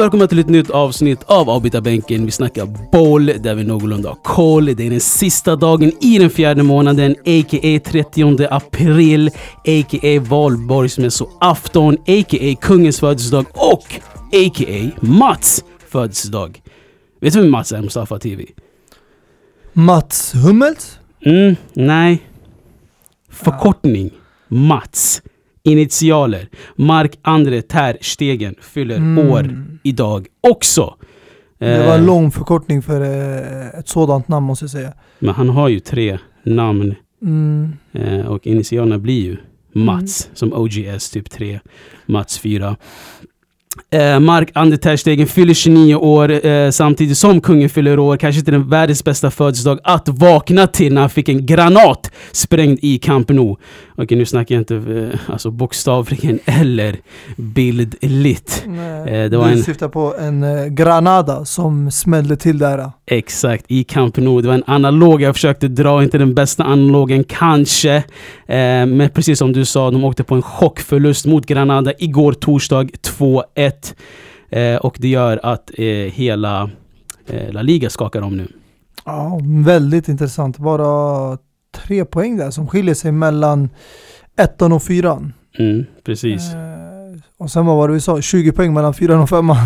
välkomna 0.00 0.26
till 0.26 0.38
ett 0.38 0.48
nytt 0.48 0.70
avsnitt 0.70 1.22
av 1.26 1.50
Avbytarbänken. 1.50 2.24
Vi 2.24 2.30
snackar 2.30 2.90
boll 2.92 3.26
där 3.26 3.54
vi 3.54 3.64
någorlunda 3.64 4.08
har 4.08 4.16
koll. 4.22 4.64
Det 4.64 4.86
är 4.86 4.90
den 4.90 5.00
sista 5.00 5.56
dagen 5.56 5.92
i 6.00 6.18
den 6.18 6.30
fjärde 6.30 6.62
månaden, 6.62 7.12
a.k.a. 7.12 7.80
30 7.84 8.46
april, 8.50 9.30
a.k.a. 9.56 10.20
valborgsmässoafton, 10.20 11.94
a.k.a. 11.94 12.56
kungens 12.60 13.00
födelsedag 13.00 13.46
och 13.54 13.84
a.k.a. 14.32 14.90
Mats 15.00 15.64
födelsedag. 15.88 16.62
Vet 17.20 17.32
du 17.32 17.40
vem 17.40 17.50
Mats 17.50 17.72
är 17.72 17.82
Mustafa 17.82 18.18
TV? 18.18 18.44
Mats 19.72 20.34
Hummels? 20.34 20.98
Mm, 21.24 21.56
nej. 21.72 22.22
Förkortning. 23.30 24.10
Mats. 24.48 25.22
Initialer. 25.62 26.48
Mark 26.76 27.18
Andre 27.22 27.62
Ter 27.62 27.98
Stegen 28.00 28.54
fyller 28.60 28.96
Mm. 28.96 29.28
år 29.30 29.64
idag 29.82 30.26
också. 30.40 30.94
Det 31.58 31.78
var 31.78 31.94
Eh, 31.94 31.94
en 32.00 32.06
lång 32.06 32.30
förkortning 32.30 32.82
för 32.82 33.00
eh, 33.00 33.78
ett 33.78 33.88
sådant 33.88 34.28
namn 34.28 34.46
måste 34.46 34.62
jag 34.64 34.70
säga. 34.70 34.92
Men 35.18 35.34
han 35.34 35.48
har 35.48 35.68
ju 35.68 35.80
tre 35.80 36.18
namn 36.44 36.94
Mm. 37.22 37.72
eh, 37.92 38.26
och 38.26 38.46
initialerna 38.46 38.98
blir 38.98 39.20
ju 39.24 39.36
Mats 39.74 40.28
som 40.34 40.52
OGS 40.52 41.10
typ 41.10 41.30
3, 41.30 41.60
Mats 42.06 42.38
4. 42.38 42.76
Eh, 43.90 44.20
Mark 44.20 44.50
Andre 44.54 44.78
Ter 44.78 44.96
Stegen 44.96 45.26
fyller 45.26 45.54
29 45.54 45.94
år 45.94 46.46
eh, 46.46 46.70
samtidigt 46.70 47.18
som 47.18 47.40
kungen 47.40 47.68
fyller 47.68 47.98
år. 47.98 48.16
Kanske 48.16 48.38
inte 48.38 48.50
den 48.50 48.68
världens 48.68 49.04
bästa 49.04 49.30
födelsedag 49.30 49.78
att 49.84 50.08
vakna 50.08 50.66
till 50.66 50.94
när 50.94 51.00
han 51.00 51.10
fick 51.10 51.28
en 51.28 51.46
granat 51.46 52.10
sprängd 52.32 52.78
i 52.82 52.98
Camp 52.98 53.28
Nou. 53.30 53.56
Okej, 54.02 54.18
nu 54.18 54.26
snackar 54.26 54.54
jag 54.54 54.60
inte 54.62 54.76
eh, 54.76 55.32
alltså 55.32 55.50
bokstavligen 55.50 56.38
eller 56.44 56.96
bildligt. 57.36 58.64
Eh, 58.66 59.30
det 59.30 59.36
var 59.36 59.46
du 59.46 59.52
en- 59.52 59.62
syftar 59.62 59.88
på 59.88 60.14
en 60.18 60.42
eh, 60.42 60.66
Granada 60.66 61.44
som 61.44 61.90
smällde 61.90 62.36
till 62.36 62.58
där. 62.58 62.90
Exakt, 63.06 63.64
i 63.68 63.84
Camp 63.84 64.16
Nou. 64.16 64.40
Det 64.42 64.48
var 64.48 64.54
en 64.54 64.64
analog 64.66 65.22
jag 65.22 65.34
försökte 65.34 65.68
dra, 65.68 66.02
inte 66.02 66.18
den 66.18 66.34
bästa 66.34 66.64
analogen 66.64 67.24
kanske. 67.24 67.94
Eh, 67.96 68.04
men 68.86 69.10
precis 69.14 69.38
som 69.38 69.52
du 69.52 69.64
sa, 69.64 69.90
de 69.90 70.04
åkte 70.04 70.24
på 70.24 70.34
en 70.34 70.42
chockförlust 70.42 71.26
mot 71.26 71.46
Granada 71.46 71.92
igår 71.98 72.32
torsdag, 72.32 72.82
2-1. 72.82 73.94
Eh, 74.50 74.76
och 74.76 74.96
det 74.98 75.08
gör 75.08 75.40
att 75.42 75.70
eh, 75.78 75.84
hela 76.12 76.70
eh, 77.26 77.52
La 77.52 77.62
Liga 77.62 77.90
skakar 77.90 78.22
om 78.22 78.36
nu. 78.36 78.48
Ja, 79.04 79.40
väldigt 79.64 80.08
intressant. 80.08 80.58
Bara 80.58 81.38
tre 81.86 82.04
poäng 82.04 82.36
där 82.36 82.50
som 82.50 82.66
skiljer 82.66 82.94
sig 82.94 83.12
mellan 83.12 83.70
ettan 84.36 84.72
och 84.72 84.82
fyran. 84.82 85.32
Mm, 85.58 85.86
precis. 86.04 86.54
Eh, 86.54 86.60
och 87.38 87.50
sen 87.50 87.66
vad 87.66 87.76
var 87.76 87.88
det 87.88 87.94
vi 87.94 88.00
sa? 88.00 88.20
20 88.20 88.52
poäng 88.52 88.74
mellan 88.74 88.94
fyran 88.94 89.20
och 89.20 89.28
femman. 89.28 89.56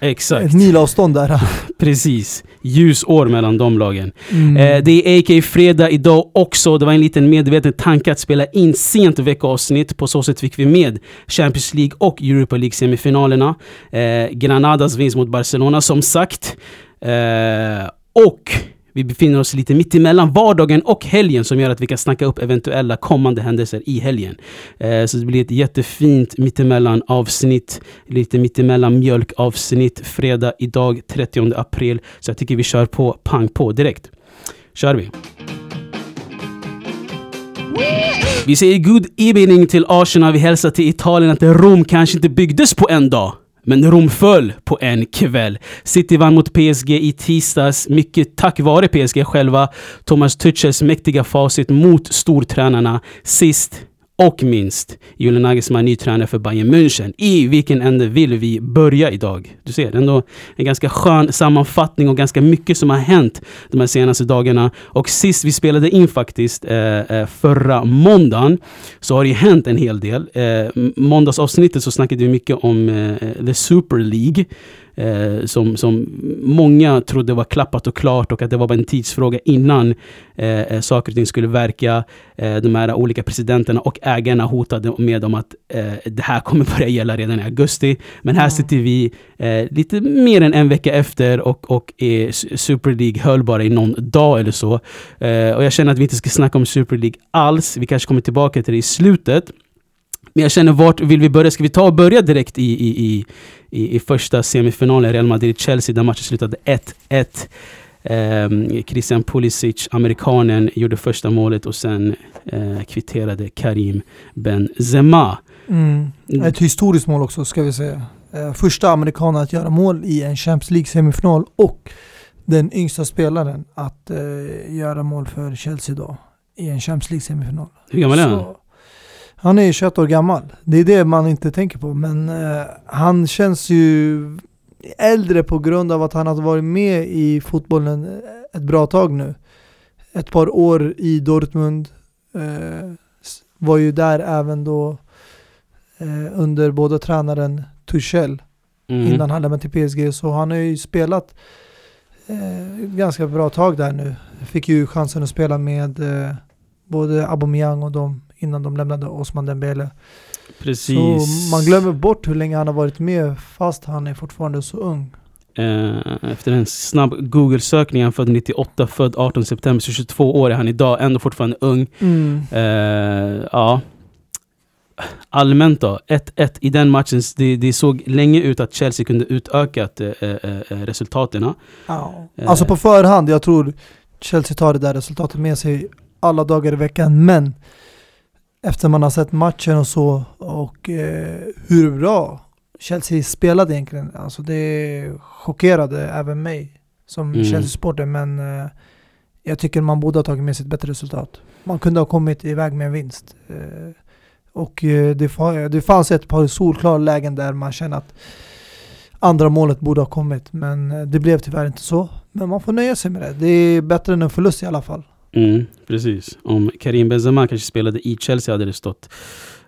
Exakt, 0.00 0.46
Ett 0.46 0.54
milavstånd 0.54 1.14
där. 1.14 1.40
precis. 1.78 2.44
Ljusår 2.62 3.26
mellan 3.26 3.58
de 3.58 3.78
lagen. 3.78 4.12
Mm. 4.30 4.56
Eh, 4.56 4.84
det 4.84 5.08
är 5.08 5.18
AK 5.18 5.44
Fredag 5.44 5.90
idag 5.90 6.30
också. 6.34 6.78
Det 6.78 6.86
var 6.86 6.92
en 6.92 7.00
liten 7.00 7.30
medveten 7.30 7.72
tanke 7.72 8.12
att 8.12 8.18
spela 8.18 8.46
in 8.46 8.74
sent 8.74 9.18
veckoavsnitt. 9.18 9.96
På 9.96 10.06
så 10.06 10.22
sätt 10.22 10.40
fick 10.40 10.58
vi 10.58 10.66
med 10.66 10.98
Champions 11.26 11.74
League 11.74 11.92
och 11.98 12.22
Europa 12.22 12.56
League 12.56 12.72
semifinalerna. 12.72 13.54
Eh, 13.92 14.28
Granadas 14.30 14.96
vinst 14.96 15.16
mot 15.16 15.28
Barcelona 15.28 15.80
som 15.80 16.02
sagt. 16.02 16.56
Eh, 17.00 17.88
och 18.12 18.52
vi 18.98 19.04
befinner 19.04 19.40
oss 19.40 19.54
lite 19.54 19.74
mitt 19.74 19.94
emellan 19.94 20.32
vardagen 20.32 20.82
och 20.82 21.04
helgen 21.04 21.44
som 21.44 21.60
gör 21.60 21.70
att 21.70 21.80
vi 21.80 21.86
kan 21.86 21.98
snacka 21.98 22.24
upp 22.24 22.38
eventuella 22.38 22.96
kommande 22.96 23.42
händelser 23.42 23.82
i 23.86 23.98
helgen. 23.98 24.36
Eh, 24.78 25.04
så 25.06 25.16
det 25.16 25.26
blir 25.26 25.40
ett 25.40 25.50
jättefint 25.50 26.38
mittemellan 26.38 27.02
avsnitt. 27.06 27.80
Lite 28.06 28.38
mittemellan 28.38 28.98
mjölkavsnitt. 28.98 30.00
Fredag 30.06 30.52
idag 30.58 31.00
30 31.06 31.52
april. 31.56 32.00
Så 32.20 32.30
jag 32.30 32.38
tycker 32.38 32.56
vi 32.56 32.62
kör 32.62 32.86
på 32.86 33.12
pang 33.12 33.48
på 33.48 33.72
direkt. 33.72 34.10
Kör 34.74 34.94
vi. 34.94 35.10
Vi 38.46 38.56
säger 38.56 38.78
good 38.78 39.06
evening 39.16 39.66
till 39.66 39.84
Arsenal. 39.88 40.32
Vi 40.32 40.38
hälsar 40.38 40.70
till 40.70 40.88
Italien 40.88 41.32
att 41.32 41.42
Rom 41.42 41.84
kanske 41.84 42.18
inte 42.18 42.28
byggdes 42.28 42.74
på 42.74 42.88
en 42.90 43.10
dag. 43.10 43.32
Men 43.68 43.90
Rom 43.90 44.10
föll 44.10 44.52
på 44.64 44.78
en 44.80 45.06
kväll. 45.06 45.58
City 45.84 46.16
vann 46.16 46.34
mot 46.34 46.52
PSG 46.52 46.90
i 46.90 47.12
tisdags, 47.12 47.88
mycket 47.88 48.36
tack 48.36 48.60
vare 48.60 48.88
PSG 48.88 49.26
själva. 49.26 49.68
Thomas 50.04 50.36
Tuchels 50.36 50.82
mäktiga 50.82 51.24
facit 51.24 51.68
mot 51.68 52.12
stortränarna. 52.12 53.00
Sist 53.22 53.80
och 54.22 54.42
minst, 54.42 54.98
Julian 55.16 55.42
Nagelsmann 55.42 55.84
ny 55.84 55.96
tränare 55.96 56.26
för 56.26 56.38
Bayern 56.38 56.74
München. 56.74 57.12
I 57.18 57.46
vilken 57.46 57.82
ände 57.82 58.06
vill 58.06 58.38
vi 58.38 58.60
börja 58.60 59.10
idag? 59.10 59.56
Du 59.64 59.72
ser, 59.72 59.96
ändå 59.96 60.22
en 60.56 60.64
ganska 60.64 60.88
skön 60.88 61.32
sammanfattning 61.32 62.08
och 62.08 62.16
ganska 62.16 62.40
mycket 62.40 62.78
som 62.78 62.90
har 62.90 62.96
hänt 62.96 63.42
de 63.70 63.80
här 63.80 63.86
senaste 63.86 64.24
dagarna. 64.24 64.70
Och 64.78 65.08
sist 65.08 65.44
vi 65.44 65.52
spelade 65.52 65.90
in 65.90 66.08
faktiskt, 66.08 66.64
eh, 66.64 66.98
eh 66.98 67.26
förra 67.26 67.84
måndagen, 67.84 68.58
så 69.00 69.14
har 69.14 69.22
det 69.22 69.28
ju 69.28 69.34
hänt 69.34 69.66
en 69.66 69.76
hel 69.76 70.00
del. 70.00 70.28
Eh, 70.32 70.82
måndagsavsnittet 70.96 71.82
så 71.82 71.90
snackade 71.90 72.24
vi 72.24 72.30
mycket 72.30 72.56
om 72.56 72.88
eh, 72.88 73.12
eh 73.12 73.46
The 73.46 73.54
Super 73.54 73.98
League. 73.98 74.44
Eh, 74.98 75.44
som, 75.44 75.76
som 75.76 76.06
många 76.42 77.00
trodde 77.00 77.34
var 77.34 77.44
klappat 77.44 77.86
och 77.86 77.96
klart 77.96 78.32
och 78.32 78.42
att 78.42 78.50
det 78.50 78.56
var 78.56 78.68
bara 78.68 78.78
en 78.78 78.84
tidsfråga 78.84 79.38
innan 79.44 79.94
eh, 80.36 80.60
eh, 80.60 80.80
saker 80.80 81.12
och 81.12 81.16
ting 81.16 81.26
skulle 81.26 81.46
verka. 81.46 82.04
Eh, 82.36 82.56
de 82.56 82.74
här 82.74 82.94
olika 82.94 83.22
presidenterna 83.22 83.80
och 83.80 83.98
ägarna 84.02 84.44
hotade 84.44 84.92
med 84.98 85.24
om 85.24 85.34
att 85.34 85.54
eh, 85.68 85.92
det 86.04 86.22
här 86.22 86.40
kommer 86.40 86.64
börja 86.78 86.88
gälla 86.88 87.16
redan 87.16 87.40
i 87.40 87.42
augusti. 87.42 87.96
Men 88.22 88.34
här 88.36 88.42
Mm. 88.42 88.50
sitter 88.50 88.76
vi 88.76 89.12
eh, 89.38 89.64
lite 89.70 90.00
mer 90.00 90.40
än 90.40 90.54
en 90.54 90.68
vecka 90.68 90.92
efter 90.92 91.40
och, 91.40 91.70
och 91.70 91.92
Super 92.54 92.90
League 92.94 93.22
höll 93.22 93.42
bara 93.42 93.64
i 93.64 93.68
någon 93.68 93.94
dag 93.98 94.40
eller 94.40 94.50
så. 94.50 94.72
Och 95.56 95.64
jag 95.64 95.72
känner 95.72 95.92
att 95.92 95.98
vi 95.98 96.02
inte 96.02 96.16
ska 96.16 96.30
snacka 96.30 96.58
om 96.58 96.66
Super 96.66 96.96
League 96.96 97.20
alls. 97.30 97.76
Vi 97.76 97.86
kanske 97.86 98.06
kommer 98.06 98.20
tillbaka 98.20 98.62
till 98.62 98.72
det 98.74 98.78
i 98.78 98.82
slutet. 98.82 99.52
Men 100.34 100.42
jag 100.42 100.50
känner, 100.50 100.72
vart 100.72 101.00
vill 101.00 101.20
vi 101.20 101.28
börja? 101.28 101.50
Ska 101.50 101.62
vi 101.62 101.68
ta 101.68 101.82
och 101.82 101.94
börja 101.94 102.22
direkt 102.22 102.58
i, 102.58 102.62
i, 102.62 103.04
i, 103.04 103.24
i, 103.70 103.96
i 103.96 104.00
första 104.00 104.42
semifinalen? 104.42 105.12
Real 105.12 105.26
Madrid-Chelsea, 105.26 105.94
där 105.94 106.02
matchen 106.02 106.22
slutade 106.22 106.56
1-1. 106.64 107.48
Ehm, 108.02 108.82
Christian 108.82 109.22
Pulisic, 109.22 109.88
amerikanen, 109.90 110.70
gjorde 110.74 110.96
första 110.96 111.30
målet 111.30 111.66
och 111.66 111.74
sen 111.74 112.16
eh, 112.44 112.82
kvitterade 112.82 113.48
Karim 113.48 114.02
Benzema. 114.34 115.38
Mm. 115.68 116.10
Ett 116.44 116.58
historiskt 116.58 117.06
mål 117.06 117.22
också 117.22 117.44
ska 117.44 117.62
vi 117.62 117.72
säga. 117.72 118.02
Eh, 118.32 118.52
första 118.52 118.90
amerikanen 118.90 119.42
att 119.42 119.52
göra 119.52 119.70
mål 119.70 120.04
i 120.04 120.22
en 120.22 120.36
Champions 120.36 120.70
League 120.70 120.86
semifinal 120.86 121.44
och 121.56 121.90
den 122.44 122.72
yngsta 122.74 123.04
spelaren 123.04 123.64
att 123.74 124.10
eh, 124.10 124.76
göra 124.76 125.02
mål 125.02 125.26
för 125.26 125.54
Chelsea 125.54 125.94
då 125.94 126.16
i 126.56 126.68
en 126.68 126.80
Champions 126.80 127.10
League 127.10 127.20
semifinal. 127.20 127.68
Hur 127.90 128.00
gammal 128.00 128.18
är 128.18 128.28
han? 128.28 128.54
Han 129.40 129.58
är 129.58 129.62
ju 129.62 129.72
21 129.72 129.98
år 129.98 130.06
gammal. 130.06 130.42
Det 130.64 130.76
är 130.78 130.84
det 130.84 131.04
man 131.04 131.26
inte 131.26 131.50
tänker 131.50 131.78
på. 131.78 131.94
Men 131.94 132.28
eh, 132.28 132.62
han 132.86 133.26
känns 133.26 133.70
ju 133.70 134.20
äldre 134.98 135.42
på 135.42 135.58
grund 135.58 135.92
av 135.92 136.02
att 136.02 136.12
han 136.12 136.26
har 136.26 136.34
varit 136.42 136.64
med 136.64 137.08
i 137.08 137.40
fotbollen 137.40 138.20
ett 138.54 138.62
bra 138.62 138.86
tag 138.86 139.12
nu. 139.12 139.34
Ett 140.12 140.30
par 140.30 140.56
år 140.56 140.94
i 140.98 141.20
Dortmund. 141.20 141.88
Eh, 142.34 142.92
var 143.58 143.76
ju 143.76 143.92
där 143.92 144.18
även 144.18 144.64
då 144.64 144.98
eh, 145.98 146.40
under 146.40 146.70
både 146.70 146.98
tränaren 146.98 147.62
Tuchel 147.86 148.42
Mm. 148.90 149.06
innan 149.14 149.30
han 149.30 149.42
lämnade 149.42 149.68
till 149.68 149.88
PSG. 149.88 150.14
Så 150.14 150.30
han 150.30 150.50
har 150.50 150.58
ju 150.58 150.76
spelat 150.76 151.34
eh, 152.26 152.86
ganska 152.86 153.26
bra 153.26 153.50
tag 153.50 153.76
där 153.76 153.92
nu. 153.92 154.14
Fick 154.46 154.68
ju 154.68 154.86
chansen 154.86 155.22
att 155.22 155.28
spela 155.28 155.58
med 155.58 155.98
eh, 156.00 156.34
både 156.84 157.26
Aubameyang 157.28 157.82
och 157.82 157.92
dem 157.92 158.22
innan 158.38 158.62
de 158.62 158.76
lämnade 158.76 159.06
Osman 159.06 159.46
Dembele. 159.46 159.90
Precis. 160.58 160.96
Så 160.96 161.50
man 161.50 161.64
glömmer 161.64 161.92
bort 161.92 162.28
hur 162.28 162.34
länge 162.34 162.56
han 162.56 162.66
har 162.66 162.74
varit 162.74 162.98
med 162.98 163.38
fast 163.38 163.84
han 163.84 164.06
är 164.06 164.14
fortfarande 164.14 164.62
så 164.62 164.76
ung. 164.76 165.14
Eh, 165.54 166.30
efter 166.32 166.52
en 166.52 166.66
snabb 166.66 167.30
Google-sökning, 167.30 168.02
han 168.02 168.12
född 168.12 168.28
98, 168.28 168.86
född 168.86 169.16
18 169.16 169.44
september, 169.44 169.80
så 169.80 169.92
22 169.92 170.40
år 170.40 170.50
är 170.50 170.54
han 170.54 170.68
idag, 170.68 170.98
ändå 171.00 171.18
fortfarande 171.18 171.56
ung. 171.60 171.86
Eh, 172.50 173.46
ja. 173.52 173.80
Allmänt 175.30 175.80
då, 175.80 175.98
1-1 176.08 176.58
i 176.60 176.70
den 176.70 176.90
matchen, 176.90 177.22
det, 177.36 177.56
det 177.56 177.72
såg 177.72 178.02
länge 178.06 178.40
ut 178.40 178.60
att 178.60 178.74
Chelsea 178.74 179.04
kunde 179.04 179.24
utökat 179.24 180.00
eh, 180.00 180.08
eh, 180.20 180.30
eh, 180.42 180.60
resultaten. 180.68 181.54
Ja. 181.86 182.28
Alltså 182.46 182.64
på 182.64 182.76
förhand, 182.76 183.28
jag 183.28 183.42
tror 183.42 183.72
Chelsea 184.20 184.54
tar 184.54 184.72
det 184.72 184.78
där 184.78 184.94
resultatet 184.94 185.40
med 185.40 185.58
sig 185.58 185.88
alla 186.20 186.44
dagar 186.44 186.72
i 186.72 186.76
veckan. 186.76 187.24
Men 187.24 187.54
efter 188.62 188.88
man 188.88 189.02
har 189.02 189.10
sett 189.10 189.32
matchen 189.32 189.76
och 189.78 189.86
så 189.86 190.24
och 190.38 190.88
eh, 190.88 191.40
hur 191.68 191.98
bra 191.98 192.40
Chelsea 192.78 193.22
spelade 193.22 193.74
egentligen. 193.74 194.10
Alltså 194.14 194.42
det 194.42 195.12
chockerade 195.20 196.08
även 196.08 196.42
mig 196.42 196.80
som 197.06 197.32
Mm. 197.32 197.44
Chelsea-supporter. 197.44 198.06
Men 198.06 198.38
eh, 198.38 198.66
jag 199.42 199.58
tycker 199.58 199.80
man 199.80 200.00
borde 200.00 200.18
ha 200.18 200.24
tagit 200.24 200.44
med 200.44 200.56
sig 200.56 200.64
ett 200.64 200.70
bättre 200.70 200.90
resultat. 200.90 201.40
Man 201.64 201.78
kunde 201.78 202.00
ha 202.00 202.04
kommit 202.04 202.44
iväg 202.44 202.72
med 202.72 202.86
en 202.86 202.92
vinst. 202.92 203.36
Eh, 203.48 203.90
och 204.52 204.84
eh, 204.84 205.16
det, 205.16 205.68
det 205.68 205.80
fanns 205.80 206.10
ett 206.12 206.28
par 206.28 206.46
solklara 206.46 206.98
lägen 206.98 207.34
där 207.34 207.52
man 207.52 207.72
känner 207.72 207.96
att 207.96 208.14
andra 209.18 209.48
målet 209.48 209.80
borde 209.80 210.00
ha 210.00 210.06
kommit. 210.06 210.52
Men 210.52 210.90
eh, 210.90 211.02
det 211.02 211.20
blev 211.20 211.38
tyvärr 211.38 211.66
inte 211.66 211.82
så. 211.82 212.08
Men 212.32 212.48
man 212.48 212.60
får 212.60 212.72
nöja 212.72 212.96
sig 212.96 213.10
med 213.10 213.22
det. 213.22 213.32
Det 213.32 213.46
är 213.48 213.82
bättre 213.82 214.12
än 214.12 214.22
en 214.22 214.30
förlust 214.30 214.62
i 214.62 214.66
alla 214.66 214.82
fall. 214.82 215.02
Mm, 215.32 215.66
precis. 215.86 216.38
Om 216.44 216.70
Karim 216.80 217.08
Benzema 217.08 217.48
kanske 217.48 217.66
spelade 217.66 218.08
i 218.08 218.16
Chelsea 218.20 218.54
hade 218.54 218.64
det 218.64 218.72
stått... 218.72 219.08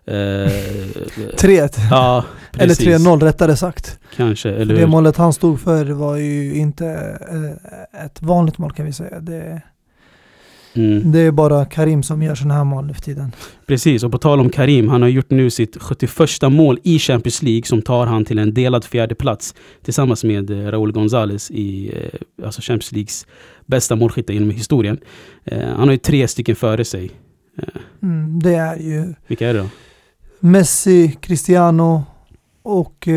Eh, 0.04 0.14
3-1. 0.14 1.78
ja, 1.90 2.24
Eller 2.52 2.66
precis. 2.66 2.86
3-0 3.06 3.20
rättare 3.20 3.56
sagt. 3.56 3.98
Kanske, 4.16 4.50
eller 4.50 4.74
Det 4.74 4.80
hur? 4.80 4.86
målet 4.86 5.16
han 5.16 5.32
stod 5.32 5.60
för 5.60 5.84
var 5.86 6.16
ju 6.16 6.54
inte 6.54 6.86
eh, 7.30 8.04
ett 8.04 8.22
vanligt 8.22 8.58
mål 8.58 8.72
kan 8.72 8.86
vi 8.86 8.92
säga. 8.92 9.20
Det, 9.20 9.62
Mm. 10.74 11.12
det 11.12 11.18
är 11.18 11.30
bara 11.30 11.64
Karim 11.64 12.02
som 12.02 12.22
gör 12.22 12.34
sådana 12.34 12.54
här 12.54 12.64
mål 12.64 12.86
nu 12.86 12.94
för 12.94 13.00
tiden. 13.00 13.32
Precis, 13.66 14.04
och 14.04 14.12
på 14.12 14.18
tal 14.18 14.40
om 14.40 14.50
Karim, 14.50 14.88
han 14.88 15.02
har 15.02 15.08
gjort 15.08 15.30
nu 15.30 15.50
sitt 15.50 15.76
71 15.82 16.52
mål 16.52 16.78
i 16.82 16.98
Champions 16.98 17.42
League 17.42 17.64
som 17.64 17.82
tar 17.82 18.06
han 18.06 18.24
till 18.24 18.38
en 18.38 18.54
delad 18.54 18.84
fjärde 18.84 19.14
plats 19.14 19.54
tillsammans 19.82 20.24
med 20.24 20.50
eh, 20.50 20.70
Raúl 20.70 20.92
González 20.92 21.52
i 21.52 21.92
eh, 21.96 22.44
alltså 22.46 22.60
Champions 22.62 22.92
Leagues 22.92 23.26
bästa 23.66 23.96
målskyttar 23.96 24.34
genom 24.34 24.50
historien. 24.50 24.98
Eh, 25.44 25.68
han 25.68 25.88
har 25.88 25.92
ju 25.92 25.98
tre 25.98 26.28
stycken 26.28 26.56
före 26.56 26.84
sig. 26.84 27.10
Mm, 28.02 28.40
det 28.42 28.54
är 28.54 28.76
ju 28.76 29.14
vilka 29.26 29.48
är 29.48 29.54
det 29.54 29.60
då? 29.60 29.68
Messi, 30.40 31.16
Cristiano 31.20 32.04
och 32.62 33.08
eh, 33.08 33.14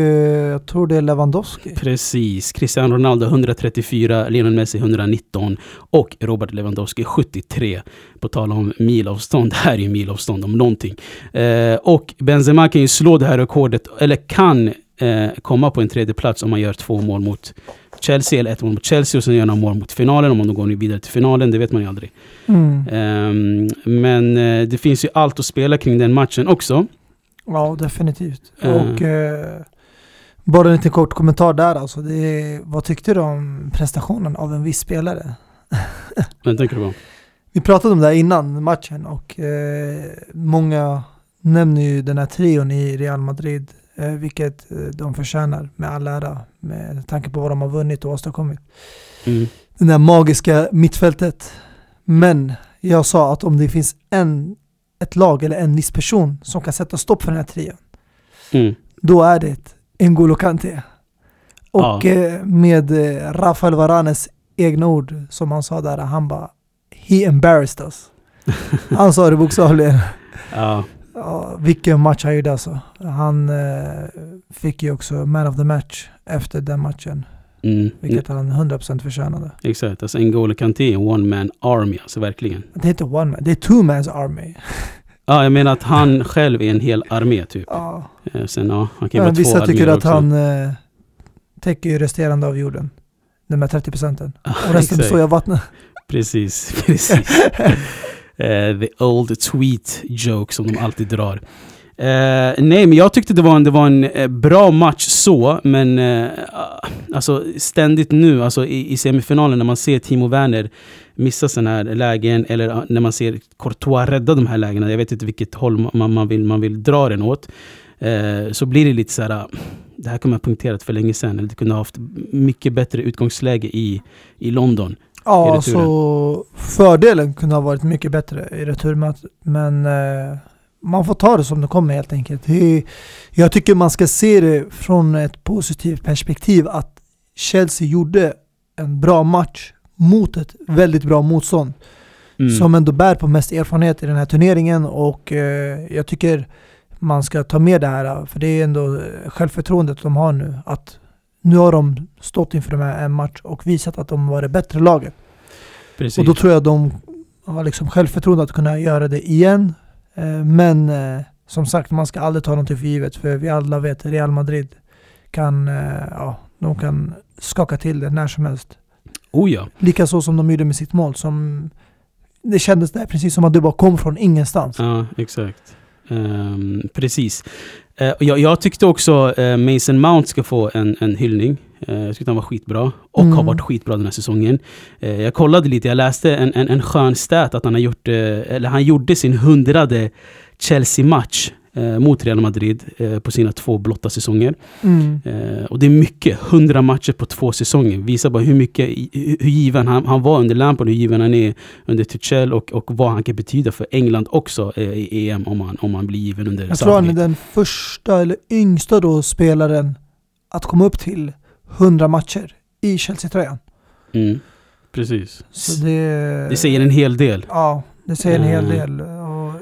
jag 0.50 0.66
tror 0.66 0.86
det 0.86 0.96
är 0.96 1.02
Lewandowski. 1.02 1.74
Precis, 1.74 2.52
Cristiano 2.52 2.94
Ronaldo 2.94 3.26
134, 3.26 4.28
Lionel 4.28 4.52
Messi 4.52 4.78
119 4.78 5.56
och 5.74 6.16
Robert 6.20 6.52
Lewandowski 6.52 7.04
73. 7.04 7.82
På 8.20 8.28
tal 8.28 8.52
om 8.52 8.72
milavstånd, 8.78 9.50
det 9.50 9.56
här 9.56 9.72
är 9.72 9.78
ju 9.78 9.88
milavstånd 9.88 10.44
om 10.44 10.52
någonting. 10.52 10.94
Eh, 11.32 11.74
och 11.74 12.14
Benzema 12.18 12.68
kan 12.68 12.80
ju 12.80 12.88
slå 12.88 13.18
det 13.18 13.26
här 13.26 13.38
rekordet, 13.38 13.88
eller 13.98 14.16
kan 14.16 14.68
eh, 15.00 15.30
komma 15.42 15.70
på 15.70 15.80
en 15.80 15.88
tredje 15.88 16.14
plats 16.14 16.42
om 16.42 16.50
man 16.50 16.60
gör 16.60 16.72
två 16.72 17.00
mål 17.00 17.20
mot 17.20 17.54
Chelsea, 18.00 18.40
eller 18.40 18.52
ett 18.52 18.62
mål 18.62 18.72
mot 18.72 18.84
Chelsea 18.84 19.18
och 19.18 19.24
sen 19.24 19.34
gör 19.34 19.46
några 19.46 19.60
mål 19.60 19.74
mot 19.74 19.92
finalen. 19.92 20.30
Om 20.30 20.46
de 20.46 20.54
går 20.54 20.66
vidare 20.66 21.00
till 21.00 21.12
finalen, 21.12 21.50
det 21.50 21.58
vet 21.58 21.72
man 21.72 21.82
ju 21.82 21.88
aldrig. 21.88 22.10
Mm. 22.46 22.84
Ehm, 22.92 23.68
men 23.84 24.36
eh, 24.36 24.68
det 24.68 24.78
finns 24.78 25.04
ju 25.04 25.08
allt 25.14 25.38
att 25.38 25.46
spela 25.46 25.78
kring 25.78 25.98
den 25.98 26.12
matchen 26.12 26.48
också. 26.48 26.86
Ja, 27.46 27.76
definitivt. 27.78 28.52
Eh. 28.60 28.72
Och 28.72 29.02
eh, 29.02 29.60
bara 30.44 30.68
en 30.68 30.76
liten 30.76 30.90
kort 30.90 31.14
kommentar 31.14 31.52
där 31.52 31.74
alltså. 31.74 32.00
Det 32.00 32.60
vad 32.64 32.84
tyckte 32.84 33.14
du 33.14 33.20
om 33.20 33.70
prestationen 33.74 34.36
av 34.36 34.54
en 34.54 34.62
viss 34.62 34.78
spelare? 34.78 35.34
Vad 36.44 36.58
tänker 36.58 36.76
du 36.76 36.82
på? 36.82 36.94
Vi 37.52 37.60
pratade 37.60 37.92
om 37.92 38.00
det 38.00 38.06
här 38.06 38.14
innan 38.14 38.62
matchen 38.62 39.06
och 39.06 39.40
eh, 39.40 40.04
många 40.32 41.02
nämner 41.40 41.82
ju 41.82 42.02
den 42.02 42.18
här 42.18 42.26
trion 42.26 42.70
i 42.70 42.96
Real 42.96 43.20
Madrid, 43.20 43.70
eh, 43.94 44.10
vilket 44.10 44.70
eh, 44.70 44.78
de 44.78 45.14
förtjänar 45.14 45.70
med 45.76 45.90
all 45.90 46.06
ära 46.06 46.38
med 46.60 47.06
tanke 47.06 47.30
på 47.30 47.40
vad 47.40 47.50
de 47.50 47.60
har 47.60 47.68
vunnit 47.68 48.04
och 48.04 48.12
åstadkommit. 48.12 48.60
Mm. 49.24 49.46
Det 49.78 49.84
där 49.84 49.98
magiska 49.98 50.68
mittfältet. 50.72 51.52
Men 52.04 52.52
jag 52.80 53.06
sa 53.06 53.32
att 53.32 53.44
om 53.44 53.56
det 53.56 53.68
finns 53.68 53.96
en, 54.10 54.56
ett 55.04 55.16
lag 55.16 55.42
eller 55.42 55.56
en 55.56 55.76
viss 55.76 55.90
person 55.90 56.38
som 56.42 56.60
kan 56.60 56.72
sätta 56.72 56.96
stopp 56.96 57.22
för 57.22 57.30
den 57.30 57.36
här 57.36 57.44
trion, 57.44 57.76
Mm. 58.52 58.74
då 59.02 59.22
är 59.22 59.38
det 59.40 59.74
N'Golo 59.98 60.34
Kanté. 60.34 60.82
Och 61.70 61.82
Ja. 61.82 62.02
eh, 62.10 62.42
med 62.44 62.90
eh, 62.90 63.32
Rafael 63.32 63.74
Varanes 63.74 64.28
egna 64.56 64.86
ord, 64.86 65.14
som 65.30 65.52
han 65.52 65.62
sa 65.62 65.80
där, 65.80 65.98
han 65.98 66.28
bara 66.28 66.50
He 66.90 67.24
embarrassed 67.24 67.84
us. 67.86 68.10
Han 68.90 69.12
sa 69.12 69.30
det 69.30 69.36
bokstavligen. 69.36 69.98
Ja, 70.54 70.84
Ja, 71.14 71.56
vilken 71.58 72.00
match 72.00 72.24
han 72.24 72.36
gjorde 72.36 72.52
alltså. 72.52 72.78
Han 72.98 73.48
eh, 73.48 74.04
fick 74.50 74.82
ju 74.82 74.90
också 74.90 75.14
man 75.14 75.46
of 75.46 75.56
the 75.56 75.64
match 75.64 76.08
efter 76.26 76.60
den 76.60 76.80
matchen. 76.80 77.26
Mm. 77.64 77.90
Vilket 78.00 78.28
han 78.28 78.52
100% 78.52 78.98
förtjänade. 79.02 79.50
Exakt, 79.62 80.02
alltså 80.02 80.18
N'Golo 80.18 80.54
Kanté 80.54 80.90
är 80.90 80.94
en 80.94 81.08
one 81.08 81.24
man 81.36 81.50
army, 81.60 81.98
alltså 82.02 82.20
verkligen. 82.20 82.62
Det 82.74 82.88
är 82.88 82.90
inte 82.90 83.04
one 83.04 83.24
man, 83.30 83.36
det 83.40 83.50
är 83.50 83.54
two 83.54 83.72
man's 83.82 84.10
army. 84.10 84.54
Ja, 85.26 85.42
jag 85.42 85.52
menar 85.52 85.72
att 85.72 85.82
han 85.82 86.24
själv 86.24 86.62
är 86.62 86.70
en 86.70 86.80
hel 86.80 87.04
armé 87.10 87.44
typ. 87.46 87.64
Ja. 87.70 88.10
Eh, 88.32 88.46
Sen 88.46 88.66
ja, 88.68 88.88
han 88.98 89.08
kan 89.08 89.18
ju 89.18 89.22
vara 89.22 89.34
två 89.34 89.38
vissa 89.38 89.66
tycker 89.66 89.82
arméer 89.82 89.88
att 89.88 89.96
också. 89.96 90.08
han 90.08 90.32
eh, 90.32 90.70
täcker 91.60 91.90
ju 91.90 91.98
resterande 91.98 92.46
av 92.46 92.58
jorden. 92.58 92.90
De 93.48 93.62
här 93.62 93.68
30 93.68 93.90
procenten. 93.90 94.32
Ja, 94.44 94.54
Och 94.68 94.74
resten 94.74 94.98
består 94.98 95.18
ju 95.18 95.24
av 95.24 95.30
vattnet. 95.30 95.60
Precis, 96.08 96.82
precis. 96.86 97.10
Eh, 98.36 98.78
the 98.80 98.88
old 98.98 99.40
tweet 99.40 100.00
joke 100.04 100.54
som 100.54 100.66
de 100.66 100.78
alltid 100.78 101.08
drar. 101.08 101.40
Eh, 101.96 102.54
nej, 102.58 102.86
men 102.86 102.92
jag 102.92 103.12
tyckte 103.12 103.34
det 103.34 103.42
var 103.42 103.56
en, 103.56 103.64
det 103.64 103.70
var 103.70 103.86
en 103.86 104.04
eh, 104.04 104.28
bra 104.28 104.70
match 104.70 105.06
så, 105.06 105.60
men 105.64 105.98
eh, 105.98 106.28
alltså 107.14 107.44
ständigt 107.56 108.12
nu, 108.12 108.42
alltså 108.42 108.66
i, 108.66 108.92
i 108.92 108.96
semifinalen 108.96 109.58
när 109.58 109.64
man 109.64 109.76
ser 109.76 109.98
Timo 109.98 110.28
Werner 110.28 110.70
missa 111.14 111.48
sådana 111.48 111.70
här 111.70 111.84
lägen, 111.84 112.46
eller 112.48 112.84
när 112.88 113.00
man 113.00 113.12
ser 113.12 113.38
Courtois 113.58 114.08
rädda 114.08 114.34
de 114.34 114.46
här 114.46 114.58
lägena, 114.58 114.90
jag 114.90 114.98
vet 114.98 115.12
inte 115.12 115.26
vilket 115.26 115.54
håll 115.54 115.90
man, 115.92 116.12
man, 116.12 116.28
vill, 116.28 116.44
man 116.44 116.60
vill 116.60 116.82
dra 116.82 117.08
den 117.08 117.22
åt, 117.22 117.48
så 118.52 118.66
blir 118.66 118.84
det 118.84 118.92
lite 118.92 119.12
så 119.12 119.22
här, 119.22 119.30
ah, 119.30 119.48
det 119.96 120.10
här 120.10 120.18
kunde 120.18 120.34
ha 120.34 120.40
punkterat 120.40 120.82
för 120.82 120.92
länge 120.92 121.14
sedan, 121.14 121.38
eller 121.38 121.48
det 121.48 121.54
kunde 121.54 121.74
ha 121.74 121.80
haft 121.80 121.96
mycket 122.32 122.72
bättre 122.72 123.02
utgångsläge 123.02 123.68
i, 123.68 124.02
i 124.38 124.50
London. 124.50 124.92
i 124.92 124.96
Ja, 125.24 125.54
returen. 125.58 125.84
så 125.84 126.44
fördelen 126.56 127.34
kunde 127.34 127.54
ha 127.54 127.60
varit 127.62 127.82
mycket 127.82 128.12
bättre 128.12 128.48
i 128.52 128.64
returmatch. 128.64 129.20
Men 129.44 129.86
man 130.84 131.04
får 131.04 131.14
ta 131.14 131.36
det 131.36 131.44
som 131.44 131.60
det 131.60 131.66
kommer 131.66 131.94
helt 131.94 132.12
enkelt. 132.12 132.42
Jag 133.30 133.52
tycker 133.52 133.74
man 133.74 133.90
ska 133.90 134.06
se 134.06 134.40
det 134.40 134.74
från 134.74 135.14
ett 135.14 135.44
positivt 135.44 136.04
perspektiv 136.04 136.68
att 136.68 137.00
Chelsea 137.36 137.88
gjorde 137.88 138.34
en 138.76 139.00
bra 139.00 139.22
match 139.22 139.72
mot 139.94 140.36
ett 140.36 140.54
väldigt 140.68 141.04
bra 141.04 141.22
motstånd. 141.22 141.72
Mm. 142.38 142.52
Som 142.52 142.74
ändå 142.74 142.92
bär 142.92 143.14
på 143.14 143.26
mest 143.26 143.52
erfarenhet 143.52 144.02
i 144.02 144.06
den 144.06 144.16
här 144.16 144.26
turneringen 144.26 144.84
och 144.84 145.32
eh, 145.32 145.86
jag 145.90 146.06
tycker 146.06 146.48
man 146.98 147.22
ska 147.22 147.44
ta 147.44 147.58
med 147.58 147.80
det 147.80 147.86
här 147.86 148.26
för 148.26 148.40
det 148.40 148.46
är 148.46 148.64
ändå 148.64 149.00
självförtroendet 149.26 150.02
de 150.02 150.16
har 150.16 150.32
nu. 150.32 150.54
Att 150.66 150.98
nu 151.42 151.56
har 151.56 151.72
de 151.72 152.08
stått 152.20 152.54
inför 152.54 152.72
en 152.82 153.12
match 153.12 153.40
och 153.42 153.66
visat 153.66 153.98
att 153.98 154.08
de 154.08 154.26
var 154.26 154.42
det 154.42 154.48
bättre 154.48 154.80
laget. 154.80 155.14
Precis. 155.98 156.18
Och 156.18 156.24
då 156.24 156.34
tror 156.34 156.52
jag 156.52 156.62
de 156.62 156.92
har 157.46 157.64
liksom 157.64 157.90
självförtroende 157.90 158.44
att 158.44 158.52
kunna 158.52 158.78
göra 158.78 159.08
det 159.08 159.30
igen. 159.30 159.74
Eh, 160.14 160.44
Men 160.44 160.88
eh, 160.88 161.22
som 161.46 161.66
sagt, 161.66 161.90
man 161.90 162.06
ska 162.06 162.20
aldrig 162.20 162.44
ta 162.44 162.50
någonting 162.50 162.76
för 162.76 162.86
givet. 162.86 163.16
För 163.16 163.36
vi 163.36 163.48
alla 163.48 163.78
vet 163.78 164.06
Real 164.06 164.30
Madrid 164.30 164.76
kan, 165.30 165.68
eh, 165.68 166.04
ja, 166.10 166.38
de 166.58 166.74
kan 166.74 167.14
skaka 167.38 167.76
till 167.76 168.00
det 168.00 168.10
när 168.10 168.26
som 168.26 168.46
helst. 168.46 168.78
Oh 169.32 169.50
ja. 169.50 169.68
Likaså 169.78 170.22
som 170.22 170.36
de 170.36 170.50
gjorde 170.50 170.64
med 170.64 170.76
sitt 170.76 170.92
mål. 170.92 171.14
Som, 171.14 171.70
det 172.42 172.58
kändes 172.58 172.92
där 172.92 173.06
precis 173.06 173.34
som 173.34 173.44
att 173.44 173.52
det 173.52 173.60
bara 173.60 173.72
kom 173.72 173.98
från 173.98 174.18
ingenstans. 174.18 174.78
Ja, 174.78 175.06
exakt. 175.16 175.76
Ehm, 176.08 176.82
precis. 176.94 177.44
Och 178.18 178.22
jag, 178.24 178.38
jag 178.38 178.60
tyckte 178.60 178.86
också 178.86 179.34
uh, 179.38 179.56
Mason 179.56 180.00
Mount 180.00 180.28
ska 180.28 180.42
få 180.42 180.70
en, 180.74 180.96
en 181.00 181.16
hyllning. 181.16 181.56
Eh, 181.80 182.00
jag 182.00 182.16
tyckte 182.16 182.30
han 182.30 182.36
var 182.36 182.42
skitbra. 182.42 182.92
Och 183.10 183.22
Mm. 183.22 183.32
har 183.36 183.42
varit 183.42 183.60
skitbra 183.60 183.96
den 183.96 184.04
här 184.06 184.10
säsongen. 184.12 184.58
Eh, 185.00 185.22
jag 185.22 185.34
kollade 185.34 185.68
lite, 185.68 185.88
jag 185.88 185.96
läste 185.96 186.36
en, 186.36 186.52
en, 186.54 186.68
en 186.68 186.82
skön 186.82 187.14
stat 187.14 187.54
att 187.54 187.64
han 187.64 187.74
har 187.74 187.80
gjort, 187.80 188.08
eller 188.08 188.68
han 188.68 188.82
gjorde 188.84 189.16
sin 189.16 189.32
hundrade 189.38 190.10
Chelsea-match 190.58 191.50
eh, 191.74 191.98
mot 191.98 192.24
Real 192.24 192.40
Madrid 192.40 192.84
eh, 192.96 193.18
på 193.18 193.30
sina 193.30 193.52
två 193.52 193.78
blotta 193.78 194.10
säsonger. 194.10 194.54
Mm. 194.82 195.20
Eh, 195.24 195.64
och 195.64 195.78
det 195.78 195.86
är 195.86 195.90
mycket, 195.90 196.42
100 196.42 196.82
matcher 196.82 197.12
på 197.12 197.26
två 197.26 197.52
säsonger. 197.52 197.98
Visar 197.98 198.30
bara 198.30 198.42
hur 198.42 198.54
mycket, 198.54 198.88
hur, 199.12 199.48
given 199.48 199.86
han, 199.88 200.06
han 200.06 200.22
var 200.22 200.38
under 200.40 200.54
Lampard, 200.54 200.88
hur 200.88 200.94
given 200.94 201.20
han 201.20 201.34
är 201.34 201.54
under 201.86 202.04
Tuchel 202.04 202.52
och, 202.52 202.72
och 202.72 202.90
vad 202.96 203.10
han 203.10 203.22
kan 203.22 203.36
betyda 203.36 203.72
för 203.72 203.86
England 203.90 204.26
också 204.30 204.72
eh, 204.76 204.82
i 204.92 205.30
EM 205.30 205.42
om 205.46 205.60
han, 205.60 205.76
om 205.80 205.94
han 205.94 206.06
blir 206.06 206.18
given 206.18 206.48
under 206.48 206.68
Jag 206.68 206.78
tror 206.78 206.92
han 206.94 207.08
är 207.08 207.12
den 207.12 207.36
första 207.52 208.20
eller 208.22 208.36
yngsta 208.50 209.00
då 209.00 209.22
spelaren 209.22 209.98
att 210.50 210.64
komma 210.64 210.84
upp 210.84 210.98
till 210.98 211.32
100 211.78 212.08
matcher 212.08 212.52
i 212.80 212.98
Chelsea-tröjan. 212.98 213.58
Mm, 214.12 214.40
precis. 214.92 215.44
Det, 215.84 216.46
Det 216.50 216.56
säger 216.56 216.80
en 216.80 216.90
hel 216.90 217.16
del. 217.16 217.46
Ja, 217.48 217.82
det 218.04 218.16
säger 218.16 218.38
en 218.38 218.44
hel 218.44 218.64
Mm. 218.64 218.78
del. 218.78 219.06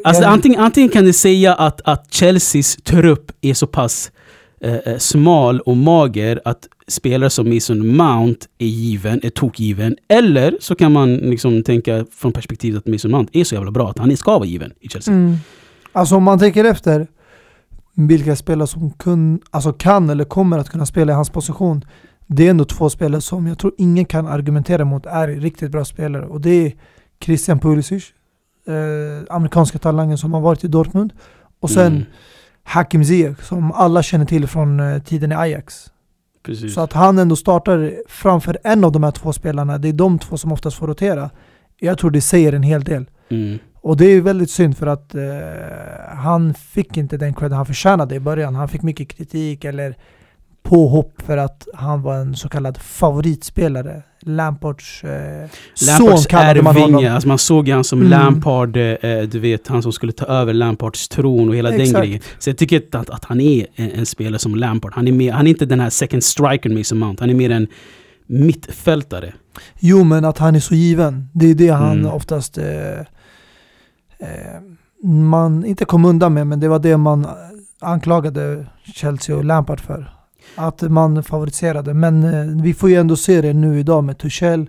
Alltså, 0.05 0.25
antingen, 0.25 0.61
antingen 0.61 0.91
kan 0.91 1.05
det 1.05 1.13
säga 1.13 1.55
att, 1.55 1.81
att 1.85 2.15
Chelseas 2.15 2.77
trupp 2.77 3.33
är 3.41 3.55
så 3.55 3.67
pass 3.67 4.13
eh, 4.61 4.75
eh, 4.75 4.99
smal 4.99 5.61
och 5.61 5.77
mager 5.77 6.41
att 6.45 6.69
spelare 6.89 7.31
som 7.31 7.55
Mason 7.55 7.97
Mount 7.97 8.47
är 8.59 8.67
given, 8.67 9.21
är 9.23 9.31
tokgiven. 9.31 9.97
Eller 10.09 10.57
så 10.61 10.75
kan 10.75 10.93
man 10.93 11.17
liksom 11.17 11.63
tänka 11.63 12.07
från 12.13 12.33
perspektivet 12.33 12.79
att 12.79 12.87
Mason 12.87 13.11
Mount 13.11 13.39
är 13.39 13.45
så 13.45 13.55
jävla 13.55 13.71
bra 13.71 13.91
att 13.91 13.99
han 13.99 14.17
ska 14.17 14.33
vara 14.33 14.45
given 14.45 14.73
i 14.81 14.89
Chelsea. 14.89 15.15
Mm. 15.15 15.37
Alltså 15.93 16.17
om 16.17 16.23
man 16.23 16.39
tänker 16.39 16.65
efter 16.65 17.07
vilka 17.95 18.37
spelare 18.37 18.67
som 18.67 18.91
kun, 18.91 19.41
alltså 19.51 19.73
kan 19.73 20.11
eller 20.11 20.25
kommer 20.25 20.59
att 20.59 20.71
kunna 20.71 20.87
spela 20.87 21.13
i 21.13 21.15
hans 21.15 21.31
position. 21.31 21.85
Det 22.27 22.47
är 22.47 22.51
ändå 22.51 22.65
två 22.65 22.91
spelare 22.91 23.21
som 23.21 23.47
jag 23.47 23.59
tror 23.59 23.73
ingen 23.79 24.05
kan 24.05 24.27
argumentera 24.27 24.85
mot 24.85 25.07
är 25.07 25.29
riktigt 25.29 25.71
bra 25.71 25.85
spelare. 25.85 26.27
Och 26.27 26.41
det 26.41 26.67
är 26.67 26.73
Christian 27.25 27.59
Pulisic, 27.59 28.05
eh, 28.67 29.35
amerikanska 29.37 29.79
talangen 29.79 30.19
som 30.19 30.35
har 30.35 30.41
varit 30.41 30.65
i 30.65 30.69
Dortmund. 30.69 31.13
Och 31.61 31.71
sen 31.71 31.87
Mm, 31.87 32.05
Hakim 32.65 33.05
Ziyech 33.05 33.43
som 33.43 33.73
alla 33.73 34.03
känner 34.03 34.25
till 34.25 34.47
från 34.47 34.81
eh, 34.81 35.03
tiden 35.03 35.33
i 35.33 35.35
Ajax. 35.35 35.91
Precis. 36.43 36.75
Så 36.75 36.81
att 36.81 36.93
han 36.93 37.19
ändå 37.19 37.37
startar 37.37 37.93
framför 38.09 38.59
en 38.65 38.85
av 38.85 38.93
de 38.93 39.03
här 39.03 39.11
två 39.11 39.33
spelarna, 39.33 39.79
det 39.79 39.89
är 39.89 39.93
de 39.93 40.19
två 40.19 40.37
som 40.37 40.53
oftast 40.53 40.77
får 40.77 40.87
rotera. 40.87 41.31
Jag 41.79 41.99
tror 41.99 42.11
det 42.11 42.21
säger 42.21 42.53
en 42.53 42.63
hel 42.63 42.85
del. 42.85 43.05
Mm. 43.29 43.59
Och 43.81 43.97
det 43.97 44.05
är 44.05 44.21
väldigt 44.21 44.51
synd 44.51 44.77
för 44.77 44.87
att 44.87 45.15
eh, 45.15 45.23
han 46.17 46.55
fick 46.55 46.97
inte 46.97 47.17
den 47.17 47.35
cred 47.35 47.53
han 47.53 47.67
förtjänade 47.67 48.15
i 48.15 48.21
början. 48.21 48.55
Han 48.55 48.69
fick 48.69 48.83
mycket 48.83 49.09
kritik 49.09 49.65
eller 49.65 49.97
påhopp 50.63 51.23
för 51.27 51.37
att 51.37 51.69
han 51.75 52.03
var 52.03 52.15
en 52.17 52.37
så 52.37 52.49
kallad 52.49 52.79
favoritspelare. 52.79 54.03
Lampards 54.25 55.05
eh, 55.05 55.49
son 55.75 55.87
Lampards 55.99 56.27
kallade 56.27 56.63
man 56.63 56.77
honom. 56.77 57.07
alltså 57.07 57.29
man 57.29 57.39
såg 57.39 57.69
han 57.69 57.85
som 57.85 57.99
Mm. 57.99 58.11
Lampard, 58.11 58.77
eh, 58.77 59.21
du 59.31 59.39
vet 59.39 59.69
han 59.69 59.83
som 59.83 59.93
skulle 59.93 60.13
ta 60.13 60.25
över 60.25 60.53
Lampards 60.53 61.09
tron 61.09 61.49
och 61.49 61.57
hela 61.57 61.71
den 61.71 61.81
Exakt. 61.81 62.05
grejen. 62.05 62.21
Så 62.39 62.51
jag 62.51 62.59
tycker 62.59 62.77
inte 62.77 62.99
att, 62.99 63.11
att 63.11 63.25
han 63.25 63.41
är 63.41 63.67
en, 63.75 63.91
en 63.91 64.07
spelare 64.07 64.39
som 64.39 64.55
Lampard. 64.55 64.93
Han 64.95 65.09
är, 65.09 65.13
mer, 65.13 65.33
han 65.33 65.47
är 65.47 65.51
inte 65.51 65.67
den 65.67 65.81
här 65.81 65.91
second 65.91 66.25
striker 66.25 66.71
Mason 66.71 66.99
Mount. 66.99 67.23
Han 67.23 67.31
är 67.31 67.35
mer 67.35 67.51
en 67.51 67.67
mittfältare. 68.27 69.33
Jo 69.81 70.05
men 70.05 70.25
att 70.25 70.39
han 70.39 70.57
är 70.57 70.61
så 70.61 70.75
given. 70.75 71.29
Det 71.35 71.47
är 71.51 71.55
det 71.55 71.69
han 71.69 71.99
Mm. 72.01 72.13
oftast 72.13 72.59
eh, 72.59 72.99
eh, 74.19 74.61
man 75.05 75.65
inte 75.65 75.85
kom 75.85 76.05
undan 76.05 76.35
med 76.35 76.47
men 76.47 76.61
det 76.61 76.69
var 76.69 76.79
det 76.79 76.97
man 76.97 77.27
anklagade 77.81 78.67
Chelsea 78.95 79.37
och 79.37 79.45
Lampard 79.45 79.81
för. 79.81 80.13
Att 80.55 80.83
man 80.83 81.23
favoriserade. 81.23 81.95
Men 81.95 82.23
eh, 82.25 82.63
vi 82.63 82.75
får 82.75 82.91
ju 82.91 82.97
ändå 82.97 83.17
se 83.17 83.41
det 83.41 83.53
nu 83.53 83.81
idag 83.81 84.05
med 84.05 84.19
Tuchel, 84.19 84.67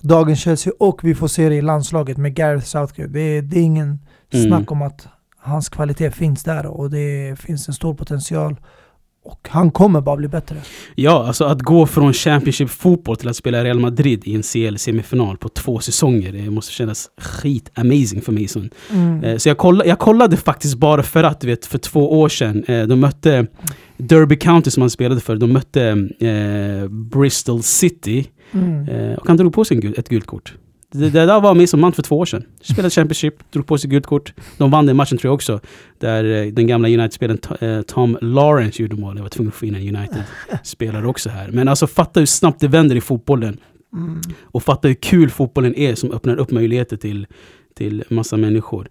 dagens 0.00 0.40
Chelsea 0.40 0.72
och 0.78 1.04
vi 1.04 1.14
får 1.14 1.28
se 1.28 1.48
det 1.48 1.54
i 1.54 1.62
landslaget 1.62 2.16
med 2.16 2.34
Gareth 2.34 2.66
Southgate. 2.66 3.10
Det 3.12 3.20
är, 3.20 3.42
det 3.42 3.58
är 3.58 3.62
ingen 3.62 3.98
Mm. 4.32 4.46
snack 4.46 4.70
om 4.70 4.82
att 4.82 5.08
hans 5.38 5.68
kvalitet 5.68 6.10
finns 6.10 6.42
där 6.44 6.66
och 6.66 6.90
det 6.90 7.38
finns 7.38 7.68
en 7.68 7.74
stor 7.74 7.94
potential. 7.94 8.56
Och 9.24 9.48
han 9.50 9.70
kommer 9.70 10.00
bara 10.00 10.16
bli 10.16 10.28
bättre. 10.28 10.56
Ja, 10.94 11.26
alltså 11.26 11.44
att 11.44 11.62
gå 11.62 11.86
från 11.86 12.12
Championship-fotboll 12.12 13.16
till 13.16 13.28
att 13.28 13.36
spela 13.36 13.64
Real 13.64 13.78
Madrid 13.80 14.22
i 14.24 14.34
en 14.34 14.42
CL-semifinal 14.42 15.36
på 15.36 15.48
två 15.48 15.78
säsonger. 15.80 16.32
Det 16.32 16.50
måste 16.50 16.72
kännas 16.72 17.08
skit-amazing 17.20 18.20
för 18.20 18.32
Mason. 18.32 18.70
Mm. 18.90 19.24
Eh, 19.24 19.36
Så 19.36 19.48
jag 19.48 19.58
kollade, 19.58 19.88
jag 19.88 19.98
kollade 19.98 20.36
faktiskt 20.36 20.74
bara 20.78 21.02
för 21.02 21.24
att, 21.24 21.40
du 21.40 21.46
vet, 21.46 21.66
för 21.66 21.78
två 21.78 22.20
år 22.20 22.28
sedan, 22.28 22.64
eh, 22.68 22.82
de 22.86 23.00
mötte 23.00 23.46
Derby 23.96 24.36
County 24.36 24.70
som 24.70 24.80
han 24.80 24.90
spelade 24.90 25.20
för, 25.20 25.36
de 25.36 25.52
mötte 25.52 26.08
eh, 26.20 26.88
Bristol 26.88 27.62
City 27.62 28.26
Mm. 28.52 28.88
eh, 28.88 29.14
och 29.18 29.28
han 29.28 29.36
drog 29.36 29.52
på 29.52 29.64
sig 29.64 29.94
ett 29.96 30.08
gult 30.08 30.26
kort. 30.26 30.54
Det, 30.92 31.10
det 31.10 31.26
där 31.26 31.40
var 31.40 31.54
Mason 31.54 31.80
Mount 31.80 31.96
för 31.96 32.02
två 32.02 32.18
år 32.18 32.26
sedan. 32.26 32.44
Spelade 32.60 32.90
Championship, 32.90 33.52
drog 33.52 33.66
på 33.66 33.78
sig 33.78 33.90
gult 33.90 34.06
kort. 34.06 34.32
De 34.58 34.70
vann 34.70 34.86
den 34.86 34.96
matchen 34.96 35.18
tror 35.18 35.28
jag 35.28 35.34
också. 35.34 35.60
Där 35.98 36.24
eh, 36.24 36.52
den 36.52 36.66
gamla 36.66 36.88
United-spelaren 36.88 37.40
eh, 37.60 37.82
Tom 37.82 38.18
Lawrence 38.20 38.82
gjorde 38.82 38.96
mål. 38.96 39.16
Jag 39.16 39.22
var 39.22 39.30
tvungen 39.30 39.48
att 39.48 39.54
få 39.54 39.66
in 39.66 39.74
en 39.74 39.96
United-spelare 39.96 41.06
också 41.06 41.30
här. 41.30 41.48
Men 41.50 41.68
alltså 41.68 41.86
fatta 41.86 42.20
hur 42.20 42.26
snabbt 42.26 42.60
det 42.60 42.68
vänder 42.68 42.96
i 42.96 43.00
fotbollen. 43.00 43.58
Mm. 43.96 44.20
Och 44.42 44.62
fatta 44.62 44.88
hur 44.88 44.94
kul 44.94 45.30
fotbollen 45.30 45.74
är 45.74 45.94
som 45.94 46.12
öppnar 46.12 46.36
upp 46.36 46.50
möjligheter 46.50 46.96
till, 46.96 47.26
till 47.74 48.04
massa 48.08 48.36
människor. 48.36 48.88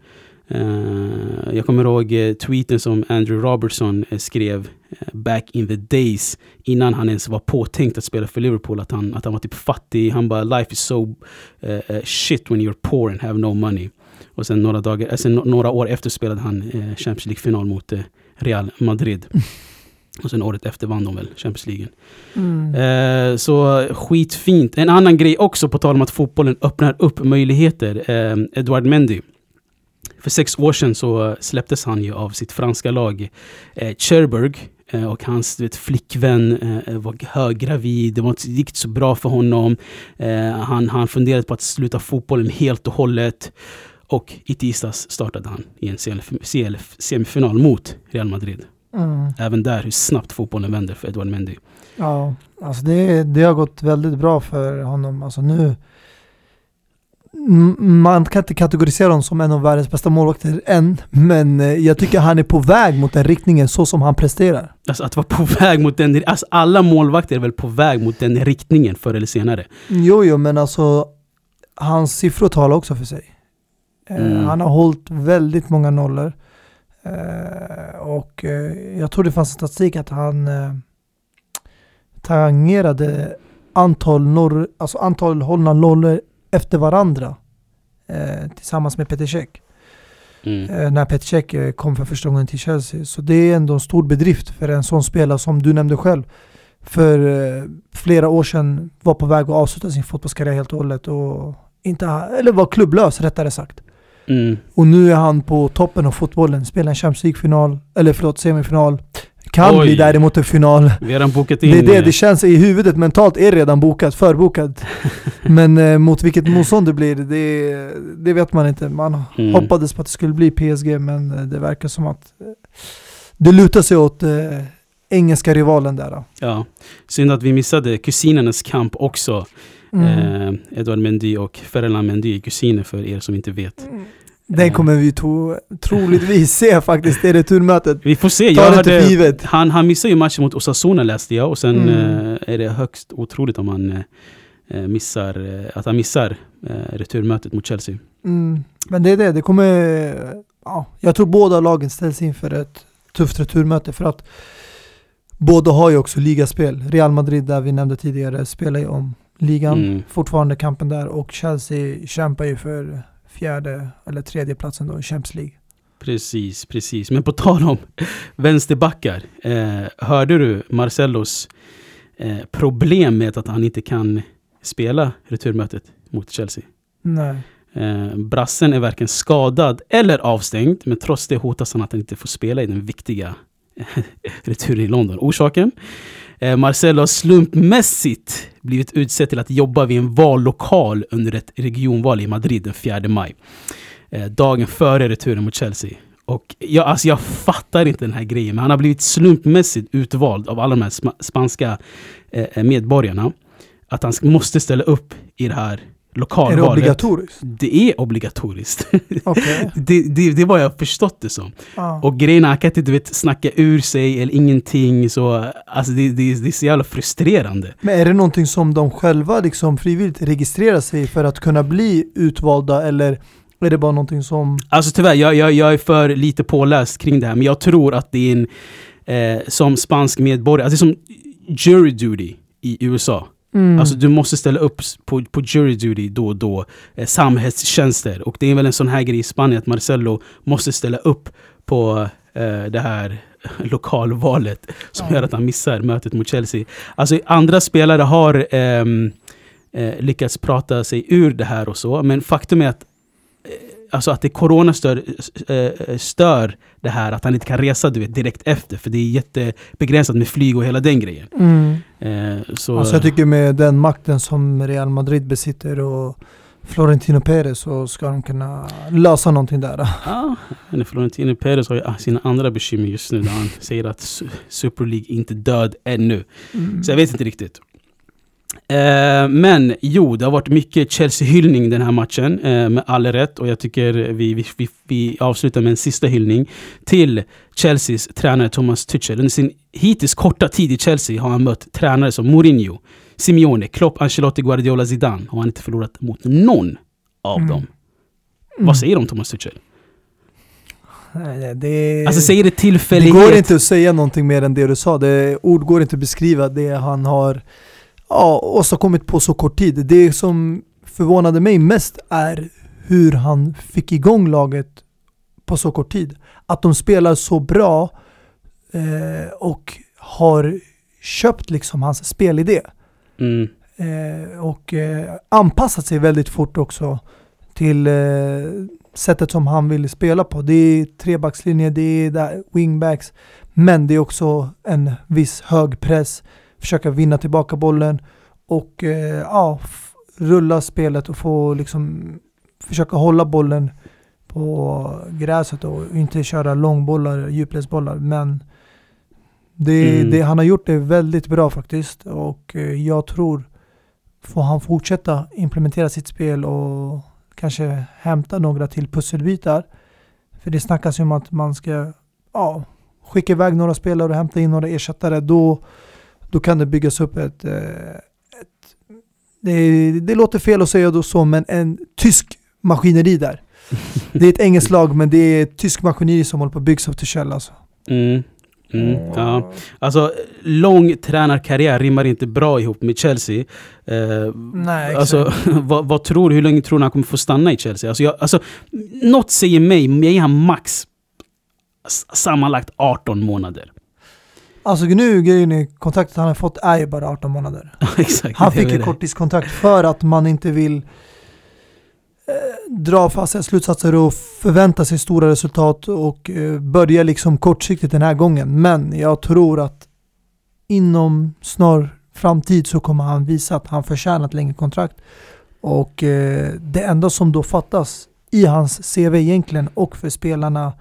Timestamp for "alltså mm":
377.31-378.23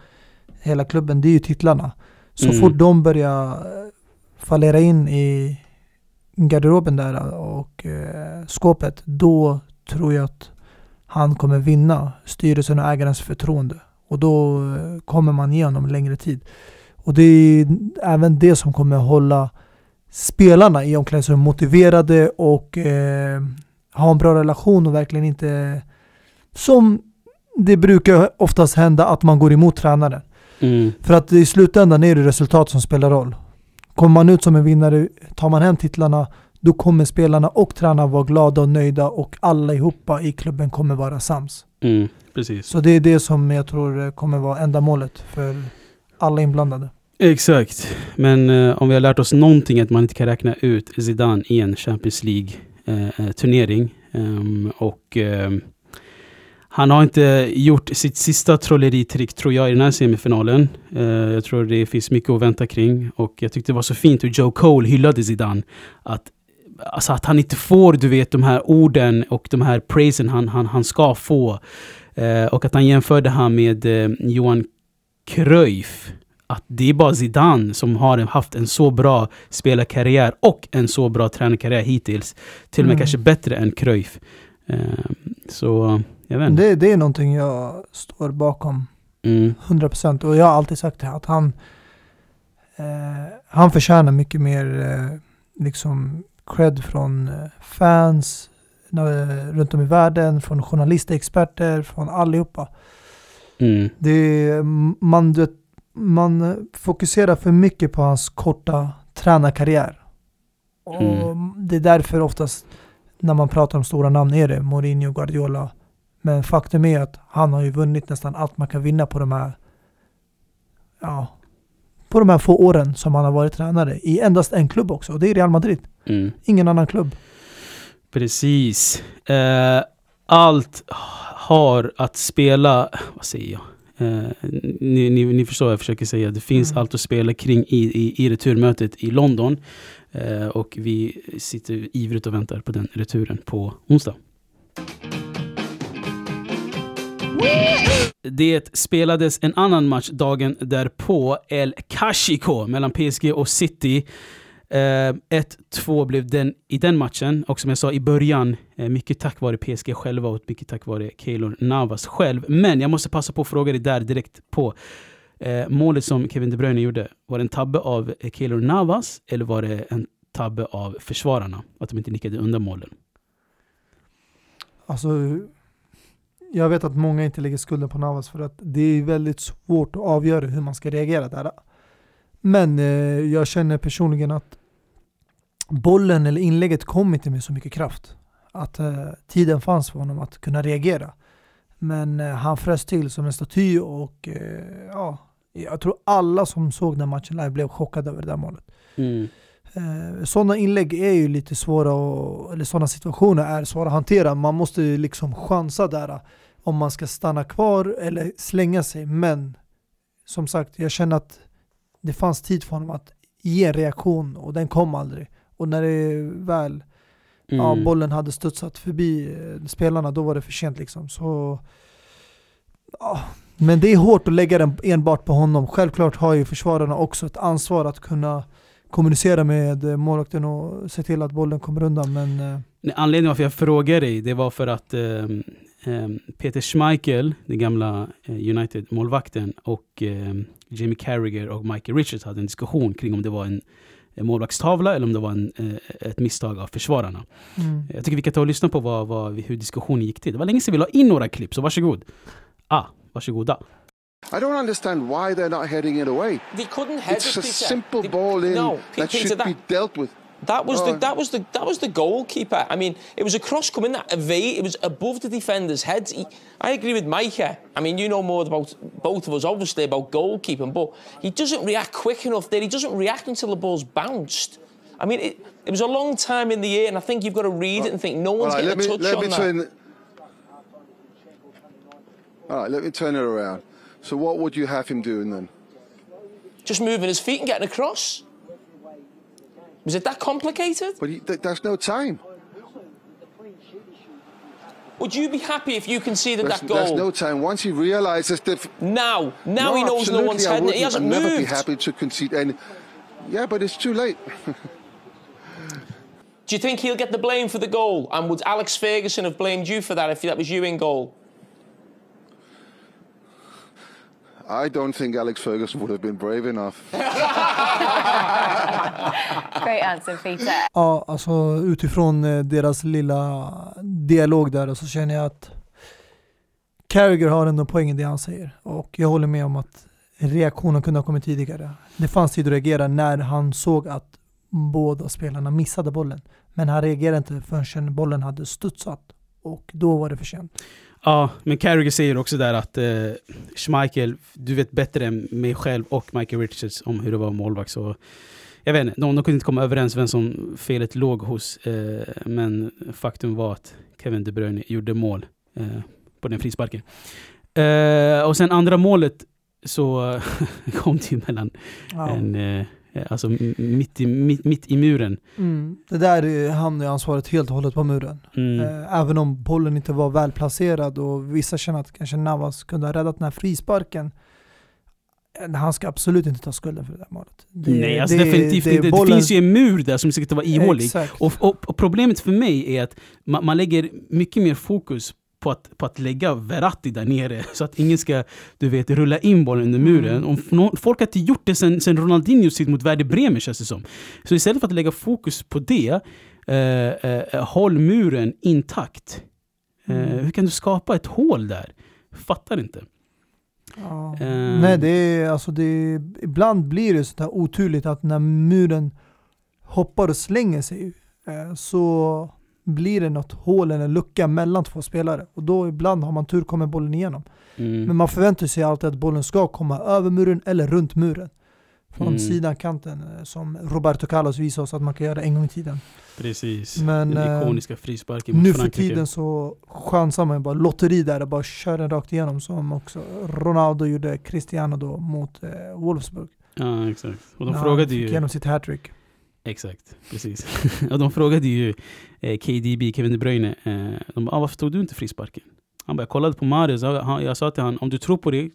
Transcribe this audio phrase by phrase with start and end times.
[0.60, 1.90] hela klubben, det är ju titlarna.
[2.38, 2.60] Så Mm.
[2.60, 3.88] fort de börjar eh,
[4.38, 5.56] fallera in i
[6.36, 10.50] garderoben där och eh, skåpet, då tror jag att
[11.06, 13.74] han kommer vinna styrelsen och ägarens förtroende.
[14.08, 16.40] Och då eh, kommer man ge honom längre tid.
[16.96, 17.66] Och det är
[18.02, 19.50] även det som kommer hålla
[20.10, 23.42] spelarna i omklädningsrummet motiverade och eh,
[23.94, 25.82] ha en bra relation och verkligen inte
[26.54, 27.02] som
[27.56, 30.20] det brukar oftast hända att man går emot tränaren.
[30.60, 30.92] Mm.
[31.02, 33.34] För att i slutändan är det resultat som spelar roll.
[33.94, 36.26] Kommer man ut som en vinnare, tar man hem titlarna,
[36.60, 40.94] då kommer spelarna och tränarna vara glada och nöjda och alla ihop i klubben kommer
[40.94, 41.64] vara sams.
[41.82, 42.08] Mm.
[42.34, 42.66] Precis.
[42.66, 45.56] Så det är det som jag tror kommer vara ändamålet för
[46.18, 46.88] alla inblandade.
[47.18, 47.96] Exakt.
[48.16, 51.42] Men eh, om vi har lärt oss någonting att man inte kan räkna ut Zidane
[51.46, 53.94] i en Champions League-turnering.
[54.12, 55.60] Ehm, och ehm,
[56.78, 60.68] han har inte gjort sitt sista trolleritrick tror jag i den här semifinalen.
[60.96, 63.10] Eh, jag tror det finns mycket att vänta kring.
[63.16, 65.62] Och jag tyckte det var så fint hur Joe Cole hyllade Zidane.
[66.02, 66.22] Att,
[66.86, 70.48] alltså att han inte får du vet de här orden och de här praisen han,
[70.48, 71.58] han, han ska få.
[72.14, 74.64] Eh, och att han jämförde han med eh, Johan
[75.26, 76.12] Cruyff.
[76.46, 81.08] Att det är bara Zidane som har haft en så bra spelarkarriär och en så
[81.08, 82.36] bra tränarkarriär hittills.
[82.70, 82.98] Till och med Mm.
[82.98, 84.18] kanske bättre än Cruyff.
[84.66, 84.76] Eh,
[85.48, 86.02] så.
[86.56, 88.86] Det, det är någonting jag står bakom
[89.22, 89.54] Mm.
[89.66, 91.52] 100% och jag har alltid sagt det att han
[92.76, 95.18] eh, han förtjänar mycket mer eh,
[95.64, 98.50] liksom cred från eh, fans
[98.92, 102.68] eh, runt om i världen, från journalister, experter, från allihopa.
[103.58, 103.88] Mm.
[103.98, 104.62] Det är,
[105.04, 105.46] man, du
[105.92, 110.00] man fokuserar för mycket på hans korta tränarkarriär.
[110.84, 111.54] Och Mm.
[111.68, 112.66] Det är därför oftast
[113.20, 115.70] när man pratar om stora namn är det Mourinho, Guardiola.
[116.20, 119.32] Men faktum är att han har ju vunnit nästan allt man kan vinna på de
[119.32, 119.52] här
[121.00, 121.38] ja,
[122.08, 125.12] på de här få åren som han har varit tränare i endast en klubb också
[125.12, 125.78] och det är Real Madrid.
[126.06, 126.32] Mm.
[126.44, 127.16] Ingen annan klubb.
[128.12, 129.02] Precis.
[129.24, 129.82] Eh,
[130.26, 130.84] allt
[131.34, 133.60] har att spela, vad säger jag?
[134.08, 134.30] Eh,
[134.80, 136.30] ni, ni, ni förstår vad jag försöker säga.
[136.30, 136.80] Det finns Mm.
[136.80, 139.56] allt att spela kring i, i, i returmötet i London.
[140.12, 144.14] Eh, och vi sitter ivrigt och väntar på den returen på onsdag.
[148.22, 154.06] Det spelades en annan match dagen därpå, El Cachico mellan PSG och City.
[154.70, 159.18] Eh, 1-2 blev den i den matchen och som jag sa i början, eh, mycket
[159.18, 162.44] tack vare PSG själva och mycket tack vare Keylor Navas själv.
[162.48, 164.74] Men jag måste passa på att fråga dig där direkt på.
[165.40, 169.44] Eh, målet som Kevin De Bruyne gjorde, var det en tabbe av Keylor Navas eller
[169.44, 171.62] var det en tabbe av försvararna?
[171.80, 172.90] Att de inte nickade undan målen?
[174.86, 175.08] Alltså,
[176.52, 179.96] jag vet att många inte lägger skulden på Navas för att det är väldigt svårt
[179.96, 181.50] att avgöra hur man ska reagera där.
[182.40, 182.84] Men eh,
[183.20, 184.58] jag känner personligen att
[185.68, 188.16] bollen eller inlägget kom inte med så mycket kraft.
[188.52, 191.12] Att eh, tiden fanns för honom att kunna reagera.
[191.78, 195.18] Men eh, han frös till som en staty och eh, ja,
[195.52, 198.64] jag tror alla som såg den matchen live blev chockade över det där målet.
[198.96, 199.28] Mm.
[199.78, 204.34] Eh, sådana inlägg är ju lite svåra, och, eller sådana situationer är svåra att hantera.
[204.34, 206.20] Man måste ju liksom chansa där eh,
[206.64, 209.06] om man ska stanna kvar eller slänga sig.
[209.06, 209.56] Men
[210.26, 211.38] som sagt, jag känner att
[212.00, 213.12] det fanns tid för honom att
[213.42, 215.30] ge en reaktion och den kom aldrig.
[215.56, 216.84] Och när det väl,
[217.46, 217.84] ja, Mm.
[217.84, 221.08] bollen hade studsat förbi eh, spelarna, då var det för sent liksom.
[221.08, 221.58] Så,
[223.00, 223.20] ja.
[223.56, 225.66] Men det är hårt att lägga den enbart på honom.
[225.66, 228.44] Självklart har ju försvararna också ett ansvar att kunna
[228.90, 232.12] kommunicera med eh, målvakten och se till att bollen kommer undan.
[232.12, 232.60] Men eh,
[232.94, 235.42] Anledningen varför jag frågar dig, det var för att ehm,
[236.38, 242.46] Peter Schmeichel, den gamla eh, United-målvakten, och ehm, Jamie Carragher och Michael Richards hade en
[242.46, 243.60] diskussion kring om det var en,
[244.20, 245.52] målvaktstavla eller om det var en,
[246.00, 247.24] ett misstag av försvararna.
[247.56, 247.82] mm.
[247.94, 250.32] Jag tycker vi kan ta och lyssna på vad, vad, hur diskussionen gick till.
[250.32, 252.04] Det var länge sedan vi la in några klipp, så varsågod.
[252.68, 253.58] Ah, varsågoda.
[254.32, 256.40] I don't understand why they're not heading it away.
[256.54, 257.52] They couldn't head It's it, a Peter.
[257.52, 260.10] simple They- ball in no, that Peter, should that, be dealt with.
[260.42, 260.92] that was Oh.
[260.92, 262.66] the that was the that was the goalkeeper.
[262.68, 264.58] I mean, it was a cross coming that evade.
[264.58, 266.10] It was above the defender's head.
[266.10, 266.26] He,
[266.60, 267.56] I agree with Micah.
[267.74, 271.64] I mean, you know more about both of us, obviously, about goalkeeping, but he doesn't
[271.64, 272.60] react quick enough there.
[272.60, 274.58] He doesn't react until the ball's bounced.
[275.00, 277.34] I mean, it, it was a long time in the air, and I think you've
[277.34, 279.22] got to read it and think no one's right, getting me a touch let on
[279.22, 279.36] me that.
[279.36, 279.70] turn.
[282.50, 283.62] All right, let me turn it around.
[284.02, 285.48] So what would you have him doing then?
[286.64, 288.22] Just moving his feet and getting across.
[289.84, 290.96] Was it that complicated?
[291.00, 292.20] But he, th- there's no time.
[294.98, 296.76] Would you be happy if you conceded There's, that goal?
[296.76, 297.40] there's no time.
[297.40, 298.66] Once he realizes that.
[298.82, 300.74] Now, now no, he knows no one's heading it.
[300.74, 302.54] He hasn't I'd never be happy to concede any.
[303.28, 304.18] Yeah, but it's too late.
[306.46, 308.08] Do you think he'll get the blame for the goal?
[308.10, 311.14] And would Alex Ferguson have blamed you for that if that was you in goal?
[314.50, 316.74] I don't think Alex Ferguson would have been brave enough.
[319.64, 320.52] Great answer, Peter.
[320.74, 325.50] ja, alltså utifrån eh, deras lilla dialog där så känner jag att
[326.86, 328.58] Carragher har ändå poäng i det han säger.
[328.62, 329.86] Och jag håller med om att
[330.18, 331.70] reaktionen kunde ha kommit tidigare.
[331.96, 334.18] Det fanns tid att reagera när han såg att
[334.50, 336.20] båda spelarna missade bollen.
[336.54, 339.00] Men han reagerade inte förrän bollen hade studsat.
[339.42, 340.62] Och då var det för sent.
[341.04, 342.84] Ja, men Carragher säger också där att eh,
[343.56, 347.70] Schmeichel, du vet bättre än mig själv och Michael Richards om hur det var målvakt.
[347.70, 347.94] Så
[348.64, 351.56] jag vet inte, de, de kunde inte komma överens vem som felet låg hos.
[351.56, 355.66] Eh, men faktum var att Kevin De Bruyne gjorde mål eh,
[356.20, 356.82] på den frisparken.
[357.54, 359.24] Eh, och sen andra målet
[359.64, 360.20] så
[360.74, 361.50] kom det mellan
[361.92, 362.08] Ja.
[362.10, 362.66] en, eh,
[363.10, 365.16] alltså m- mitt i, mitt, mitt i muren.
[365.38, 365.76] Mm.
[365.90, 368.20] Det där eh, hamnar ju ansvaret helt och hållet på muren.
[368.36, 368.60] Mm.
[368.60, 372.92] Eh, Även om bollen inte var välplacerad och vissa känner att kanske Navas kunde ha
[372.92, 374.10] räddat den här frisparken.
[375.40, 377.46] Eh, Han ska absolut inte ta skulden för det där målet.
[377.52, 378.90] Det, Nej, alltså det- definitivt det inte.
[378.90, 380.90] Det finns ju en mur där som säkert var ihålig.
[381.20, 385.50] Och, och, och problemet för mig är att man, man lägger mycket mer fokus på
[385.50, 388.24] att, på att lägga Verratti där nere så att ingen ska
[388.58, 390.24] du vet, rulla in bollen under muren.
[390.24, 390.60] Mm.
[390.60, 393.64] Och folk har inte gjort det sen, sen Ronaldinho sitt mot Werder Bremen känns det
[393.64, 393.84] som.
[394.24, 396.00] Så istället för att lägga fokus på det,
[396.46, 399.22] eh, eh, håll muren intakt.
[399.86, 400.08] Eh, Mm.
[400.24, 401.72] hur kan du skapa ett hål där?
[402.12, 402.84] Fattar inte.
[403.76, 404.16] Ja.
[404.20, 404.60] Eh.
[404.60, 408.90] Nej, det är, alltså det är, ibland blir det sådär oturligt att när muren
[409.62, 410.92] hoppar och slänger sig
[411.26, 412.30] eh, så
[412.68, 415.26] blir det något hål eller lucka mellan två spelare.
[415.34, 417.22] Och då ibland har man tur kommer bollen igenom.
[417.56, 417.84] Mm.
[417.84, 421.28] Men man förväntar sig alltid att bollen ska komma över muren eller runt muren.
[421.90, 422.18] Från Mm.
[422.18, 425.48] sidan, kanten, eh, som Roberto Carlos visade oss att man kan göra en gång i
[425.48, 425.80] tiden.
[426.18, 426.78] Precis.
[426.82, 428.88] Men, Den eh, ikoniska frisparken mot Nu för Frankrike.
[428.88, 433.00] tiden så chansar man bara lotteri där och bara kör den rakt igenom som också
[433.26, 435.50] Ronaldo gjorde Cristiano då mot eh,
[435.80, 436.28] Wolfsburg.
[436.54, 437.18] Ja, exakt.
[437.36, 438.08] Och de När frågade ju...
[438.08, 438.90] igenom sitt hattrick.
[439.48, 440.46] Exakt, precis.
[440.90, 441.74] och de frågade ju
[442.20, 445.42] eh, KDB, Kevin De Bruyne, eh, de bara, ah, varför tog du inte frisparken?
[445.84, 448.50] Han bara, jag kollade på Mahrez, jag, sa till honom, om du tror på det,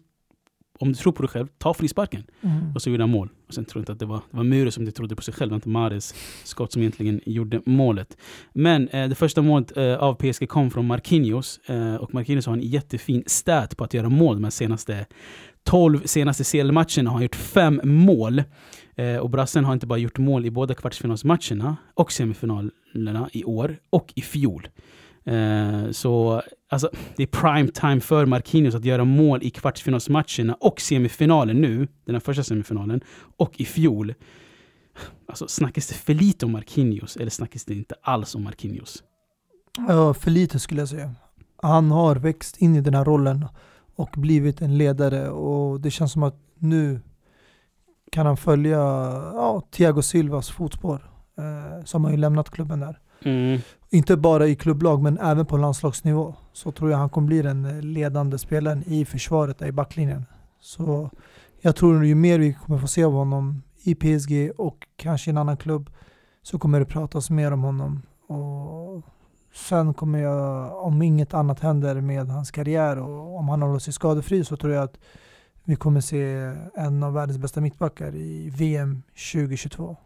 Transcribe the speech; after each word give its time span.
om 0.78 0.88
du 0.88 0.94
tror 0.94 1.12
på 1.12 1.22
dig 1.22 1.28
själv, 1.28 1.46
ta 1.58 1.74
frisparken. 1.74 2.24
Mm. 2.40 2.74
Och 2.74 2.82
så 2.82 2.90
gjorde 2.90 3.02
han 3.02 3.10
mål. 3.10 3.28
Och 3.48 3.54
sen 3.54 3.64
tror 3.64 3.80
jag 3.80 3.82
inte 3.82 3.92
att 3.92 3.98
det 3.98 4.06
var, 4.06 4.20
det 4.30 4.36
var 4.36 4.44
Mure 4.44 4.70
som 4.70 4.82
inte 4.82 4.96
trodde 4.96 5.16
på 5.16 5.22
sig 5.22 5.34
själv, 5.34 5.52
inte 5.52 5.68
Mahrez 5.68 6.14
skott 6.44 6.72
som 6.72 6.82
egentligen 6.82 7.20
gjorde 7.26 7.60
målet. 7.66 8.16
Men 8.52 8.88
eh, 8.88 9.08
det 9.08 9.14
första 9.14 9.42
målet 9.42 9.76
eh, 9.76 9.94
av 9.94 10.14
PSG 10.14 10.48
kom 10.48 10.70
från 10.70 10.86
Marquinhos. 10.86 11.60
Eh, 11.66 11.94
och 11.94 12.14
Marquinhos 12.14 12.46
har 12.46 12.52
en 12.52 12.60
jättefin 12.60 13.24
stat 13.26 13.76
på 13.76 13.84
att 13.84 13.94
göra 13.94 14.08
mål 14.08 14.42
de 14.42 14.50
senaste 14.50 15.06
12 15.64 16.02
senaste 16.04 16.44
CL-matcherna 16.44 17.10
har 17.10 17.12
han 17.12 17.22
gjort 17.22 17.36
fem 17.36 17.80
mål. 17.84 18.42
Eh, 18.96 19.16
och 19.16 19.30
brassen 19.30 19.64
har 19.64 19.72
inte 19.72 19.86
bara 19.86 19.98
gjort 19.98 20.18
mål 20.18 20.46
i 20.46 20.50
båda 20.50 20.74
kvartsfinalsmatcherna 20.74 21.76
och 21.94 22.12
semifinalerna 22.12 23.28
i 23.32 23.44
år 23.44 23.76
och 23.90 24.12
i 24.16 24.22
fjol. 24.22 24.68
Eh, 25.24 25.90
så 25.90 26.42
alltså, 26.68 26.90
det 27.16 27.22
är 27.22 27.26
prime 27.26 27.68
time 27.68 28.00
för 28.00 28.26
Marquinhos 28.26 28.74
att 28.74 28.84
göra 28.84 29.04
mål 29.04 29.42
i 29.42 29.50
kvartsfinalsmatcherna 29.50 30.54
och 30.60 30.80
semifinalen 30.80 31.60
nu, 31.60 31.88
den 32.04 32.14
här 32.14 32.20
första 32.20 32.42
semifinalen, 32.42 33.00
och 33.36 33.60
i 33.60 33.64
fjol. 33.64 34.14
Alltså 35.28 35.48
snackas 35.48 35.88
det 35.88 35.94
för 35.94 36.14
lite 36.14 36.46
om 36.46 36.52
Marquinhos 36.52 37.16
eller 37.16 37.30
snackas 37.30 37.64
det 37.64 37.74
inte 37.74 37.94
alls 38.02 38.34
om 38.34 38.42
Marquinhos? 38.42 39.02
Ja, 39.88 40.14
för 40.14 40.30
lite 40.30 40.58
skulle 40.58 40.80
jag 40.80 40.88
säga. 40.88 41.14
Han 41.62 41.90
har 41.90 42.16
växt 42.16 42.56
in 42.56 42.76
i 42.76 42.80
den 42.80 42.94
här 42.94 43.04
rollen 43.04 43.46
och 43.96 44.10
blivit 44.16 44.60
en 44.60 44.78
ledare 44.78 45.28
och 45.30 45.80
det 45.80 45.90
känns 45.90 46.12
som 46.12 46.22
att 46.22 46.36
nu 46.58 47.00
kan 48.14 48.26
han 48.26 48.36
följa 48.36 48.78
ja, 49.34 49.62
Thiago 49.70 50.02
Silvas 50.02 50.50
fotspår. 50.50 51.10
Eh, 51.38 51.84
som 51.84 52.04
har 52.04 52.10
ju 52.10 52.16
lämnat 52.16 52.50
klubben 52.50 52.80
där. 52.80 52.98
Mm. 53.24 53.60
Inte 53.90 54.16
bara 54.16 54.46
i 54.46 54.56
klubblag 54.56 55.02
men 55.02 55.18
även 55.18 55.46
på 55.46 55.56
landslagsnivå. 55.56 56.34
Så 56.52 56.72
tror 56.72 56.90
jag 56.90 56.98
han 56.98 57.08
kommer 57.10 57.26
bli 57.26 57.42
den 57.42 57.92
ledande 57.92 58.38
spelaren 58.38 58.82
i 58.86 59.04
försvaret 59.04 59.58
där 59.58 59.66
i 59.66 59.72
backlinjen. 59.72 60.26
Så 60.60 61.10
jag 61.60 61.76
tror 61.76 62.04
ju 62.04 62.14
mer 62.14 62.38
vi 62.38 62.54
kommer 62.54 62.78
få 62.78 62.86
se 62.86 63.04
av 63.04 63.12
honom 63.12 63.62
i 63.82 63.94
PSG 63.94 64.50
och 64.58 64.86
kanske 64.96 65.30
i 65.30 65.32
en 65.32 65.38
annan 65.38 65.56
klubb 65.56 65.90
så 66.42 66.58
kommer 66.58 66.80
det 66.80 66.86
pratas 66.86 67.30
mer 67.30 67.52
om 67.52 67.62
honom. 67.62 68.02
Och 68.26 69.02
sen 69.54 69.94
kommer 69.94 70.18
jag, 70.18 70.72
om 70.84 71.02
inget 71.02 71.34
annat 71.34 71.60
händer 71.60 72.00
med 72.00 72.28
hans 72.28 72.50
karriär 72.50 72.98
och 72.98 73.38
om 73.38 73.48
han 73.48 73.62
håller 73.62 73.78
sig 73.78 73.92
skadefri 73.92 74.44
så 74.44 74.56
tror 74.56 74.72
jag 74.72 74.84
att 74.84 74.98
vi 75.64 75.76
kommer 75.76 76.00
se 76.00 76.22
en 76.74 77.02
av 77.02 77.12
världens 77.12 77.38
bästa 77.38 77.60
mittbackar 77.60 78.16
i 78.16 78.50
VM 78.58 79.02
2022. 79.32 79.96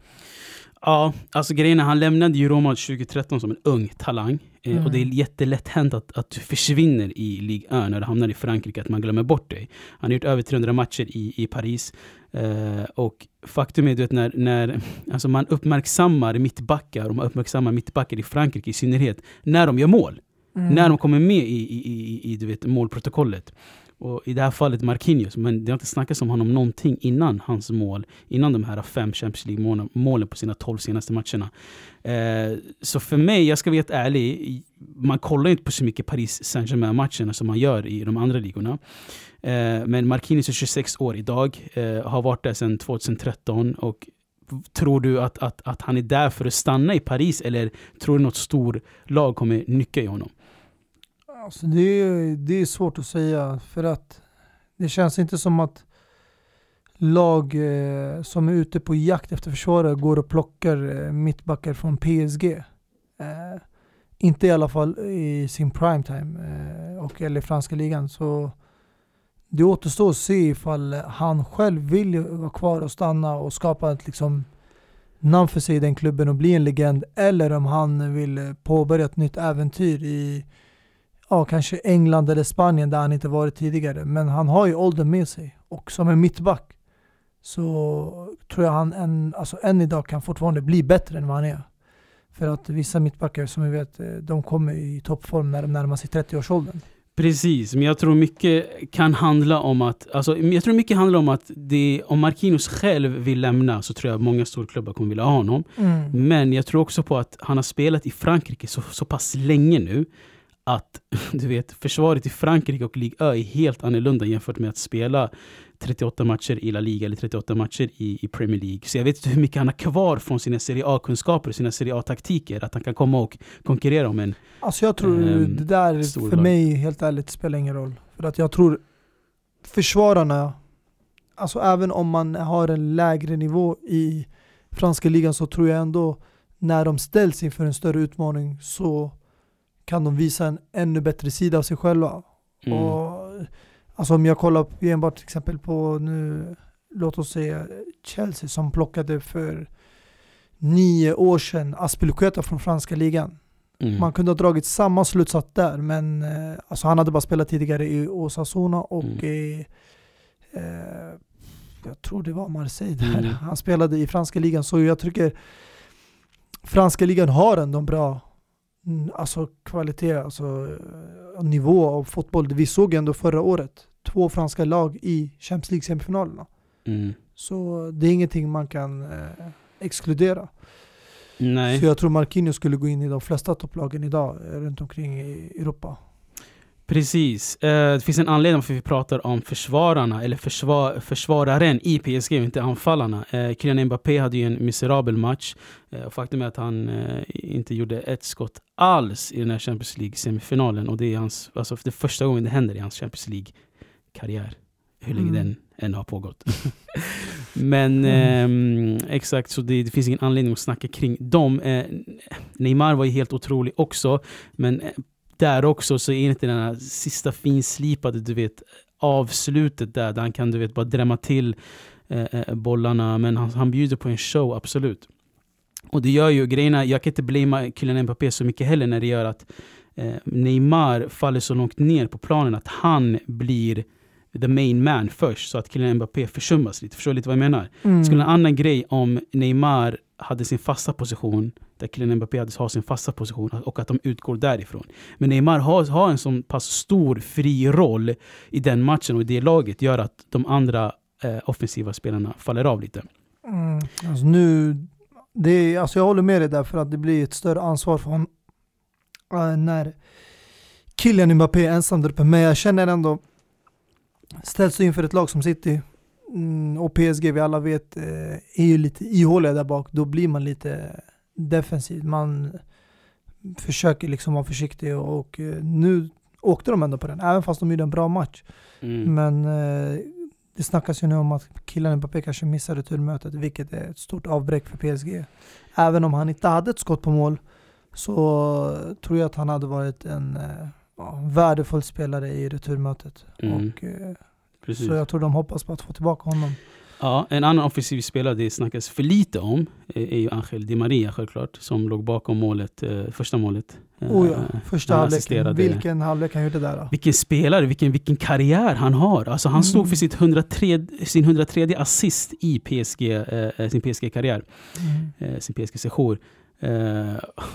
Ja, 0.80 1.12
alltså 1.32 1.54
grejen 1.54 1.80
är, 1.80 1.84
han 1.84 2.00
lämnade 2.00 2.38
ju 2.38 2.48
Roma 2.48 2.70
2013 2.70 3.40
som 3.40 3.50
en 3.50 3.56
ung 3.64 3.88
talang. 3.88 4.38
Eh, 4.62 4.72
Mm. 4.72 4.86
Och 4.86 4.92
det 4.92 4.98
är 4.98 5.04
jättelätt 5.04 5.68
hänt 5.68 5.94
att, 5.94 6.18
att 6.18 6.30
du 6.30 6.40
försvinner 6.40 7.18
i 7.18 7.40
Ligue 7.40 7.66
1 7.66 7.90
när 7.90 8.00
du 8.00 8.06
hamnar 8.06 8.28
i 8.28 8.34
Frankrike, 8.34 8.80
att 8.80 8.88
man 8.88 9.00
glömmer 9.00 9.22
bort 9.22 9.50
dig. 9.50 9.68
Han 9.98 10.10
har 10.10 10.14
gjort 10.14 10.24
över 10.24 10.42
300 10.42 10.72
matcher 10.72 11.06
i, 11.08 11.34
i 11.36 11.46
Paris. 11.46 11.92
Eh, 12.32 12.84
och 12.94 13.26
faktum 13.42 13.88
är 13.88 13.94
du 13.94 14.02
vet, 14.02 14.12
när, 14.12 14.32
när 14.34 14.80
alltså 15.12 15.28
man 15.28 15.46
uppmärksammar 15.46 16.38
mittbackar, 16.38 17.08
och 17.08 17.16
man 17.16 17.26
uppmärksammar 17.26 17.72
mittbackar 17.72 18.18
i 18.18 18.22
Frankrike 18.22 18.70
i 18.70 18.72
synnerhet, 18.72 19.22
när 19.42 19.66
de 19.66 19.78
gör 19.78 19.86
mål. 19.86 20.20
Mm. 20.56 20.74
När 20.74 20.88
de 20.88 20.98
kommer 20.98 21.20
med 21.20 21.44
i, 21.44 21.68
i, 21.74 21.92
i, 21.92 22.32
i 22.32 22.36
du 22.36 22.46
vet, 22.46 22.66
målprotokollet. 22.66 23.54
Och 23.98 24.22
I 24.24 24.34
det 24.34 24.42
här 24.42 24.50
fallet 24.50 24.82
Marquinhos, 24.82 25.36
men 25.36 25.64
det 25.64 25.72
har 25.72 25.74
inte 25.74 25.86
snackats 25.86 26.22
om 26.22 26.30
honom 26.30 26.54
någonting 26.54 26.96
innan 27.00 27.42
hans 27.44 27.70
mål. 27.70 28.06
Innan 28.28 28.52
de 28.52 28.64
här 28.64 28.82
fem 28.82 29.12
Champions 29.12 29.46
League-målen 29.46 30.28
på 30.28 30.36
sina 30.36 30.54
tolv 30.54 30.78
senaste 30.78 31.12
matcherna. 31.12 31.50
Eh, 32.02 32.58
så 32.82 33.00
för 33.00 33.16
mig, 33.16 33.44
jag 33.48 33.58
ska 33.58 33.70
vara 33.70 33.76
helt 33.76 33.90
ärlig, 33.90 34.62
man 34.96 35.18
kollar 35.18 35.50
inte 35.50 35.62
på 35.62 35.72
så 35.72 35.84
mycket 35.84 36.06
Paris 36.06 36.44
Saint-Germain-matcherna 36.44 37.32
som 37.32 37.46
man 37.46 37.58
gör 37.58 37.86
i 37.86 38.04
de 38.04 38.16
andra 38.16 38.38
ligorna. 38.38 38.78
Eh, 39.42 39.86
men 39.86 40.06
Marquinhos 40.06 40.48
är 40.48 40.52
26 40.52 41.00
år 41.00 41.16
idag, 41.16 41.68
eh, 41.72 42.02
har 42.06 42.22
varit 42.22 42.42
där 42.42 42.54
sedan 42.54 42.78
2013 42.78 43.74
och 43.74 44.08
Tror 44.72 45.00
du 45.00 45.20
att, 45.20 45.38
att, 45.38 45.60
att 45.64 45.82
han 45.82 45.96
är 45.96 46.02
där 46.02 46.30
för 46.30 46.44
att 46.44 46.54
stanna 46.54 46.94
i 46.94 47.00
Paris 47.00 47.40
eller 47.40 47.70
tror 48.00 48.18
du 48.18 48.24
något 48.24 48.36
stor 48.36 48.80
lag 49.04 49.36
kommer 49.36 49.64
nycka 49.66 50.02
i 50.02 50.06
honom? 50.06 50.30
Alltså 51.44 51.66
det, 51.66 51.80
är, 51.80 52.36
det 52.36 52.54
är 52.54 52.66
svårt 52.66 52.98
att 52.98 53.06
säga 53.06 53.60
för 53.64 53.84
att 53.84 54.22
det 54.76 54.88
känns 54.88 55.18
inte 55.18 55.38
som 55.38 55.60
att 55.60 55.84
lag 56.96 57.54
eh, 57.54 58.22
som 58.22 58.48
är 58.48 58.52
ute 58.52 58.80
på 58.80 58.94
jakt 58.94 59.32
efter 59.32 59.50
försvarare 59.50 59.94
går 59.94 60.18
och 60.18 60.28
plockar 60.28 61.06
eh, 61.06 61.12
mittbackar 61.12 61.72
från 61.72 61.96
PSG. 61.96 62.44
Eh, 62.44 63.60
inte 64.18 64.46
i 64.46 64.50
alla 64.50 64.68
fall 64.68 64.98
i 64.98 65.48
sin 65.48 65.70
primetime 65.70 66.40
eh, 66.40 67.04
och 67.04 67.22
eller 67.22 67.40
i 67.40 67.44
franska 67.44 67.76
ligan. 67.76 68.08
Så 68.08 68.50
det 69.48 69.64
återstår 69.64 70.10
att 70.10 70.16
se 70.16 70.48
ifall 70.48 70.94
han 70.94 71.44
själv 71.44 71.82
vill 71.82 72.20
vara 72.20 72.50
kvar 72.50 72.80
och 72.80 72.92
stanna 72.92 73.34
och 73.34 73.52
skapa 73.52 73.92
ett 73.92 74.06
liksom 74.06 74.44
namn 75.18 75.48
för 75.48 75.60
sig 75.60 75.76
i 75.76 75.80
den 75.80 75.94
klubben 75.94 76.28
och 76.28 76.34
bli 76.34 76.54
en 76.54 76.64
legend 76.64 77.04
eller 77.14 77.52
om 77.52 77.66
han 77.66 78.14
vill 78.14 78.38
eh, 78.38 78.52
påbörja 78.62 79.04
ett 79.04 79.16
nytt 79.16 79.36
äventyr 79.36 80.02
i 80.02 80.44
ja, 81.30 81.44
kanske 81.44 81.76
England 81.76 82.30
eller 82.30 82.42
Spanien 82.42 82.90
där 82.90 82.98
han 82.98 83.12
inte 83.12 83.28
varit 83.28 83.54
tidigare. 83.54 84.04
Men 84.04 84.28
han 84.28 84.48
har 84.48 84.66
ju 84.66 84.74
åldern 84.74 85.10
med 85.10 85.28
sig 85.28 85.58
och 85.68 85.92
som 85.92 86.08
en 86.08 86.20
mittback 86.20 86.72
så 87.42 88.34
tror 88.52 88.66
jag 88.66 88.72
han 88.72 88.92
än, 88.92 89.34
alltså 89.38 89.58
än 89.62 89.80
idag 89.80 90.06
kan 90.06 90.22
fortfarande 90.22 90.60
bli 90.60 90.82
bättre 90.82 91.18
än 91.18 91.26
vad 91.26 91.36
han 91.36 91.44
är. 91.44 91.62
För 92.32 92.48
att 92.48 92.68
vissa 92.68 93.00
mittbackar 93.00 93.46
som 93.46 93.62
vi 93.62 93.70
vet, 93.70 94.00
eh, 94.00 94.06
de 94.06 94.42
kommer 94.42 94.72
i 94.72 95.00
toppform 95.00 95.50
när 95.50 95.62
de 95.62 95.72
närmar 95.72 95.96
sig 95.96 96.10
30-årsåldern. 96.10 96.80
Precis, 97.16 97.74
men 97.74 97.84
jag 97.84 97.98
tror 97.98 98.14
mycket 98.14 98.66
kan 98.92 99.14
handla 99.14 99.60
om 99.60 99.82
att, 99.82 100.06
alltså, 100.12 100.38
jag 100.38 100.64
tror 100.64 100.74
mycket 100.74 100.96
handlar 100.96 101.18
om 101.18 101.28
att 101.28 101.50
det, 101.56 102.02
om 102.06 102.18
Marquinhos 102.18 102.68
själv 102.68 103.10
vill 103.10 103.40
lämna 103.40 103.82
så 103.82 103.94
tror 103.94 104.12
jag 104.12 104.20
många 104.20 104.44
storklubbar 104.44 104.92
kommer 104.92 105.08
vilja 105.08 105.24
ha 105.24 105.32
honom. 105.32 105.64
Men 106.12 106.52
jag 106.52 106.66
tror 106.66 106.80
också 106.80 107.02
på 107.02 107.18
att 107.18 107.36
han 107.40 107.56
har 107.58 107.62
spelat 107.62 108.06
i 108.06 108.10
Frankrike 108.10 108.66
så, 108.66 108.82
så 108.90 109.04
pass 109.04 109.34
länge 109.34 109.78
nu 109.78 110.04
att 110.76 111.00
du 111.32 111.48
vet, 111.48 111.72
försvaret 111.72 112.26
i 112.26 112.30
Frankrike 112.30 112.84
och 112.84 112.96
Ligue 112.96 113.16
Ö 113.26 113.34
är 113.34 113.42
helt 113.42 113.84
annorlunda 113.84 114.26
jämfört 114.26 114.58
med 114.58 114.70
att 114.70 114.76
spela 114.76 115.30
38 115.78 116.24
matcher 116.24 116.64
i 116.64 116.72
La 116.72 116.80
Liga 116.80 117.06
eller 117.06 117.16
38 117.16 117.54
matcher 117.54 117.90
i, 117.96 118.18
i 118.22 118.28
Premier 118.28 118.60
League. 118.60 118.80
Så 118.84 118.98
jag 118.98 119.04
vet 119.04 119.16
inte 119.16 119.28
hur 119.28 119.40
mycket 119.40 119.56
han 119.56 119.66
har 119.68 119.72
kvar 119.72 120.16
från 120.16 120.40
sina 120.40 120.58
Serie 120.58 120.82
A-kunskaper 120.86 121.48
och 121.50 121.54
sina 121.54 121.72
Serie 121.72 121.94
A-taktiker. 121.94 122.64
Att 122.64 122.74
han 122.74 122.82
kan 122.82 122.94
komma 122.94 123.20
och 123.20 123.38
konkurrera 123.64 124.08
om 124.08 124.18
en... 124.18 124.34
Alltså 124.60 124.84
jag 124.84 124.96
tror 124.96 125.22
Ehm, 125.22 125.56
det 125.56 125.64
där 125.64 126.20
för 126.20 126.36
lag. 126.36 126.42
mig 126.42 126.74
helt 126.74 127.02
ärligt 127.02 127.30
spelar 127.30 127.58
ingen 127.58 127.74
roll. 127.74 127.94
För 128.16 128.24
att 128.24 128.38
jag 128.38 128.52
tror 128.52 128.80
försvararna, 129.64 130.52
alltså 131.34 131.60
även 131.60 131.92
om 131.92 132.08
man 132.08 132.34
har 132.34 132.68
en 132.68 132.96
lägre 132.96 133.36
nivå 133.36 133.76
i 133.88 134.26
franska 134.72 135.08
ligan 135.08 135.34
så 135.34 135.46
tror 135.46 135.68
jag 135.68 135.78
ändå 135.80 136.16
när 136.58 136.84
de 136.84 136.98
ställs 136.98 137.42
inför 137.42 137.64
en 137.64 137.74
större 137.74 138.00
utmaning 138.00 138.58
så 138.60 139.12
kan 139.88 140.04
de 140.04 140.16
visa 140.16 140.46
en 140.46 140.58
ännu 140.72 141.00
bättre 141.00 141.30
sida 141.30 141.58
av 141.58 141.62
sig 141.62 141.76
själva. 141.76 142.22
Mm. 142.66 142.78
Och 142.78 143.28
Alltså 143.98 144.14
om 144.14 144.26
jag 144.26 144.38
kollar 144.38 144.66
enbart 144.80 145.16
till 145.16 145.24
exempel 145.24 145.58
på 145.58 145.98
nu, 145.98 146.56
låt 146.94 147.18
oss 147.18 147.30
säga 147.30 147.66
Chelsea 148.04 148.48
som 148.48 148.70
plockade 148.70 149.20
för 149.20 149.70
nio 150.58 151.14
år 151.14 151.38
sedan 151.38 151.74
Aspilicueta 151.78 152.42
från 152.42 152.60
franska 152.60 152.96
ligan. 152.96 153.38
Mm. 153.80 154.00
Man 154.00 154.12
kunde 154.12 154.30
ha 154.30 154.36
dragit 154.36 154.64
samma 154.64 155.04
slutsats 155.04 155.48
där, 155.52 155.76
men 155.76 156.22
eh, 156.22 156.58
alltså 156.68 156.88
han 156.88 156.98
hade 156.98 157.10
bara 157.10 157.20
spelat 157.20 157.48
tidigare 157.48 157.88
i 157.88 158.08
Osasuna 158.08 158.80
och 158.80 159.04
Mm. 159.04 159.24
i, 159.24 159.66
eh, 160.52 160.62
jag 161.84 162.02
tror 162.02 162.22
det 162.22 162.32
var 162.32 162.48
Marseille 162.48 162.94
där. 162.94 163.18
Mm. 163.18 163.34
Han 163.34 163.56
spelade 163.56 163.98
i 163.98 164.06
franska 164.06 164.40
ligan, 164.40 164.64
så 164.64 164.80
jag 164.80 164.98
tycker 164.98 165.32
franska 166.62 167.06
ligan 167.06 167.28
har 167.28 167.56
ändå 167.56 167.78
en 167.78 167.86
bra 167.86 168.20
alltså 169.14 169.48
kvalitet, 169.62 170.12
alltså 170.12 170.44
eh, 171.36 171.42
nivå 171.42 171.88
av 171.88 172.04
fotboll. 172.04 172.54
Vi 172.54 172.66
såg 172.66 172.94
ändå 172.94 173.14
förra 173.14 173.40
året 173.40 173.86
två 174.12 174.28
franska 174.28 174.64
lag 174.64 174.98
i 175.02 175.32
Champions 175.38 175.70
League-semifinalerna. 175.70 176.46
Mm. 176.86 177.14
Så 177.34 177.90
det 177.90 178.06
är 178.06 178.10
ingenting 178.12 178.50
man 178.50 178.66
kan 178.66 179.02
eh, 179.02 179.48
exkludera. 179.80 180.48
Nej. 181.38 181.80
Så 181.80 181.86
jag 181.86 181.98
tror 181.98 182.10
Marquinhos 182.10 182.56
skulle 182.56 182.76
gå 182.76 182.88
in 182.88 183.02
i 183.02 183.08
de 183.08 183.20
flesta 183.20 183.54
topplagen 183.54 184.04
idag 184.04 184.36
eh, 184.36 184.60
runt 184.60 184.80
omkring 184.80 185.20
i 185.20 185.52
Europa. 185.60 185.96
Precis. 186.88 187.56
Eh, 187.56 187.94
det 187.94 188.00
finns 188.00 188.18
en 188.18 188.28
anledning 188.28 188.56
varför 188.56 188.74
vi 188.74 188.80
pratar 188.80 189.26
om 189.26 189.42
försvararna, 189.42 190.22
eller 190.24 190.36
försvar, 190.36 191.00
försvararen 191.00 191.80
i 191.82 191.98
PSG, 191.98 192.32
inte 192.32 192.62
anfallarna. 192.62 193.24
Eh, 193.30 193.54
Kylian 193.54 193.84
Mbappé 193.86 194.18
hade 194.18 194.36
ju 194.36 194.44
en 194.46 194.64
miserabel 194.64 195.16
match. 195.16 195.54
Eh, 195.90 196.10
faktum 196.10 196.42
är 196.42 196.46
att 196.46 196.56
han 196.56 196.88
eh, 196.88 197.22
inte 197.28 197.74
gjorde 197.74 198.00
ett 198.00 198.22
skott 198.22 198.58
alls 198.74 199.32
i 199.32 199.38
den 199.40 199.50
här 199.50 199.58
Champions 199.58 199.98
League-semifinalen. 199.98 200.88
Och 200.88 200.96
det 200.96 201.14
är 201.14 201.18
hans, 201.18 201.50
alltså 201.54 201.76
det 201.84 201.90
är 201.90 201.92
första 201.92 202.26
gången 202.26 202.44
det 202.44 202.50
händer 202.50 202.74
i 202.74 202.78
hans 202.78 202.94
Champions 203.00 203.28
League-karriär. 203.28 204.54
Hur 205.00 205.14
länge 205.14 205.28
Mm. 205.28 205.34
den 205.44 205.56
än 205.78 205.94
har 205.94 206.04
pågått. 206.04 206.44
Men 207.52 208.04
ehm, 208.04 208.98
exakt, 209.08 209.50
så 209.50 209.62
det, 209.62 209.82
det 209.82 209.90
finns 209.90 210.06
ingen 210.08 210.20
anledning 210.22 210.52
att 210.52 210.58
snacka 210.58 210.88
kring 210.88 211.16
dem. 211.20 211.60
Eh, 211.60 211.84
Neymar 212.58 212.94
var 212.94 213.04
ju 213.04 213.10
helt 213.10 213.32
otrolig 213.32 213.72
också, 213.76 214.20
men 214.52 214.80
eh, 214.80 214.90
där 215.38 215.64
också 215.64 215.98
så 215.98 216.12
är 216.12 216.24
det 216.24 216.30
inte 216.30 216.46
den 216.46 216.58
här 216.58 216.74
sista 216.74 217.32
finslipade, 217.32 218.20
du 218.20 218.34
vet, 218.34 218.62
avslutet 218.98 219.94
där, 219.94 220.12
där 220.12 220.22
han 220.22 220.32
kan 220.32 220.50
du 220.50 220.58
vet 220.58 220.74
bara 220.74 220.84
drämma 220.84 221.16
till 221.16 221.56
eh, 222.08 222.22
eh, 222.24 222.54
bollarna. 222.54 223.18
Men 223.18 223.36
han, 223.36 223.50
han 223.50 223.70
bjuder 223.70 223.96
på 223.96 224.08
en 224.08 224.16
show, 224.18 224.52
absolut. 224.52 225.08
Och 225.90 226.02
det 226.02 226.10
gör 226.10 226.30
ju 226.30 226.46
grejerna, 226.46 226.84
jag 226.84 227.02
kan 227.02 227.10
inte 227.10 227.22
blamea 227.22 227.70
Kylian 227.76 228.02
Mbappé 228.02 228.30
så 228.30 228.44
mycket 228.44 228.66
heller 228.66 228.86
när 228.86 229.00
det 229.00 229.06
gör 229.06 229.24
att 229.24 229.46
eh, 229.94 230.14
Neymar 230.24 231.08
faller 231.08 231.40
så 231.40 231.54
långt 231.54 231.78
ner 231.78 232.06
på 232.06 232.18
planen 232.18 232.54
att 232.54 232.68
han 232.68 233.18
blir 233.26 233.84
the 234.40 234.48
main 234.48 234.84
man 234.84 235.08
först 235.08 235.50
så 235.50 235.58
att 235.58 235.72
Kylian 235.72 235.96
Mbappé 235.96 236.26
försummas 236.26 236.82
lite. 236.82 236.96
Förstår 236.96 237.10
du 237.10 237.14
lite 237.14 237.28
vad 237.28 237.38
jag 237.38 237.50
menar? 237.50 237.68
Mm. 237.82 237.98
Det 237.98 238.04
skulle 238.04 238.22
en 238.22 238.28
annan 238.28 238.56
grej 238.56 238.84
om 238.88 239.20
Neymar 239.32 239.98
hade 240.16 240.44
sin 240.44 240.58
fasta 240.58 240.92
position, 240.92 241.52
där 241.78 241.88
Kylian 241.88 242.16
Mbappé 242.16 242.38
hade 242.38 242.52
har 242.58 242.68
sin 242.68 242.82
fasta 242.82 243.12
position 243.12 243.50
och 243.50 243.78
att 243.78 243.88
de 243.88 243.98
utgår 244.02 244.36
därifrån. 244.36 244.86
Men 245.18 245.30
Neymar 245.30 245.58
har, 245.58 245.84
har 245.84 246.10
en 246.10 246.18
så 246.18 246.42
pass 246.42 246.64
stor 246.64 247.16
fri 247.16 247.68
roll 247.68 248.14
i 248.50 248.60
den 248.60 248.82
matchen 248.82 249.16
och 249.16 249.22
i 249.22 249.24
det 249.24 249.40
laget 249.40 249.82
gör 249.82 249.98
att 249.98 250.26
de 250.28 250.46
andra 250.46 250.92
eh, 251.22 251.38
offensiva 251.44 251.92
spelarna 251.92 252.34
faller 252.38 252.64
av 252.64 252.80
lite. 252.80 253.02
Mm. 253.46 253.78
Alltså 254.10 254.24
nu, 254.24 254.76
det 255.34 255.50
är, 255.50 255.80
alltså 255.80 255.98
jag 255.98 256.04
håller 256.04 256.22
med 256.22 256.42
dig 256.42 256.48
där 256.48 256.64
för 256.64 256.78
att 256.78 256.90
det 256.90 256.98
blir 256.98 257.24
ett 257.24 257.34
större 257.34 257.60
ansvar 257.60 257.98
för 257.98 258.10
honom 258.10 258.26
äh, 259.32 259.56
när 259.56 259.94
Kylian 261.00 261.34
Mbappé 261.34 261.66
är 261.66 261.72
ensam 261.72 262.02
där 262.02 262.10
uppe. 262.10 262.24
Men 262.24 262.40
jag 262.40 262.56
känner 262.56 262.86
ändå, 262.86 263.18
ställs 264.42 264.76
du 264.76 264.84
inför 264.84 265.02
ett 265.02 265.12
lag 265.12 265.30
som 265.30 265.42
City 265.42 265.80
mm, 266.34 266.78
och 266.78 266.94
PSG, 266.94 267.32
vi 267.32 267.40
alla 267.40 267.60
vet, 267.60 267.96
eh, 267.96 268.32
är 268.54 268.64
ju 268.64 268.78
lite 268.78 269.04
ihåliga 269.04 269.52
där 269.52 269.64
bak, 269.64 269.92
då 269.92 270.04
blir 270.04 270.28
man 270.28 270.44
lite 270.44 271.00
defensiv. 271.38 272.04
Man 272.04 272.58
försöker 273.58 274.08
liksom 274.08 274.34
vara 274.34 274.44
försiktig 274.44 274.96
och, 274.96 275.18
och 275.18 275.40
eh, 275.40 275.64
nu 275.64 276.08
åkte 276.40 276.70
de 276.70 276.82
ändå 276.82 276.98
på 276.98 277.06
den, 277.06 277.20
även 277.20 277.42
fast 277.42 277.60
de 277.60 277.70
gjorde 277.70 277.82
en 277.82 277.90
bra 277.90 278.08
match. 278.08 278.44
Mm. 278.80 279.14
Men 279.14 279.44
eh, 279.44 279.98
det 280.56 280.62
snackas 280.62 281.02
ju 281.02 281.06
nu 281.06 281.16
om 281.16 281.32
att 281.32 281.48
killen 281.64 281.96
Mbappé 281.96 282.22
kanske 282.22 282.46
missar 282.46 282.74
returmötet, 282.74 283.34
vilket 283.34 283.72
är 283.72 283.90
ett 283.90 283.98
stort 283.98 284.26
avbräck 284.26 284.66
för 284.66 284.96
PSG. 284.96 285.24
Även 285.74 286.04
om 286.04 286.14
han 286.14 286.28
inte 286.28 286.48
hade 286.48 286.70
ett 286.70 286.78
skott 286.78 287.02
på 287.02 287.10
mål 287.10 287.38
så 287.94 288.94
tror 289.02 289.18
jag 289.18 289.26
att 289.26 289.34
han 289.34 289.48
hade 289.48 289.66
varit 289.66 290.04
en 290.04 290.36
eh, 290.36 290.68
ja, 290.96 291.20
värdefull 291.24 291.82
spelare 291.82 292.28
i 292.28 292.48
returmötet. 292.48 293.26
Mm. 293.38 293.54
Och, 293.54 293.84
eh, 293.84 294.74
så 294.74 294.94
jag 294.94 295.08
tror 295.08 295.20
de 295.20 295.32
hoppas 295.32 295.64
på 295.64 295.72
att 295.72 295.82
få 295.82 295.92
tillbaka 295.92 296.30
honom. 296.30 296.52
Ja, 297.00 297.26
en 297.30 297.44
annan 297.44 297.64
offensiv 297.64 298.00
spelare 298.00 298.34
det 298.34 298.50
snackas 298.50 298.88
för 298.88 299.02
lite 299.02 299.38
om 299.38 299.66
eh, 299.94 300.02
är 300.02 300.18
ju 300.18 300.28
Angel 300.30 300.66
Di 300.66 300.74
Maria 300.76 301.12
självklart, 301.12 301.56
som 301.60 301.88
låg 301.88 302.04
bakom 302.04 302.38
målet, 302.38 302.82
eh, 302.82 303.04
första 303.12 303.38
målet. 303.38 303.78
Eh, 304.00 304.12
Oh 304.12 304.28
ja, 304.28 304.60
första 304.64 304.94
halvleken. 304.96 305.54
Vilken 305.56 306.00
halvlek 306.00 306.34
han 306.34 306.44
gjorde 306.44 306.58
där 306.58 306.76
då. 306.76 306.88
Vilken 306.90 307.12
spelare, 307.12 307.66
vilken, 307.66 307.92
vilken 307.92 308.16
karriär 308.16 308.74
han 308.74 308.94
har. 308.94 309.28
Alltså 309.28 309.48
han 309.48 309.56
Mm. 309.56 309.62
stod 309.62 309.88
för 309.88 309.96
sitt 309.96 310.14
103, 310.14 310.86
sin 311.04 311.24
103 311.24 311.74
assist 311.76 312.34
i 312.40 312.58
PSG, 312.58 313.10
eh, 313.56 313.68
sin 313.68 313.80
PSG-karriär, 313.80 314.42
Mm. 315.18 315.34
eh, 315.34 315.38
sin 315.40 315.54
PSG-sejour. 315.54 316.18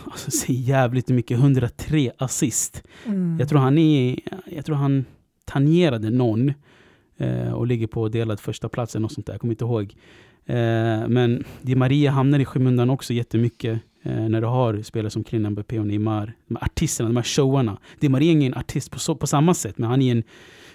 Alltså, 0.06 0.32
så 0.32 0.52
jävligt 0.52 1.08
mycket, 1.10 1.38
103 1.40 2.12
assist. 2.18 2.84
Mm. 3.06 3.38
Jag 3.40 3.50
tror 3.50 3.60
han 3.60 3.78
är, 3.78 4.20
jag 4.46 4.66
tror 4.66 4.76
han 4.76 5.06
tangerade 5.46 6.10
någon 6.10 6.54
Eh, 7.24 7.54
och 7.54 7.68
ligger 7.68 7.88
på 7.88 8.10
delad 8.10 8.40
första 8.40 8.70
plats 8.70 8.96
eller 8.96 9.02
något 9.02 9.12
sånt 9.12 9.28
där, 9.28 9.34
jag 9.34 9.42
kommer 9.42 9.54
inte 9.54 9.66
ihåg. 9.66 9.96
Eh, 10.46 11.08
men 11.08 11.44
Di 11.62 11.76
Maria 11.76 12.12
hamnar 12.12 12.40
i 12.40 12.46
skymundan 12.46 12.90
också 12.90 13.14
jättemycket 13.14 13.80
eh, 14.04 14.30
när 14.30 14.42
du 14.42 14.48
har 14.48 14.82
spelare 14.82 15.10
som 15.10 15.24
Kylian 15.24 15.52
Mbappé 15.52 15.80
och 15.80 15.88
Neymar. 15.88 16.34
De 16.48 16.56
här 16.56 16.64
artisterna, 16.64 17.10
de 17.10 17.16
här 17.16 17.24
showarna. 17.24 17.78
Di 18.00 18.10
Maria 18.10 18.30
är 18.30 18.34
ingen 18.34 18.54
artist 18.54 18.92
på, 18.92 19.00
så, 19.00 19.16
på 19.16 19.28
samma 19.28 19.54
sätt, 19.54 19.78
men 19.78 19.90
han 19.90 20.02
är 20.02 20.12
en 20.12 20.24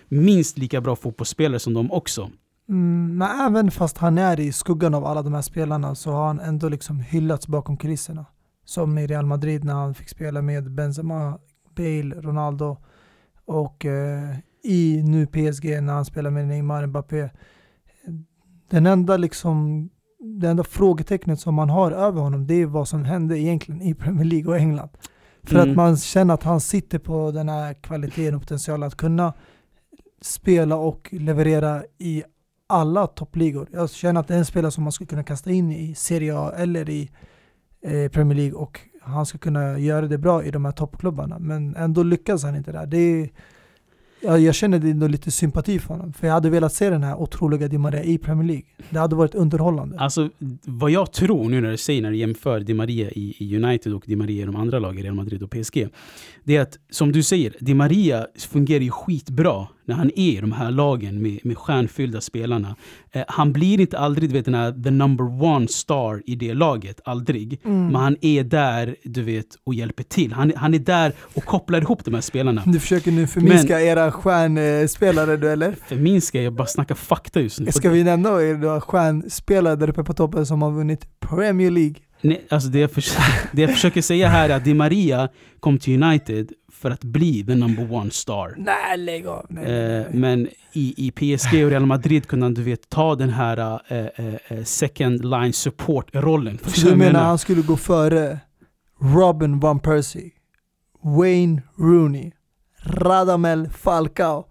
minst 0.08 0.58
lika 0.58 0.80
bra 0.80 0.96
fotbollsspelare 0.96 1.58
som 1.58 1.74
de 1.74 1.92
också. 1.92 2.30
Mm, 2.68 3.18
men 3.18 3.40
även 3.40 3.70
fast 3.70 3.98
han 3.98 4.18
är 4.18 4.40
i 4.40 4.52
skuggan 4.52 4.94
av 4.94 5.04
alla 5.04 5.22
de 5.22 5.34
här 5.34 5.42
spelarna 5.42 5.94
så 5.94 6.11
har 6.12 6.26
han 6.26 6.40
ändå 6.40 6.68
liksom 6.68 7.00
hyllats 7.00 7.48
bakom 7.48 7.76
kulisserna. 7.76 8.26
Som 8.64 8.98
i 8.98 9.06
Real 9.06 9.26
Madrid 9.26 9.64
när 9.64 9.74
han 9.74 9.94
fick 9.94 10.08
spela 10.08 10.42
med 10.42 10.70
Benzema, 10.70 11.38
Bale, 11.76 12.14
Ronaldo 12.20 12.76
och 13.44 13.84
eh, 13.84 14.37
i 14.62 15.03
nu 15.05 15.27
PSG 15.27 15.83
när 15.83 15.92
han 15.92 16.05
spelar 16.05 16.31
med 16.31 16.47
Neymar, 16.49 16.87
Mbappé. 16.87 17.29
Den 18.71 18.87
enda 18.87 19.16
liksom 19.16 19.88
det 20.40 20.49
enda 20.49 20.64
frågetecknet 20.64 21.40
som 21.40 21.55
man 21.55 21.71
har 21.71 21.90
över 21.92 22.21
honom 22.21 22.47
det 22.47 22.55
är 22.55 22.66
vad 22.66 22.88
som 22.88 23.05
hände 23.05 23.38
egentligen 23.38 23.83
i 23.83 23.94
Premier 23.94 24.25
League 24.25 24.49
och 24.53 24.59
England. 24.59 24.88
För 25.42 25.55
Mm. 25.57 25.71
att 25.71 25.77
man 25.77 25.97
känner 25.97 26.35
att 26.35 26.42
han 26.42 26.61
sitter 26.61 26.99
på 26.99 27.31
den 27.31 27.49
här 27.49 27.75
kvaliteten 27.75 28.35
och 28.35 28.40
potentialen 28.40 28.87
att 28.87 28.97
kunna 28.97 29.33
spela 30.21 30.77
och 30.77 31.09
leverera 31.12 31.83
i 31.99 32.23
alla 32.66 33.07
toppligor. 33.07 33.68
Jag 33.73 33.90
känner 33.90 34.21
att 34.21 34.29
det 34.29 34.35
är 34.35 34.38
en 34.38 34.44
spelare 34.44 34.71
som 34.73 34.85
man 34.85 34.92
skulle 34.92 35.09
kunna 35.09 35.23
kasta 35.25 35.51
in 35.51 35.73
i 35.73 35.94
Serie 35.94 36.38
A 36.38 36.53
eller 36.57 36.90
i 36.90 37.11
eh, 37.83 38.09
Premier 38.11 38.37
League 38.37 38.55
och 38.55 38.81
han 39.03 39.27
ska 39.27 39.38
kunna 39.38 39.79
göra 39.79 40.07
det 40.07 40.18
bra 40.18 40.44
i 40.44 40.51
de 40.51 40.64
här 40.64 40.73
toppklubbarna. 40.73 41.38
Men 41.38 41.77
ändå 41.77 42.03
lyckas 42.03 42.42
han 42.44 42.57
inte 42.57 42.73
där. 42.73 42.87
Det 42.87 42.99
är, 42.99 43.31
jag, 44.20 44.40
jag 44.40 44.54
känner 44.54 44.85
ändå 44.85 45.07
lite 45.07 45.31
sympati 45.31 45.78
för 45.78 45.88
honom. 45.88 46.12
För 46.12 46.26
jag 46.26 46.35
hade 46.35 46.50
velat 46.50 46.72
se 46.72 46.90
den 46.90 47.02
här 47.02 47.16
otroliga 47.16 47.68
Di 47.68 47.78
Maria 47.78 48.02
i 48.02 48.18
Premier 48.18 48.46
League. 48.46 48.64
Det 48.90 48.98
hade 48.98 49.16
varit 49.16 49.35
underhållande. 49.35 49.98
Alltså, 49.98 50.31
vad 50.64 50.90
jag 50.90 51.12
tror 51.12 51.48
nu 51.48 51.61
när 51.61 51.70
du 51.70 51.76
säger, 51.76 52.02
när 52.02 52.11
du 52.11 52.16
jämför 52.16 52.61
Di 52.61 52.74
Maria 52.74 53.11
i, 53.11 53.35
i 53.38 53.57
United 53.57 53.95
och 53.95 54.03
Di 54.07 54.16
Maria 54.16 54.43
i 54.43 54.47
de 54.47 54.57
andra 54.57 54.78
lagen, 54.78 55.03
Real 55.03 55.14
Madrid 55.14 55.43
och 55.43 55.51
PSG. 55.51 55.88
Det 56.45 56.57
är 56.57 56.61
att, 56.61 56.78
som 56.90 57.12
du 57.12 57.22
säger, 57.22 57.55
Di 57.61 57.74
Maria 57.74 58.26
fungerar 58.38 58.82
ju 58.82 58.90
skitbra 58.90 59.66
när 59.89 59.95
han 59.95 60.11
är 60.16 60.39
i 60.39 60.41
de 60.41 60.53
här 60.53 60.70
lagen 60.70 61.22
med, 61.22 61.39
med 61.43 61.59
stjärnfyllda 61.59 62.20
spelarna. 62.20 62.76
Eh, 63.12 63.24
han 63.28 63.53
blir 63.53 63.80
inte 63.80 63.99
aldrig, 63.99 64.30
du 64.30 64.32
vet, 64.32 64.45
den 64.45 64.55
här 64.55 64.82
the 64.84 64.91
number 64.91 65.43
one 65.45 65.68
star 65.68 66.22
i 66.26 66.34
det 66.34 66.55
laget, 66.55 67.01
aldrig. 67.05 67.61
Mm. 67.64 67.86
Men 67.86 67.95
han 67.95 68.16
är 68.20 68.45
där, 68.45 68.97
du 69.05 69.22
vet, 69.22 69.47
och 69.64 69.74
hjälper 69.74 70.03
till. 70.03 70.32
Han, 70.32 70.53
han 70.57 70.74
är 70.74 70.78
där 70.78 71.12
och 71.34 71.45
kopplar 71.45 71.80
ihop 71.80 72.05
de 72.05 72.14
här 72.14 72.20
spelarna. 72.20 72.62
Du 72.66 72.80
försöker 72.80 73.12
nu 73.12 73.26
förminska 73.26 73.80
era 73.80 74.12
stjärnspelare 74.12 75.36
du 75.36 75.51
eller? 75.51 75.74
Förminskar, 75.86 76.41
jag 76.41 76.53
bara 76.53 76.66
snackar 76.66 76.95
fakta 76.95 77.41
just 77.41 77.61
nu. 77.61 77.72
Ska 77.72 77.91
vi 77.91 78.05
nämna 78.05 78.43
era 78.43 78.80
stjärnspelare 78.80 79.76
där 79.76 79.91
uppe 79.91 80.05
på 80.05 80.12
toppen 80.12 80.47
som 80.47 80.62
har 80.62 80.70
vunnit 80.70 81.20
Premier 81.20 81.70
League? 81.70 81.95
Nej, 82.20 82.47
alltså 82.49 82.68
det, 82.68 82.78
jag 82.78 82.91
försöker, 82.91 83.49
det 83.53 83.62
jag 83.62 83.70
försöker 83.70 84.03
säga 84.03 84.28
här 84.28 84.49
är 84.49 84.57
att 84.57 84.64
Di 84.64 84.74
Maria 84.74 85.28
kom 85.61 85.78
till 85.78 86.03
United 86.03 86.53
för 86.79 86.91
att 86.91 87.05
bli 87.05 87.45
the 87.45 87.55
number 87.55 87.93
one 87.93 88.11
star. 88.11 88.55
Nej, 88.59 88.97
lägg 88.99 89.26
av. 89.26 89.47
Nej, 89.49 89.64
Eh, 89.64 90.07
men 90.12 90.49
i, 90.72 90.95
i 91.07 91.11
PSG 91.11 91.64
och 91.64 91.70
Real 91.70 91.87
Madrid 91.87 92.26
kunde 92.26 92.47
han 92.47 92.55
du 92.55 92.62
vet, 92.62 92.89
ta 92.91 93.14
den 93.14 93.31
här 93.31 93.81
eh, 93.89 93.99
eh, 93.99 94.35
eh, 94.49 94.64
second 94.64 95.24
line 95.24 95.53
support-rollen. 95.53 96.59
Så 96.64 96.81
du 96.81 96.89
jag 96.89 96.99
menar 96.99 97.24
han 97.24 97.39
skulle 97.39 97.62
gå 97.62 97.76
före 97.76 98.39
Robin 99.01 99.61
Van 99.61 99.81
Persie, 99.81 100.31
Wayne 101.03 101.62
Rooney, 101.79 102.33
Radamel 102.85 103.68
Falcao, 103.68 104.45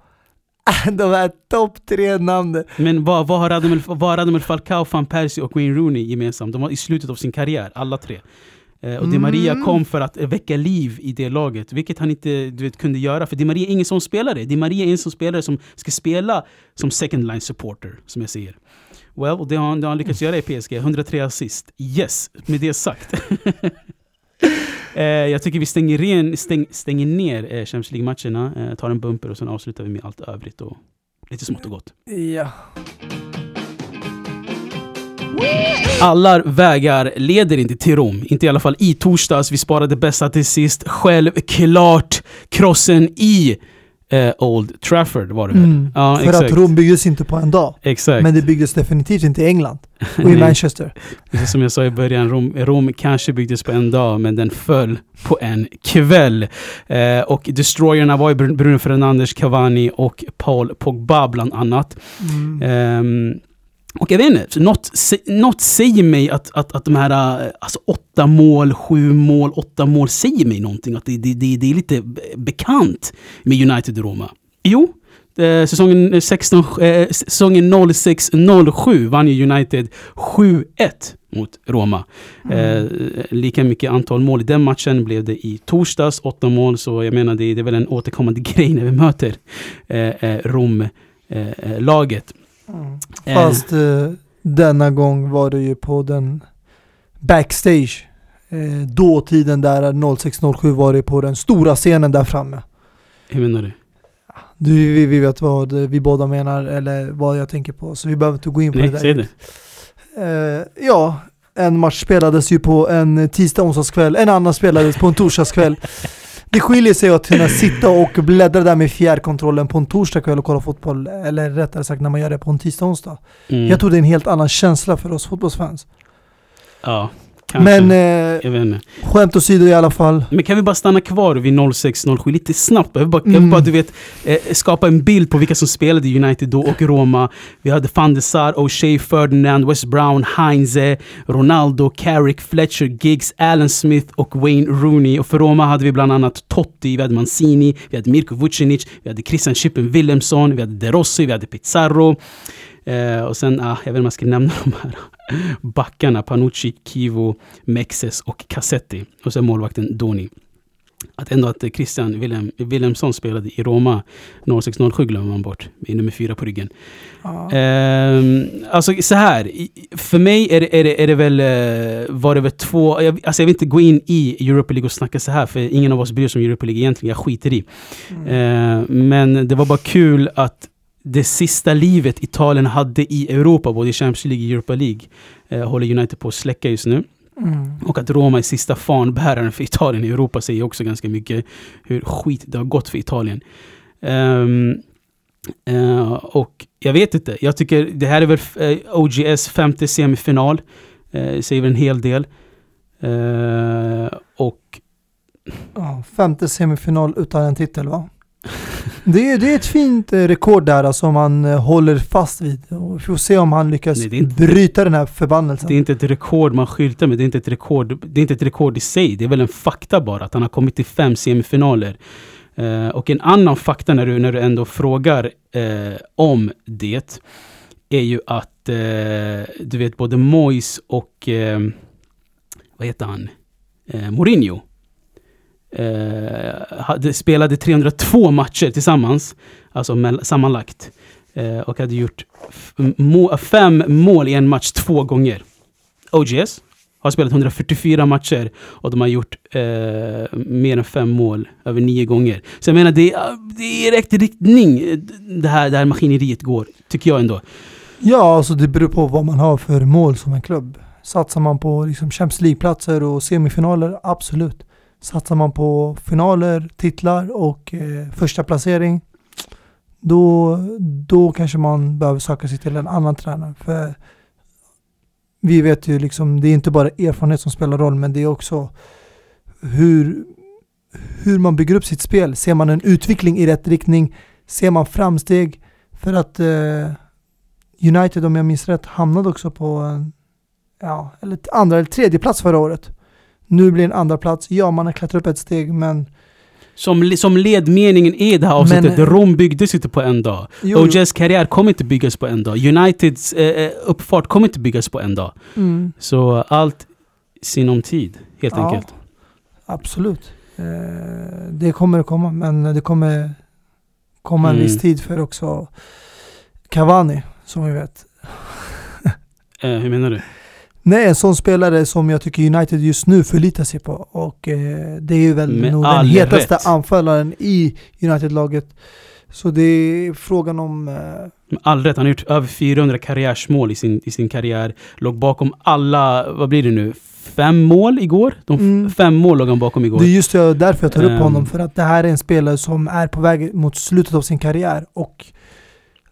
de 0.91 1.09
här 1.11 1.31
topp 1.51 1.85
tre 1.89 2.17
namnen. 2.17 2.63
Men 2.77 3.03
vad, 3.03 3.27
vad 3.27 3.39
har 3.39 3.49
Radamel, 3.49 3.81
vad 3.85 4.09
har 4.09 4.17
Radamel 4.17 4.41
Falcao, 4.41 4.85
Van 4.91 5.05
Persie 5.05 5.43
och 5.43 5.55
Wayne 5.55 5.75
Rooney 5.75 6.03
gemensamt? 6.03 6.53
De 6.53 6.61
var 6.61 6.69
i 6.69 6.75
slutet 6.75 7.09
av 7.09 7.15
sin 7.15 7.31
karriär, 7.31 7.71
alla 7.75 7.97
tre. 7.97 8.19
Eh, 8.81 8.95
och 8.95 9.09
Di 9.09 9.19
Maria 9.19 9.51
Mm. 9.51 9.65
kom 9.65 9.85
för 9.85 10.01
att 10.01 10.17
eh, 10.17 10.27
väcka 10.27 10.57
liv 10.57 10.97
i 11.01 11.11
det 11.13 11.29
laget, 11.29 11.73
vilket 11.73 11.99
han 11.99 12.09
inte 12.09 12.49
du 12.49 12.63
vet, 12.63 12.77
kunde 12.77 12.99
göra. 12.99 13.25
För 13.27 13.35
Di 13.35 13.45
Maria 13.45 13.67
är 13.67 13.71
ingen 13.71 13.85
sån 13.85 14.01
spelare. 14.01 14.45
Di 14.45 14.55
Maria 14.55 14.85
är 14.85 14.91
en 14.91 14.97
sån 14.97 15.11
spelare 15.11 15.41
som 15.41 15.57
ska 15.75 15.91
spela 15.91 16.45
som 16.75 16.91
second 16.91 17.27
line 17.27 17.41
supporter, 17.41 17.99
som 18.05 18.21
jag 18.21 18.29
säger. 18.29 18.57
Well, 19.15 19.33
och 19.39 19.47
det 19.47 19.55
har 19.55 19.67
han, 19.69 19.81
det 19.81 19.87
har 19.87 19.91
han 19.91 19.97
lyckats 19.97 20.21
göra 20.21 20.37
i 20.37 20.41
PSG. 20.41 20.73
103 20.73 21.19
assist. 21.25 21.71
Yes, 21.77 22.29
med 22.45 22.59
det 22.61 22.73
sagt. 22.73 23.13
eh, 24.95 25.03
jag 25.03 25.41
tycker 25.43 25.59
vi 25.59 25.65
stänger, 25.65 25.97
ren, 25.97 26.37
stäng, 26.37 26.65
stänger 26.71 27.05
ner 27.05 27.43
eh, 27.53 27.65
Champions 27.65 27.91
League-matcherna, 27.91 28.53
eh, 28.69 28.75
tar 28.75 28.89
en 28.89 28.99
bumper 28.99 29.29
och 29.29 29.37
sen 29.37 29.47
avslutar 29.47 29.83
vi 29.83 29.89
med 29.89 30.05
allt 30.05 30.21
övrigt 30.21 30.61
och 30.61 30.77
lite 31.29 31.45
smått 31.45 31.65
och 31.65 31.71
gott. 31.71 31.93
Ja. 32.35 32.51
Alla 36.01 36.39
vägar 36.45 37.11
leder 37.15 37.57
inte 37.57 37.75
till 37.75 37.95
Rom. 37.95 38.23
Inte 38.25 38.45
i 38.45 38.49
alla 38.49 38.59
fall 38.59 38.75
i 38.79 38.93
torsdags. 38.93 39.51
Vi 39.51 39.57
sparade 39.57 39.95
bästa 39.95 40.29
till 40.29 40.45
sist. 40.45 40.83
Självklart 40.87 42.21
krossen 42.49 43.09
i 43.15 43.57
eh, 44.11 44.31
Old 44.37 44.81
Trafford 44.81 45.31
var 45.31 45.47
det 45.47 45.53
väl? 45.53 45.63
Mm. 45.63 45.91
Ja, 45.95 46.17
För 46.17 46.29
exakt. 46.29 46.51
att 46.51 46.57
Rom 46.57 46.75
byggdes 46.75 47.05
inte 47.05 47.23
på 47.23 47.35
en 47.35 47.51
dag. 47.51 47.75
Exakt. 47.81 48.23
Men 48.23 48.33
det 48.35 48.41
byggdes 48.41 48.73
definitivt 48.73 49.23
inte 49.23 49.41
i 49.41 49.45
England 49.45 49.77
och 50.23 50.29
i. 50.31 50.37
Manchester. 50.37 50.93
Som 51.47 51.61
jag 51.61 51.71
sa 51.71 51.85
i 51.85 51.91
början, 51.91 52.29
Rom, 52.29 52.53
Rom 52.55 52.93
kanske 52.93 53.33
byggdes 53.33 53.63
på 53.63 53.71
en 53.71 53.91
dag, 53.91 54.21
men 54.21 54.35
den 54.35 54.49
föll 54.49 54.99
på 55.23 55.37
en 55.41 55.67
kväll. 55.83 56.47
Eh, 56.87 57.19
och 57.21 57.49
destroyerna 57.53 58.17
var 58.17 58.29
ju 58.29 58.35
Br- 58.35 58.55
Bruno 58.55 58.79
Fernandes, 58.79 59.33
Cavani 59.33 59.91
och 59.97 60.23
Paul 60.37 60.75
Pogba 60.75 61.27
bland 61.27 61.53
annat. 61.53 61.97
Mm. 62.29 62.61
Ehm, 62.61 63.39
och 63.99 64.11
jag 64.11 64.17
vet 64.17 64.27
inte, 64.31 64.59
något, 64.59 64.91
något 65.25 65.61
säger 65.61 66.03
mig 66.03 66.29
att, 66.29 66.51
att, 66.53 66.75
att 66.75 66.85
de 66.85 66.95
här 66.95 67.41
eh, 67.45 67.51
alltså 67.61 67.79
åtta 67.87 68.27
mål, 68.27 68.73
sju 68.73 69.13
mål, 69.13 69.51
åtta 69.55 69.85
mål 69.85 70.09
säger 70.09 70.45
mig 70.45 70.59
någonting. 70.59 70.95
Att 70.95 71.05
det, 71.05 71.17
det, 71.17 71.33
det, 71.33 71.57
det 71.57 71.71
är 71.71 71.75
lite 71.75 72.01
be- 72.01 72.21
bekant 72.35 73.13
med 73.43 73.71
United 73.71 73.97
och 73.97 74.03
Roma. 74.03 74.31
Jo, 74.63 74.93
eh, 75.37 75.65
säsongen, 75.65 76.21
16, 76.21 76.63
eh, 76.81 77.07
säsongen 77.11 77.73
06-07 77.73 79.07
vann 79.07 79.27
ju 79.27 79.51
United 79.51 79.87
7-1 80.15 80.63
mot 81.35 81.49
Roma. 81.65 82.05
Eh, 82.51 82.83
lika 83.29 83.63
mycket 83.63 83.91
antal 83.91 84.19
mål 84.21 84.41
i 84.41 84.43
den 84.43 84.63
matchen 84.63 85.03
blev 85.03 85.23
det 85.23 85.45
i 85.47 85.59
torsdags, 85.65 86.19
åtta 86.23 86.49
mål. 86.49 86.77
Så 86.77 87.03
jag 87.03 87.13
menar, 87.13 87.35
det, 87.35 87.53
det 87.53 87.61
är 87.61 87.63
väl 87.63 87.75
en 87.75 87.87
återkommande 87.87 88.39
grej 88.53 88.73
när 88.73 88.83
vi 88.83 88.91
möter 88.91 89.33
eh, 89.87 90.37
Rom-laget. 90.43 92.33
Eh, 93.25 93.33
Fast 93.35 93.71
eh, 93.71 94.11
denna 94.41 94.91
gång 94.91 95.29
var 95.29 95.49
det 95.49 95.59
ju 95.59 95.75
på 95.75 96.03
den 96.03 96.43
backstage. 97.19 98.07
Eh, 98.49 98.87
dåtiden 98.87 99.61
där 99.61 100.15
0607 100.17 100.71
var 100.71 100.93
det 100.93 101.03
på 101.03 101.21
den 101.21 101.35
stora 101.35 101.75
scenen 101.75 102.11
där 102.11 102.23
framme. 102.23 102.61
hur 103.29 103.41
menar 103.41 103.61
du? 103.61 103.71
Du, 104.57 104.71
vi, 104.93 105.05
vi 105.05 105.19
vet 105.19 105.41
vad 105.41 105.73
vi 105.73 105.99
båda 105.99 106.27
menar 106.27 106.63
eller 106.65 107.11
vad 107.11 107.37
jag 107.39 107.49
tänker 107.49 107.73
på 107.73 107.95
så 107.95 108.07
vi 108.09 108.15
behöver 108.15 108.37
inte 108.37 108.49
gå 108.49 108.61
in 108.61 108.71
på 108.71 108.77
Nej, 108.79 108.89
det 108.89 108.99
säg 108.99 109.13
där. 109.13 109.27
det. 110.15 110.67
Eh, 110.77 110.85
ja, 110.87 111.19
en 111.55 111.79
match 111.79 112.01
spelades 112.03 112.51
ju 112.51 112.59
på 112.59 112.89
en 112.89 113.29
tisdag 113.29 113.63
onsdagskväll, 113.63 114.15
en 114.15 114.29
annan 114.29 114.53
spelades 114.53 114.97
på 114.97 115.07
en 115.07 115.13
torsdagskväll. 115.13 115.75
Det 116.57 116.61
skiljer 116.61 116.93
sig 116.93 117.09
att 117.09 117.27
kunna 117.27 117.49
sitta 117.49 117.89
och 117.89 118.09
bläddra 118.13 118.61
där 118.61 118.75
med 118.75 118.91
fjärrkontrollen 118.91 119.67
på 119.67 119.77
en 119.77 119.85
torsdagkväll 119.85 120.39
och 120.39 120.45
kolla 120.45 120.61
fotboll, 120.61 121.07
eller 121.07 121.49
rättare 121.49 121.83
sagt 121.83 122.01
när 122.01 122.09
man 122.09 122.21
gör 122.21 122.29
det 122.29 122.37
på 122.37 122.49
en 122.49 122.59
tisdag 122.59 122.85
onsdag. 122.85 123.17
Mm. 123.47 123.67
Jag 123.67 123.79
tror 123.79 123.89
det 123.89 123.95
är 123.95 123.99
en 123.99 124.03
helt 124.03 124.27
annan 124.27 124.49
känsla 124.49 124.97
för 124.97 125.11
oss 125.11 125.27
fotbollsfans. 125.27 125.87
Ja, 126.81 127.09
kanske. 127.51 127.81
Men 127.81 127.91
eh, 127.91 128.51
jag 128.51 128.79
skämt 129.03 129.35
åsido 129.35 129.65
i 129.65 129.73
alla 129.73 129.91
fall. 129.91 130.25
Men 130.29 130.43
kan 130.43 130.55
vi 130.55 130.61
bara 130.61 130.75
stanna 130.75 131.01
kvar 131.01 131.35
vid 131.35 131.53
06-07 131.53 132.31
lite 132.31 132.53
snabbt? 132.53 132.89
Jag 132.93 132.99
vill 132.99 133.07
bara, 133.09 133.21
jag 133.25 133.31
vill 133.31 133.37
Mm. 133.37 133.49
bara 133.49 133.61
du 133.61 133.71
vet, 133.71 133.93
eh, 134.25 134.37
skapa 134.51 134.87
en 134.87 135.03
bild 135.03 135.29
på 135.29 135.37
vilka 135.37 135.55
som 135.55 135.67
spelade 135.67 136.07
i 136.07 136.23
United 136.23 136.49
då 136.49 136.61
och 136.61 136.81
Roma. 136.81 137.29
Vi 137.61 137.69
hade 137.69 137.87
van 137.93 138.13
de 138.13 138.21
Sar, 138.21 138.53
O'Shea, 138.53 138.99
Ferdinand, 138.99 139.67
West 139.67 139.85
Brown, 139.85 140.25
Heinze, 140.37 140.97
Ronaldo, 141.27 141.89
Carrick, 141.89 142.41
Fletcher, 142.41 142.85
Giggs, 143.01 143.33
Alan 143.37 143.69
Smith 143.69 144.07
och 144.15 144.35
Wayne 144.35 144.67
Rooney. 144.67 145.19
Och 145.19 145.27
för 145.27 145.39
Roma 145.39 145.65
hade 145.65 145.83
vi 145.83 145.91
bland 145.91 146.11
annat 146.11 146.43
Totti, 146.47 146.95
vi 146.97 147.01
hade 147.01 147.13
Mancini, 147.15 147.75
vi 147.89 147.97
hade 147.97 148.11
Mirko 148.11 148.35
Vucinic, 148.35 148.87
vi 149.03 149.09
hade 149.09 149.21
Christian 149.21 149.55
Chippen 149.55 149.91
Wilhelmsson, 149.91 150.55
vi 150.55 150.61
hade 150.61 150.75
De 150.75 150.91
Rossi, 150.91 151.25
vi 151.25 151.31
hade 151.31 151.47
Pizarro. 151.47 152.15
Eh, 152.87 153.21
och 153.21 153.37
sen, 153.37 153.59
ah, 153.59 153.77
jag 153.85 153.93
vet 153.93 153.99
inte 153.99 153.99
om 153.99 154.05
jag 154.05 154.13
ska 154.13 154.25
nämna 154.25 154.53
de 154.63 154.73
här 154.81 154.95
backarna, 155.61 156.23
Panucci, 156.23 156.73
Kivo, 156.85 157.35
Mexes 157.63 158.21
och 158.21 158.47
Cassetti. 158.47 159.05
Och 159.25 159.33
sen 159.33 159.45
målvakten 159.45 159.97
Doni. 159.97 160.29
Att 161.15 161.31
ändå 161.31 161.47
att 161.47 161.63
eh, 161.63 161.69
Christian 161.69 162.19
Wilhelm, 162.19 162.51
Wilhelmsson 162.57 163.13
spelade 163.13 163.49
i 163.49 163.63
Roma 163.63 164.03
06-07 164.45 165.05
glömmer 165.05 165.27
man 165.27 165.41
bort. 165.41 165.69
Med 165.79 165.95
nummer 165.95 166.11
fyra 166.11 166.35
på 166.35 166.45
ryggen. 166.45 166.69
Ja. 167.23 167.51
Ehm, 167.51 168.45
alltså 168.71 168.93
så 169.01 169.15
här, 169.15 169.51
för 169.97 170.19
mig 170.19 170.47
är 170.51 170.61
det, 170.61 170.79
är 170.79 170.83
det, 170.83 171.03
är 171.03 171.07
det 171.07 171.15
väl, 171.15 171.39
eh, 171.39 172.15
var 172.15 172.35
det 172.35 172.41
väl 172.41 172.51
två, 172.51 173.01
jag, 173.01 173.19
alltså 173.23 173.41
jag 173.41 173.45
vill 173.45 173.55
inte 173.55 173.65
gå 173.65 173.81
in 173.81 174.01
i 174.05 174.49
Europa 174.49 174.73
League 174.73 174.85
och 174.85 174.91
snacka 174.91 175.19
så 175.19 175.31
här 175.31 175.45
för 175.45 175.59
ingen 175.59 175.91
av 175.91 175.99
oss 175.99 176.11
bryr 176.11 176.27
sig 176.27 176.39
om 176.39 176.45
Europa 176.45 176.65
League 176.65 176.81
egentligen, 176.81 177.09
jag 177.09 177.17
skiter 177.17 177.53
i. 177.53 177.63
Ehm, 178.27 178.85
men 178.89 179.47
det 179.47 179.55
var 179.55 179.65
bara 179.65 179.77
kul 179.77 180.29
att 180.35 180.69
det 181.11 181.23
sista 181.23 181.73
livet 181.73 182.23
Italien 182.23 182.65
hade 182.65 183.13
i 183.13 183.33
Europa, 183.33 183.73
både 183.73 183.89
i 183.89 183.93
Champions 183.93 184.25
League 184.25 184.45
och 184.45 184.51
Europa 184.51 184.75
League, 184.75 184.99
eh, 185.47 185.69
håller 185.69 185.91
United 185.91 186.19
på 186.19 186.27
att 186.27 186.33
släcka 186.33 186.69
just 186.69 186.85
nu. 186.85 187.03
Mm. 187.41 187.77
Och 187.85 187.97
att 187.97 188.09
Roma 188.09 188.37
är 188.37 188.41
sista 188.41 188.75
fanbäraren 188.75 189.51
för 189.51 189.63
Italien 189.63 190.03
i 190.03 190.07
Europa 190.07 190.41
säger 190.41 190.63
också 190.63 190.83
ganska 190.83 191.09
mycket 191.09 191.45
hur 191.83 192.01
skit 192.01 192.43
det 192.47 192.57
har 192.57 192.65
gått 192.65 192.89
för 192.89 192.97
Italien. 192.97 193.41
Ehm, 194.01 194.75
eh, 195.65 196.11
och 196.11 196.67
jag 196.79 196.93
vet 196.93 197.13
inte, 197.13 197.37
jag 197.41 197.57
tycker 197.57 197.89
det 197.93 198.05
här 198.05 198.21
är 198.21 198.25
väl 198.25 198.39
eh, 198.55 198.77
OGS 198.93 199.47
femte 199.47 199.87
semifinal. 199.87 200.61
Uh, 201.15 201.41
säger 201.41 201.61
väl 201.61 201.71
en 201.71 201.77
hel 201.77 202.01
del. 202.01 202.27
Eh, 202.99 204.09
och 204.37 204.59
Ja, 205.73 206.03
femte 206.15 206.47
semifinal 206.47 207.13
utan 207.17 207.43
en 207.43 207.55
titel 207.55 207.87
va? 207.87 208.09
Det 209.03 209.31
är, 209.31 209.37
det 209.37 209.51
är 209.51 209.55
ett 209.55 209.65
fint 209.65 210.13
eh, 210.13 210.19
rekord 210.27 210.65
där 210.65 210.91
som 210.91 211.15
han 211.15 211.45
eh, 211.45 211.59
håller 211.59 211.97
fast 211.97 212.41
vid. 212.41 212.61
Vi 212.69 212.99
får 212.99 213.17
se 213.17 213.37
om 213.37 213.51
han 213.51 213.71
lyckas 213.71 213.97
Nej, 213.97 214.15
inte- 214.17 214.35
bryta 214.47 214.83
den 214.83 214.93
här 214.93 215.05
förbannelsen. 215.05 215.67
det 215.67 215.73
är 215.73 215.77
inte 215.77 215.91
ett 215.91 216.03
rekord 216.03 216.53
man 216.53 216.67
skyltar 216.67 217.07
med, 217.07 217.17
det 217.17 217.23
är 217.23 217.25
inte 217.25 217.37
ett 217.37 217.47
rekord, 217.47 218.05
det 218.05 218.19
är 218.19 218.21
inte 218.21 218.33
ett 218.33 218.41
rekord 218.41 218.77
i 218.77 218.79
sig. 218.79 219.15
Det 219.15 219.25
är 219.25 219.29
väl 219.29 219.41
en 219.41 219.47
fakta 219.47 220.01
bara, 220.01 220.25
att 220.25 220.33
han 220.33 220.41
har 220.41 220.49
kommit 220.49 220.75
till 220.75 220.85
fem 220.85 221.15
semifinaler. 221.15 221.97
Eh, 222.55 222.87
och 222.87 223.09
en 223.09 223.21
annan 223.21 223.55
fakta 223.55 223.93
när 223.93 224.05
du, 224.05 224.19
när 224.19 224.31
du 224.31 224.39
ändå 224.39 224.65
frågar 224.65 225.31
eh, 225.51 225.97
om 226.15 226.51
det, 226.65 227.19
är 227.89 228.01
ju 228.01 228.19
att 228.27 228.69
eh, 228.69 228.75
du 229.65 229.77
vet 229.77 229.97
både 229.97 230.17
Mois 230.17 230.79
och 230.87 231.29
eh, 231.29 231.59
vad 232.77 232.87
heter 232.87 233.05
han? 233.05 233.29
Mourinho. 234.11 234.61
Eh, 235.71 236.77
hade, 236.79 237.13
spelade 237.13 237.57
302 237.57 238.31
matcher 238.31 238.71
tillsammans, 238.71 239.35
alltså 239.71 239.95
sammanlagt. 240.21 240.91
Eh, 241.33 241.59
och 241.59 241.79
hade 241.79 241.95
gjort 241.95 242.25
må, 242.97 243.37
fem 243.37 243.83
mål 243.87 244.27
i 244.27 244.33
en 244.33 244.47
match 244.47 244.71
två 244.71 245.03
gånger. 245.03 245.43
OGS 246.11 246.61
har 246.99 247.11
spelat 247.11 247.31
144 247.31 248.05
matcher 248.05 248.49
och 248.59 248.91
de 248.91 249.01
har 249.01 249.07
gjort 249.07 249.35
eh, 249.51 249.61
mer 250.37 250.77
än 250.77 250.83
fem 250.83 251.09
mål 251.09 251.47
över 251.65 251.81
nio 251.81 252.05
gånger. 252.05 252.41
Så 252.59 252.69
jag 252.69 252.75
menar, 252.75 252.91
det, 252.91 253.13
är- 253.13 253.55
det 253.57 253.63
är 253.63 253.93
i 253.93 253.97
rätt 253.97 254.13
riktning 254.13 254.81
det 255.41 255.47
här, 255.47 255.69
det 255.69 255.77
här 255.77 255.85
maskineriet 255.85 256.41
går, 256.41 256.67
tycker 256.89 257.09
jag 257.11 257.19
ändå. 257.19 257.41
Ja, 257.99 258.37
alltså 258.37 258.53
det 258.55 258.67
beror 258.67 258.87
på 258.87 259.07
vad 259.07 259.25
man 259.25 259.39
har 259.39 259.57
för 259.57 259.81
mål 259.81 260.15
som 260.17 260.33
en 260.33 260.41
klubb. 260.41 260.77
Satsar 261.03 261.41
man 261.41 261.59
på 261.59 261.85
liksom 261.85 262.11
Champions 262.11 262.41
League-platser 262.41 263.03
och 263.03 263.23
semifinaler, 263.23 263.99
absolut. 264.03 264.63
Satsar 265.01 265.35
man 265.35 265.51
på 265.51 265.97
finaler, 266.03 266.69
titlar 266.75 267.35
och 267.35 267.73
eh, 267.73 268.09
första 268.09 268.43
placering, 268.43 269.01
då, 270.01 270.57
då 270.79 271.31
kanske 271.31 271.57
man 271.57 271.99
behöver 271.99 272.19
söka 272.19 272.47
sig 272.47 272.57
till 272.57 272.75
en 272.75 272.87
annan 272.87 273.15
tränare. 273.15 273.53
För 273.59 273.95
vi 275.41 275.61
vet 275.61 275.87
ju 275.87 275.99
liksom, 275.99 276.41
det 276.41 276.47
är 276.47 276.53
inte 276.53 276.71
bara 276.71 276.87
erfarenhet 276.89 277.41
som 277.41 277.51
spelar 277.51 277.77
roll, 277.77 277.95
men 277.95 278.13
det 278.13 278.21
är 278.21 278.27
också 278.27 278.69
hur, 279.61 280.25
hur 281.23 281.39
man 281.39 281.55
bygger 281.55 281.75
upp 281.75 281.85
sitt 281.85 282.01
spel. 282.01 282.35
Ser 282.35 282.53
man 282.53 282.69
en 282.69 282.81
utveckling 282.83 283.37
i 283.37 283.47
rätt 283.47 283.67
riktning? 283.67 284.15
Ser 284.47 284.71
man 284.71 284.85
framsteg? 284.85 285.61
För 285.91 286.13
att 286.13 286.39
eh, 286.39 286.91
United, 287.81 288.25
om 288.25 288.35
jag 288.35 288.45
minns 288.45 288.67
rätt, 288.67 288.85
hamnade 288.85 289.29
också 289.29 289.51
på 289.51 289.65
en 289.65 290.13
ja, 290.81 291.11
eller 291.21 291.39
andra 291.51 291.77
eller 291.77 291.89
tredje 291.89 292.19
plats 292.19 292.41
förra 292.41 292.57
året. 292.57 292.96
Nu 293.47 293.71
blir 293.71 293.83
det 293.87 293.93
en 293.93 293.99
andra 293.99 294.17
plats. 294.17 294.51
Ja, 294.51 294.71
man 294.71 294.85
har 294.85 294.93
klättrat 294.93 295.21
upp 295.21 295.27
ett 295.27 295.37
steg, 295.37 295.73
men 295.73 296.05
Som, 296.75 297.11
som 297.17 297.37
ledmeningen 297.37 298.13
är 298.15 298.33
i 298.33 298.37
det 298.37 298.47
här 298.47 298.53
avsnittet. 298.53 298.97
Men- 298.97 299.05
Rom 299.05 299.35
byggdes 299.35 299.75
inte 299.75 299.89
på 299.89 300.01
en 300.01 300.21
dag. 300.23 300.47
OJs 300.63 301.11
karriär 301.11 301.45
kommer 301.45 301.69
inte 301.69 301.83
byggas 301.83 302.17
på 302.17 302.27
en 302.27 302.43
dag. 302.43 302.65
Uniteds 302.65 303.33
eh, 303.33 303.63
eh, 303.65 303.71
uppfart 303.85 304.27
kommer 304.27 304.47
inte 304.47 304.59
byggas 304.59 304.89
på 304.89 305.01
en 305.01 305.15
dag. 305.15 305.31
Mm, 305.55 305.91
Så 305.99 306.35
allt 306.47 306.87
sinom 307.41 307.81
tid, 307.81 308.17
helt 308.41 308.53
Ja. 308.57 308.65
enkelt. 308.69 308.93
absolut. 309.65 310.31
Eh, 310.55 310.65
det 311.51 311.71
kommer 311.71 311.99
att 311.99 312.05
komma, 312.05 312.31
men 312.31 312.63
det 312.63 312.81
kommer 312.81 313.31
komma 314.21 314.49
en 314.49 314.55
Mm. 314.55 314.67
viss 314.67 314.79
tid 314.81 315.01
för 315.01 315.19
också 315.19 315.67
Cavani, 316.69 317.23
som 317.45 317.65
vi 317.65 317.71
vet. 317.71 318.05
Eh, 319.61 319.69
hur 319.69 319.89
menar 319.89 320.09
du? 320.09 320.21
Nej, 320.87 321.05
en 321.07 321.15
sån 321.15 321.35
spelare 321.35 321.85
som 321.85 322.09
jag 322.09 322.21
tycker 322.21 322.55
United 322.55 322.79
just 322.79 323.07
nu 323.07 323.23
förlitar 323.23 323.63
sig 323.63 323.79
på. 323.79 324.07
Och 324.11 324.47
eh, 324.47 324.95
det 325.01 325.13
är 325.15 325.19
ju 325.19 325.33
väl 325.33 325.51
Med 325.61 325.71
nog 325.71 325.83
den 325.83 326.05
hetaste 326.07 326.55
rätt. 326.55 326.65
anfallaren 326.65 327.33
i 327.39 327.75
United-laget. 328.01 328.65
Så 329.31 329.51
det 329.51 329.61
är 329.61 330.13
frågan 330.13 330.59
om... 330.59 330.87
Eh, 330.87 330.93
Med 331.51 331.59
all 331.63 331.83
rätt, 331.83 331.97
han 331.97 332.05
har 332.05 332.09
gjort 332.09 332.23
över 332.27 332.47
400 332.47 332.97
karriärsmål 332.97 333.71
i 333.71 333.75
sin, 333.75 334.01
i 334.05 334.11
sin 334.11 334.29
karriär. 334.29 334.75
Låg 334.97 335.17
bakom 335.17 335.53
alla, 335.63 336.31
vad 336.33 336.49
blir 336.49 336.63
det 336.63 336.71
nu? 336.71 336.93
Fem 337.35 337.63
mål 337.63 337.99
igår? 337.99 338.33
De 338.45 338.59
Mm. 338.59 338.89
Fem 338.89 339.15
mål 339.15 339.37
låg 339.37 339.47
han 339.49 339.59
bakom 339.59 339.85
igår. 339.85 339.99
det 339.99 340.05
är 340.05 340.15
just 340.15 340.31
det, 340.31 340.53
därför 340.53 340.85
jag 340.85 340.91
tar 340.93 341.03
upp 341.03 341.11
Ehm. 341.11 341.17
honom. 341.17 341.45
För 341.45 341.59
att 341.59 341.75
det 341.75 341.83
här 341.83 342.03
är 342.03 342.07
en 342.07 342.17
spelare 342.17 342.57
som 342.57 342.87
är 342.87 343.07
på 343.07 343.21
väg 343.21 343.53
mot 343.53 343.75
slutet 343.75 344.13
av 344.13 344.21
sin 344.21 344.39
karriär. 344.39 344.85
Och 344.93 345.25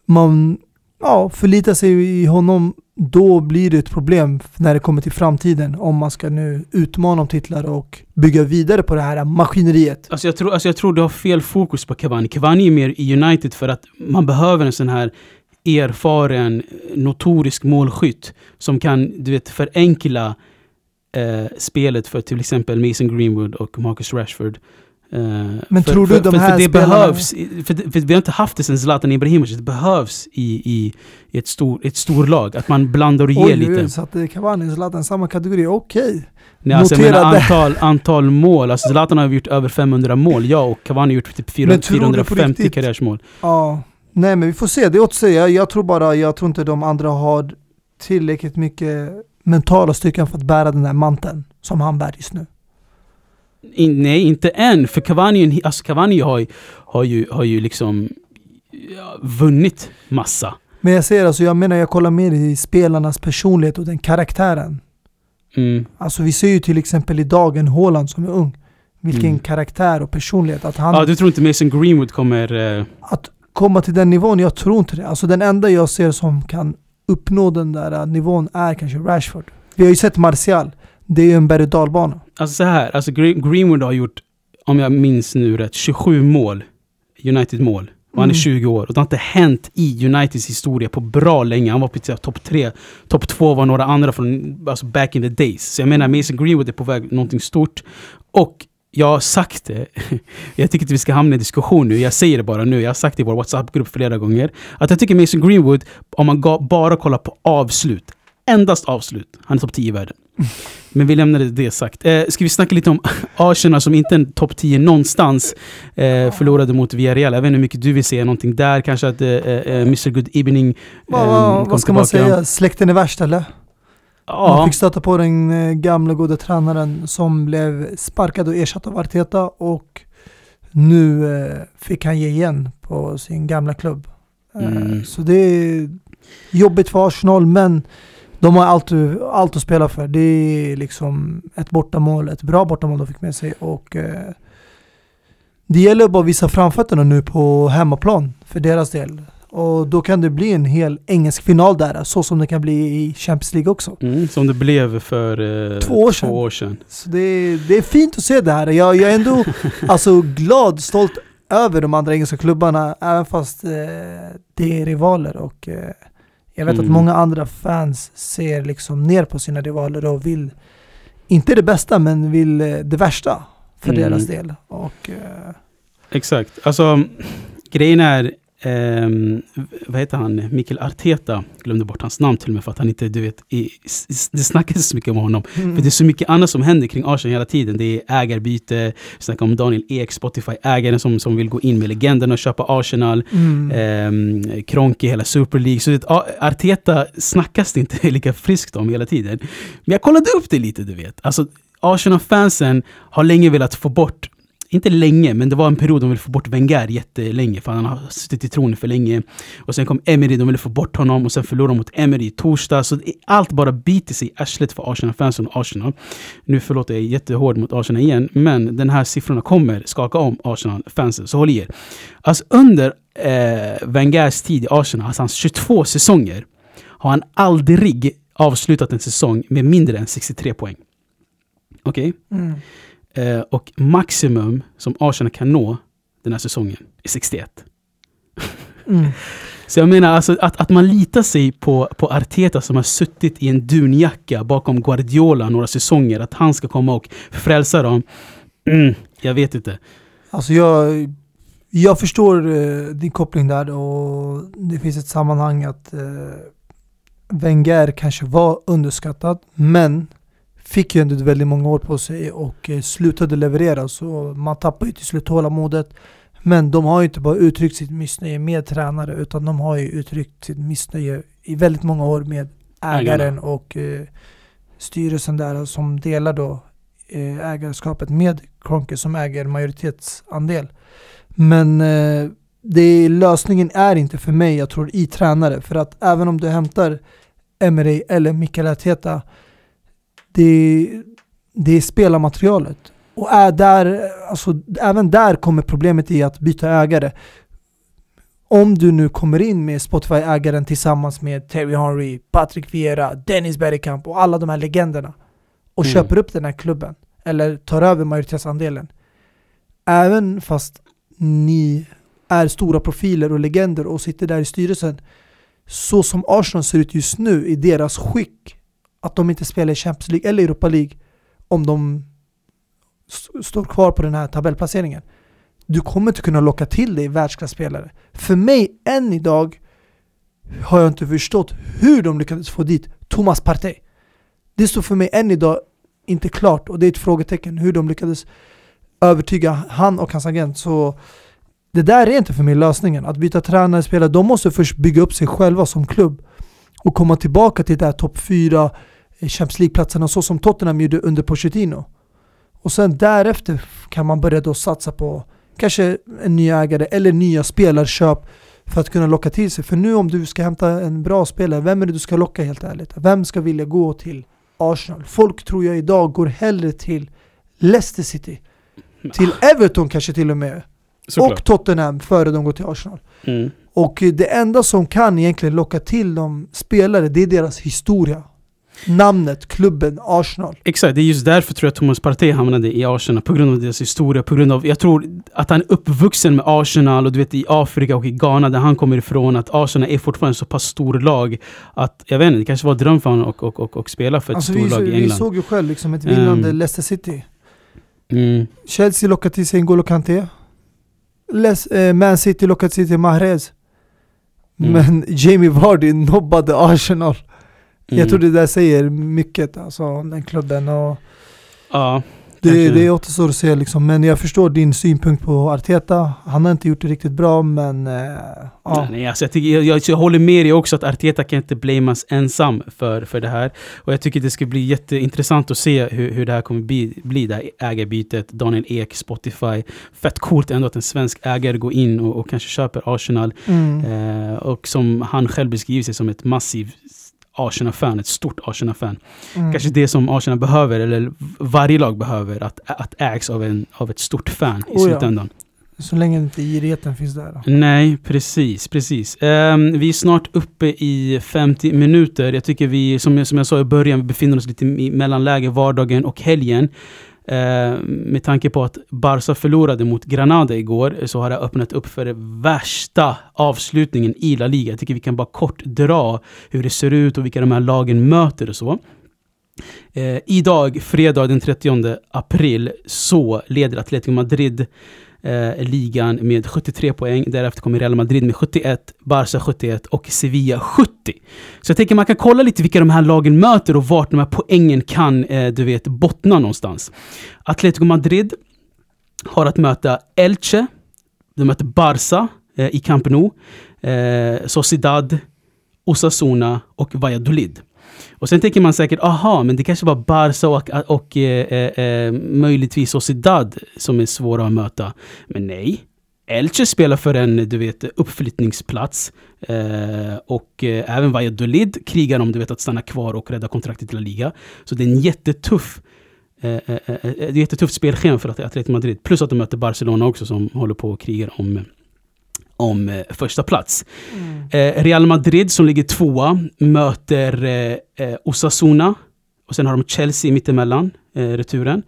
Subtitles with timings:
[0.07, 0.57] man
[0.99, 2.73] ja, förlita sig i honom.
[2.95, 5.75] Då blir det ett problem när det kommer till framtiden.
[5.75, 10.07] Om man ska nu utmana om titlar och bygga vidare på det här maskineriet.
[10.09, 12.27] Alltså jag, tror, alltså jag tror du har fel fokus på Cavani.
[12.27, 15.11] Cavani är mer i United för att man behöver en sån här
[15.65, 16.63] erfaren,
[16.95, 20.35] notorisk målskytt som kan, du vet, förenkla
[21.15, 24.59] eh, spelet för till exempel Mason Greenwood och Marcus Rashford.
[25.12, 25.20] Eh,
[25.70, 27.30] Men för, tror du för, de här för det spelarna- behövs,
[27.66, 30.93] för, för vi har inte haft det sen Zlatan Ibrahimovic, det behövs i, i,
[31.32, 33.89] i ett, stor, ett storlag, att man blandar och ger Oj, lite.
[33.89, 35.66] så att det kan vara Zlatan samma kategori.
[35.68, 36.30] Okej.
[36.64, 38.72] Nej, alltså jag menar antal, antal mål.
[38.72, 41.82] Alltså Zlatan har gjort över 500 mål, ja, och Cavani har gjort typ 400, Men
[41.82, 43.22] tror du på 450 riktigt- karriärsmål.
[43.41, 43.82] Ja.
[44.14, 45.34] Nej men vi får se, det är åt sig.
[45.34, 47.53] Jag, jag tror bara, jag tror inte de andra har
[48.01, 49.10] tillräckligt mycket
[49.43, 52.45] mentala styrkan för att bära den där manteln som han bär just nu.
[53.74, 54.88] In, nej, inte än.
[54.88, 56.45] För Cavani, alltså Cavani har,
[56.86, 58.09] har, ju, har ju liksom
[58.72, 60.55] ja, vunnit massa.
[60.82, 64.82] Men jag ser alltså, jag menar jag kollar mer i spelarnas personlighet och den karaktären.
[65.55, 65.86] Mm.
[65.97, 68.57] Alltså vi ser ju till exempel idag en Haaland som är ung.
[69.01, 69.39] Vilken Mm.
[69.39, 70.66] karaktär och personlighet.
[70.66, 72.78] Att han, Ja, du tror inte Mason Greenwood kommer...
[72.78, 75.07] Eh, att komma till den nivån, jag tror inte det.
[75.07, 76.76] Alltså den enda jag ser som kan
[77.07, 79.51] uppnå den där äh, nivån är kanske Rashford.
[79.76, 80.72] Vi har ju sett Martial.
[81.06, 82.20] Det är ju en berg och dalbana.
[82.38, 84.20] alltså så här, alltså Gre- Greenwood har gjort,
[84.66, 86.64] om jag minns nu rätt, 27 mål.
[87.24, 87.91] United-mål.
[88.14, 88.41] Och han är Mm.
[88.41, 88.86] 20 år.
[88.88, 91.72] Och det har inte hänt i Uniteds historia på bra länge.
[91.72, 92.72] Han var på typ topp tre.
[93.08, 95.74] Topp två var några andra från alltså back in the days.
[95.74, 97.84] Så jag menar, Mason Greenwood är på väg någonting stort.
[98.32, 99.86] Och jag har sagt det.
[100.56, 101.97] Jag tycker inte vi ska hamna i diskussion nu.
[101.97, 102.82] Jag säger det bara nu.
[102.82, 104.49] Jag har sagt det i vår WhatsApp-grupp flera gånger.
[104.80, 105.84] Att jag tycker Mason Greenwood,
[106.18, 108.12] om man bara kollar på avslut.
[108.49, 109.39] Endast avslut.
[109.45, 110.16] Han är topp 10 i världen.
[110.95, 112.05] Men vi lämnar det, sagt.
[112.05, 112.99] Eh, ska vi snacka lite om
[113.35, 115.55] Arsenal som inte är topp 10 någonstans.
[115.95, 117.33] Eh, förlorade mot Villarreal.
[117.33, 118.81] Jag vet inte hur mycket du vill säga någonting där.
[118.81, 120.75] Kanske att eh, eh, Mr Good Evening eh,
[121.07, 122.31] vad, kom vad ska man tillbaka.
[122.33, 122.45] säga?
[122.45, 123.37] Släkten är värst eller?
[123.39, 123.45] Man
[124.27, 128.97] Ja, fick stöta på den eh, gamla goda tränaren som blev sparkad och ersatt av
[128.97, 130.01] Arteta och
[130.71, 134.07] nu eh, fick han ge igen på sin gamla klubb.
[134.07, 135.03] Eh, Mm.
[135.05, 135.89] Så det är
[136.51, 137.81] jobbigt för Arsenal men
[138.45, 138.91] de har allt,
[139.31, 140.07] allt att spela för.
[140.07, 144.31] Det är liksom ett bortamål, ett bra bortamål de fick med sig och eh,
[145.67, 149.21] det gäller bara att visa framfötterna nu på hemmaplan för deras del.
[149.49, 152.73] Och då kan det bli en hel engelsk final där, så som det kan bli
[152.73, 153.97] i Champions League också.
[154.01, 155.41] mm, som det blev för
[155.73, 156.29] eh, Två år sedan.
[156.29, 156.77] Två år sedan.
[156.87, 158.67] Så det är, det är fint att se det här.
[158.67, 159.43] Jag, jag är ändå
[159.87, 161.17] alltså, glad, stolt
[161.49, 163.69] över de andra engelska klubbarna, även fast eh,
[164.53, 165.37] det är rivaler.
[165.37, 165.91] Och, eh,
[166.56, 166.86] jag vet Mm.
[166.86, 170.51] att många andra fans ser liksom ner på sina rivaler och vill,
[171.28, 173.43] inte det bästa, men vill eh, det värsta
[173.80, 174.01] för Mm.
[174.01, 174.53] deras del.
[174.68, 175.56] Och, eh,
[176.12, 176.60] Exakt.
[176.64, 177.03] Alltså,
[177.72, 178.32] grejen är...
[178.66, 179.41] ehm,
[179.88, 180.49] vad heter han?
[180.51, 181.43] Mikael Arteta.
[181.63, 183.70] Glömde bort hans namn till och med för att han inte, du vet, i,
[184.32, 185.43] det snackas så mycket om honom.
[185.43, 187.78] För det är så mycket annat som händer kring Arsenal hela tiden.
[187.78, 191.89] Det är ägarbyte, vi snackar om Daniel Ek, Spotify-ägaren som, som vill gå in med
[191.89, 193.24] legenden och köpa Arsenal.
[193.32, 193.72] mm.
[193.72, 195.80] Eh, Kronk i hela Super League.
[195.80, 196.03] Så det,
[196.39, 199.39] Arteta snackas det inte lika friskt om hela tiden.
[199.86, 201.20] Men jag kollade upp det lite, du vet.
[201.22, 201.47] Alltså,
[201.80, 204.30] Arsenal-fansen har länge velat få bort
[204.76, 207.86] inte länge, men det var en period de ville få bort Wenger jättelänge, för han
[207.86, 209.21] har suttit i tronen för länge.
[209.57, 212.26] Och sen kom Emery, de ville få bort honom och sen förlorade de mot Emery
[212.26, 212.84] i torsdag.
[212.84, 215.93] Så allt bara biter sig i arslet för Arsenal-fansen och Arsenal.
[216.45, 221.28] Nu förlåter jag jättehård mot Arsenal igen, men den här siffrorna kommer skaka om Arsenal-fansen,
[221.28, 221.67] så håll i er.
[222.21, 226.45] Alltså under eh, Wengers tid i Arsenal, alltså hans 22 säsonger,
[226.78, 230.76] har han aldrig avslutat en säsong med mindre än 63 poäng.
[231.84, 232.13] Okej?
[232.32, 232.53] Mm.
[233.16, 235.78] Eh, och maximum som Arsenal kan nå
[236.24, 237.49] den här säsongen är 61.
[238.88, 239.05] Mm.
[239.68, 243.43] Så jag menar alltså att, att man litar sig på, på Arteta som har suttit
[243.43, 248.03] i en dunjacka bakom Guardiola några säsonger, att han ska komma och frälsa dem.
[248.70, 249.80] Mm, jag vet inte.
[250.30, 251.09] Alltså jag,
[251.70, 255.99] jag förstår eh, din koppling där och det finns ett sammanhang att eh,
[257.30, 260.07] Wenger kanske var underskattad men
[260.66, 264.86] fick ju ändå väldigt många år på sig och eh, slutade leverera så man tappar
[264.86, 265.93] ju till slut tålamodet.
[266.43, 269.88] Men de har ju inte bara uttryckt sitt missnöje med tränare utan de har ju
[269.88, 272.49] uttryckt sitt missnöje i väldigt många år med
[272.82, 274.01] ägaren och eh,
[274.78, 276.63] styrelsen där som delar då
[277.07, 280.68] eh, ägarskapet med Kroenke som äger majoritetsandel.
[281.28, 282.30] Men eh,
[282.61, 285.61] det, lösningen är inte för mig, jag tror, i tränare.
[285.61, 286.99] För att även om du hämtar
[287.59, 289.22] Emery eller Mikael Arteta,
[290.36, 290.89] det,
[291.53, 292.77] det är spelarmaterialet.
[293.15, 297.11] Och är där, alltså, även där kommer problemet i att byta ägare.
[298.47, 304.07] Om du nu kommer in med Spotify-ägaren tillsammans med Terry Henry, Patrick Vieira, Dennis Bergkamp
[304.07, 305.13] och alla de här legenderna
[305.75, 305.93] och Mm.
[305.93, 308.88] köper upp den här klubben eller tar över majoritetsandelen.
[309.86, 310.81] Även fast
[311.17, 311.86] ni
[312.29, 315.01] är stora profiler och legender och sitter där i styrelsen
[315.67, 318.55] så som Arsenal ser ut just nu i deras skick
[319.06, 320.91] att de inte spelar i Champions League eller Europa League
[321.47, 322.06] om de
[323.43, 325.01] står kvar på den här tabellplaceringen.
[325.66, 327.91] Du kommer inte kunna locka till dig världsklasspelare.
[328.14, 329.60] För mig, än idag,
[330.62, 333.76] har jag inte förstått hur de lyckades få dit Thomas Partey.
[334.56, 335.60] Det står för mig än idag
[336.08, 338.26] inte klart och det är ett frågetecken hur de lyckades
[339.01, 340.58] övertyga han och hans agent.
[340.58, 340.99] Så
[341.72, 343.06] det där är inte för mig lösningen.
[343.06, 346.22] Att byta tränare, spelare, de måste först bygga upp sig själva som klubb
[346.84, 348.72] och komma tillbaka till det här topp 4
[349.20, 351.86] Champions League-platserna så som Tottenham gjorde under Pochettino.
[352.61, 355.24] Och sen därefter kan man börja då satsa på
[355.57, 358.26] kanske en ny ägare eller nya spelarköp
[358.66, 359.63] för att kunna locka till sig.
[359.63, 362.43] För nu om du ska hämta en bra spelare, vem är det du ska locka
[362.43, 362.93] helt ärligt?
[362.95, 364.26] Vem ska vilja gå till
[364.57, 365.03] Arsenal?
[365.03, 367.11] Folk tror jag idag går hellre till
[367.59, 368.41] Leicester City,
[369.13, 370.61] till Everton kanske till och med,
[371.07, 371.39] Såklart.
[371.39, 372.99] och Tottenham före de går till Arsenal.
[373.24, 373.51] Mm.
[373.74, 378.24] Och eh, det enda som kan egentligen locka till de spelare, det är deras historia.
[378.88, 380.55] Namnet, klubben, Arsenal.
[380.63, 383.21] Exakt, det är just därför tror jag Thomas Partey hamnade i Arsenal.
[383.21, 384.65] På grund av deras historia, på grund av...
[384.67, 388.11] Jag tror att han är uppvuxen med Arsenal och du vet i Afrika och i
[388.11, 389.36] Ghana där han kommer ifrån.
[389.36, 391.38] Att Arsenal är fortfarande så pass stor lag
[391.73, 394.21] att, jag vet inte, det kanske var dröm för honom att och, och, och spela
[394.21, 395.17] för ett Alltså stort vi, lag i vi England.
[395.17, 396.55] såg ju själv liksom ett vinnande Mm.
[396.57, 397.26] Leicester City.
[398.11, 398.47] Mm.
[398.67, 400.28] Chelsea lockade till sig N'Golo Kanté.
[401.34, 403.51] Les, eh, Man City lockade till sig Mahrez.
[404.59, 404.71] Mm.
[404.71, 407.15] Men Jamie Vardy nobbade Arsenal.
[407.88, 407.99] Mm.
[407.99, 410.69] Jag tror det där säger mycket, alltså den klubben.
[410.69, 410.97] Och
[411.71, 412.01] Ja,
[412.53, 413.86] det, det återstår att se liksom.
[413.86, 416.13] Men jag förstår din synpunkt på Arteta.
[416.25, 417.88] Han har inte gjort det riktigt bra, men...
[417.88, 418.81] Eh, ja.
[418.81, 421.38] Nej, nej, alltså jag, tycker, jag, jag, jag håller med dig också att Arteta kan
[421.38, 423.51] inte blamas ensam för, för det här.
[423.75, 426.93] Och jag tycker det ska bli jätteintressant att se hur, hur det här kommer bli,
[427.03, 428.29] bli det här ägarbytet.
[428.29, 429.63] Daniel Ek, Spotify.
[429.93, 433.33] Fett coolt ändå att en svensk ägare går in och, och kanske köper Arsenal.
[433.45, 433.86] Mm.
[433.86, 436.75] Eh, och som han själv beskriver sig som ett massivt
[437.36, 438.97] Arsenal-fan, ett stort Arsenal-fan.
[439.36, 439.51] Mm.
[439.51, 443.89] Kanske det som Arsenal behöver, eller varje lag behöver, att, att ägs av, en, av
[443.89, 444.79] ett stort fan i Oh ja.
[444.79, 445.29] slutändan.
[445.77, 447.31] Så länge inte girigheten finns där.
[447.33, 447.41] Då.
[447.45, 449.17] Nej, precis, precis.
[449.21, 452.33] Ehm, vi är snart uppe i 50 minuter.
[452.33, 454.91] Jag tycker vi, som jag, som jag sa i början, vi befinner oss lite i
[454.91, 456.69] mellanläge vardagen och helgen.
[457.28, 461.73] Eh, med tanke på att Barca förlorade mot Granada igår eh, så har det öppnat
[461.73, 464.71] upp för den värsta avslutningen i La Liga.
[464.71, 466.19] Jag tycker vi kan bara kort dra
[466.49, 468.80] hur det ser ut och vilka de här lagen möter och så.
[469.93, 474.65] Eh, idag, fredag den 30 april, så leder Atletico Madrid
[475.26, 477.23] eh, ligan med 73 poäng.
[477.28, 480.91] Därefter kommer Real Madrid med 71, Barca 71 och Sevilla 70.
[481.61, 484.19] Så jag tänker man kan kolla lite vilka de här lagen möter och vart de
[484.19, 486.91] här poängen kan, eh, du vet, bottna någonstans.
[487.43, 488.34] Atletico Madrid
[489.26, 490.67] har att möta Elche,
[491.36, 493.32] de möter Barca eh, i Camp Nou,
[493.82, 495.17] eh, Sociedad,
[495.86, 497.59] Osasuna och Valladolid.
[498.13, 501.85] Och sen tänker man säkert, aha, men det kanske var Barca och, och eh, eh,
[501.85, 504.93] eh, möjligtvis Sociedad som är svåra att möta.
[505.27, 505.81] Men nej.
[506.27, 509.13] Elche spelar för en, du vet, uppflyttningsplats.
[509.41, 513.89] Eh, och eh, även Valladolid krigar om, du vet, att stanna kvar och rädda kontraktet
[513.89, 514.31] till La Liga.
[514.63, 515.81] Så det är en jättetuff
[516.41, 519.03] eh, eh, eh, eh ett jättetufft spelschema för Atletico Madrid.
[519.03, 521.59] Plus att de möter Barcelona också som håller på och krigar om
[522.58, 523.86] om eh, första plats.
[524.51, 528.93] Eh, Real Madrid som ligger tvåa möter eh, eh, Osasuna.
[529.47, 531.84] Och sen har de Chelsea mittemellan, eh, returen.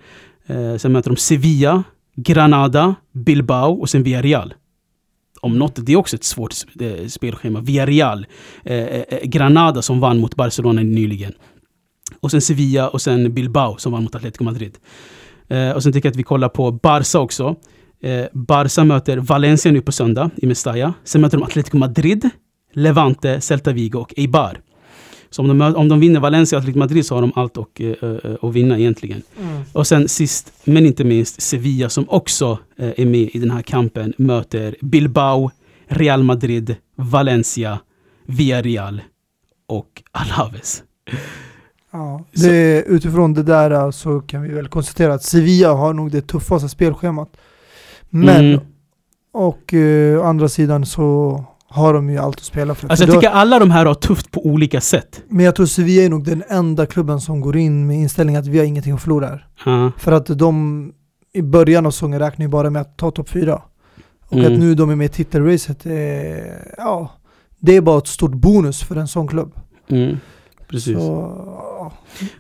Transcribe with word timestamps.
Eh, 0.48 0.76
sen 0.76 0.92
möter 0.92 1.10
de 1.10 1.18
Sevilla, 1.18 1.84
Granada, 2.16 2.96
Bilbao 3.14 3.74
och 3.74 3.90
sen 3.90 4.04
Villarreal. 4.04 4.54
Om 5.42 5.60
något, 5.60 5.86
det 5.86 5.92
är 5.92 5.96
också 5.96 6.16
ett 6.16 6.24
svårt 6.24 6.54
eh, 6.80 7.08
spelschema. 7.08 7.62
Villarreal, 7.62 8.26
Granada 9.24 9.82
som 9.82 10.00
vann 10.00 10.20
mot 10.20 10.36
Barcelona 10.36 10.82
nyligen. 10.82 11.34
Och 12.20 12.32
sen 12.32 12.42
Sevilla 12.42 12.90
och 12.90 13.02
sen 13.02 13.34
Bilbao 13.34 13.78
som 13.78 13.92
vann 13.92 14.04
mot 14.04 14.16
Atletico 14.16 14.44
Madrid. 14.44 14.78
Och 15.76 15.84
sen 15.84 15.94
tycker 15.94 16.08
jag 16.08 16.12
att 16.12 16.20
vi 16.20 16.24
kollar 16.24 16.50
på 16.50 16.72
Barca 16.72 17.20
också. 17.20 17.56
Eh, 18.02 18.26
Barca 18.34 18.84
möter 18.84 19.18
Valencia 19.18 19.72
nu 19.72 19.82
på 19.82 19.92
söndag 19.92 20.30
i 20.38 20.48
Mestalla. 20.48 20.94
Sen 21.04 21.22
möter 21.22 21.38
de 21.38 21.44
Atletico 21.44 21.78
Madrid, 21.78 22.30
Levante, 22.74 23.42
Celta 23.42 23.72
Vigo 23.72 24.00
och 24.00 24.14
Eibar. 24.18 24.60
Så 25.30 25.42
om 25.42 25.48
de, 25.48 25.76
om 25.76 25.90
de 25.90 26.00
vinner 26.00 26.20
Valencia 26.20 26.58
och 26.58 26.62
Atletico 26.62 26.80
Madrid 26.80 27.06
så 27.06 27.16
har 27.16 27.22
de 27.22 27.32
allt 27.36 27.58
att, 27.58 27.80
eh, 27.80 27.88
eh, 27.88 28.36
att 28.42 28.54
vinna 28.54 28.80
egentligen. 28.80 29.22
Och 29.74 29.88
sen 29.88 30.08
sist 30.10 30.54
men 30.64 30.86
inte 30.86 31.04
minst 31.04 31.42
Sevilla 31.42 31.90
som 31.90 32.10
också 32.10 32.60
eh, 32.78 32.92
är 32.98 33.06
med 33.06 33.30
i 33.34 33.40
den 33.40 33.52
här 33.52 33.62
kampen 33.62 34.14
möter 34.18 34.76
Bilbao, 34.82 35.52
Real 35.88 36.24
Madrid, 36.24 36.76
Valencia, 36.96 37.80
Villarreal 38.26 39.02
och 39.68 40.04
Alaves. 40.12 40.84
Ja, 41.92 42.26
det, 42.32 42.84
utifrån 42.88 43.34
det 43.34 43.44
där 43.44 43.72
äh, 43.72 43.92
så 43.92 44.20
kan 44.20 44.42
vi 44.42 44.50
väl 44.50 44.68
konstatera 44.68 45.14
att 45.14 45.24
Sevilla 45.24 45.74
har 45.74 45.94
nog 45.94 46.12
det 46.12 46.22
tuffaste 46.22 46.70
spelschemat. 46.70 47.38
Men, 48.10 48.46
Mm. 48.46 48.60
och 49.34 49.74
eh, 49.74 50.20
å 50.20 50.24
andra 50.24 50.50
sidan 50.50 50.86
så 50.86 51.44
har 51.70 51.94
de 51.94 52.10
ju 52.10 52.18
allt 52.18 52.36
att 52.38 52.44
spela 52.44 52.76
för. 52.76 52.88
Alltså 52.90 53.06
För 53.06 53.14
jag 53.14 53.22
tycker 53.22 53.34
alla 53.34 53.60
de 53.60 53.72
här 53.72 53.86
har 53.86 53.94
tufft 53.94 54.32
på 54.32 54.46
olika 54.46 54.82
sätt. 54.82 55.24
Men 55.30 55.46
jag 55.46 55.56
tror 55.56 55.66
Sevilla 55.66 56.04
är 56.04 56.10
nog 56.10 56.26
den 56.26 56.44
enda 56.50 56.86
klubben 56.86 57.22
som 57.22 57.42
går 57.42 57.58
in 57.58 57.88
med 57.88 57.98
inställningen 57.98 58.42
att 58.42 58.48
vi 58.48 58.58
har 58.58 58.66
ingenting 58.66 58.94
att 58.94 59.02
förlora 59.02 59.28
här. 59.28 59.48
Ja. 59.66 59.92
För 59.98 60.12
att 60.12 60.26
de 60.26 60.92
i 61.34 61.42
början 61.42 61.86
av 61.86 61.92
säsongen 61.92 62.20
räknar 62.20 62.46
ju 62.46 62.50
bara 62.50 62.70
med 62.70 62.82
att 62.82 62.98
ta 62.98 63.12
topp 63.12 63.30
fyra. 63.30 63.62
Och 64.30 64.38
Mm. 64.38 64.54
att 64.54 64.60
nu 64.60 64.76
de 64.76 64.90
är 64.90 64.96
med 64.96 65.06
i 65.06 65.10
titelracet, 65.10 65.86
eh, 65.86 65.94
ja, 66.78 67.12
det 67.60 67.76
är 67.76 67.82
bara 67.82 67.98
ett 67.98 68.08
stort 68.08 68.32
bonus 68.34 68.84
för 68.84 68.96
en 68.96 69.08
sån 69.08 69.28
klubb. 69.28 69.52
Mm. 69.90 70.18
Precis. 70.70 70.98
Så, 70.98 71.34
ja. 71.80 71.92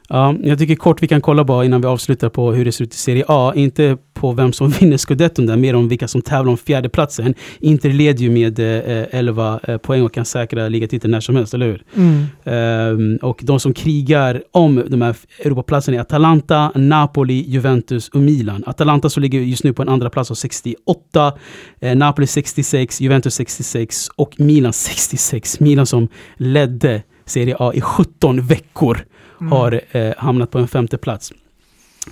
Ja, 0.09 0.35
jag 0.43 0.59
tycker 0.59 0.75
kort 0.75 1.03
vi 1.03 1.07
kan 1.07 1.21
kolla 1.21 1.43
bara 1.43 1.65
innan 1.65 1.81
vi 1.81 1.87
avslutar 1.87 2.29
på 2.29 2.51
hur 2.51 2.65
det 2.65 2.71
ser 2.71 2.83
ut 2.83 2.93
i 2.93 2.97
Serie 2.97 3.23
A. 3.27 3.53
Inte 3.55 3.97
på 4.19 4.31
vem 4.31 4.53
som 4.53 4.69
vinner 4.79 4.97
scudetton 4.97 5.45
där, 5.45 5.57
mer 5.57 5.75
om 5.75 5.87
vilka 5.87 6.07
som 6.07 6.21
tävlar 6.21 6.51
om 6.51 6.57
fjärdeplatsen. 6.57 7.33
Inter 7.59 7.89
leder 7.89 8.21
ju 8.23 8.29
med 8.29 8.59
eh, 8.59 9.05
11 9.19 9.59
eh, 9.63 9.77
poäng 9.77 10.01
och 10.03 10.13
kan 10.13 10.25
säkra 10.25 10.67
ligatiteln 10.67 11.11
när 11.11 11.19
som 11.19 11.35
helst, 11.35 11.53
eller 11.53 11.65
hur? 11.65 11.83
mm. 11.95 12.25
Ehm, 12.43 13.17
och 13.21 13.39
de 13.43 13.59
som 13.59 13.73
krigar 13.73 14.43
om 14.51 14.83
de 14.87 15.01
här 15.01 15.15
Europaplatserna 15.39 15.97
är 15.97 16.01
Atalanta, 16.01 16.71
Napoli, 16.75 17.43
Juventus 17.47 18.09
och 18.09 18.19
Milan. 18.21 18.63
Atalanta 18.65 19.09
som 19.09 19.23
ligger 19.23 19.39
just 19.39 19.63
nu 19.63 19.73
på 19.73 19.81
en 19.81 19.89
andra 19.89 20.09
plats 20.09 20.31
av 20.31 20.35
68, 20.35 21.33
eh, 21.79 21.95
Napoli 21.95 22.27
66, 22.27 23.01
Juventus 23.01 23.35
66 23.35 24.09
och 24.15 24.39
Milan 24.39 24.73
66. 24.73 25.59
Milan 25.59 25.85
som 25.85 26.07
ledde 26.37 27.03
Serie 27.25 27.55
A 27.59 27.71
i 27.73 27.81
17 27.81 28.41
veckor 28.41 28.97
Mm. 29.41 29.51
har 29.51 29.81
eh, 29.91 30.13
hamnat 30.17 30.51
på 30.51 30.57
en 30.59 30.67
femte 30.67 30.97
plats. 30.97 31.33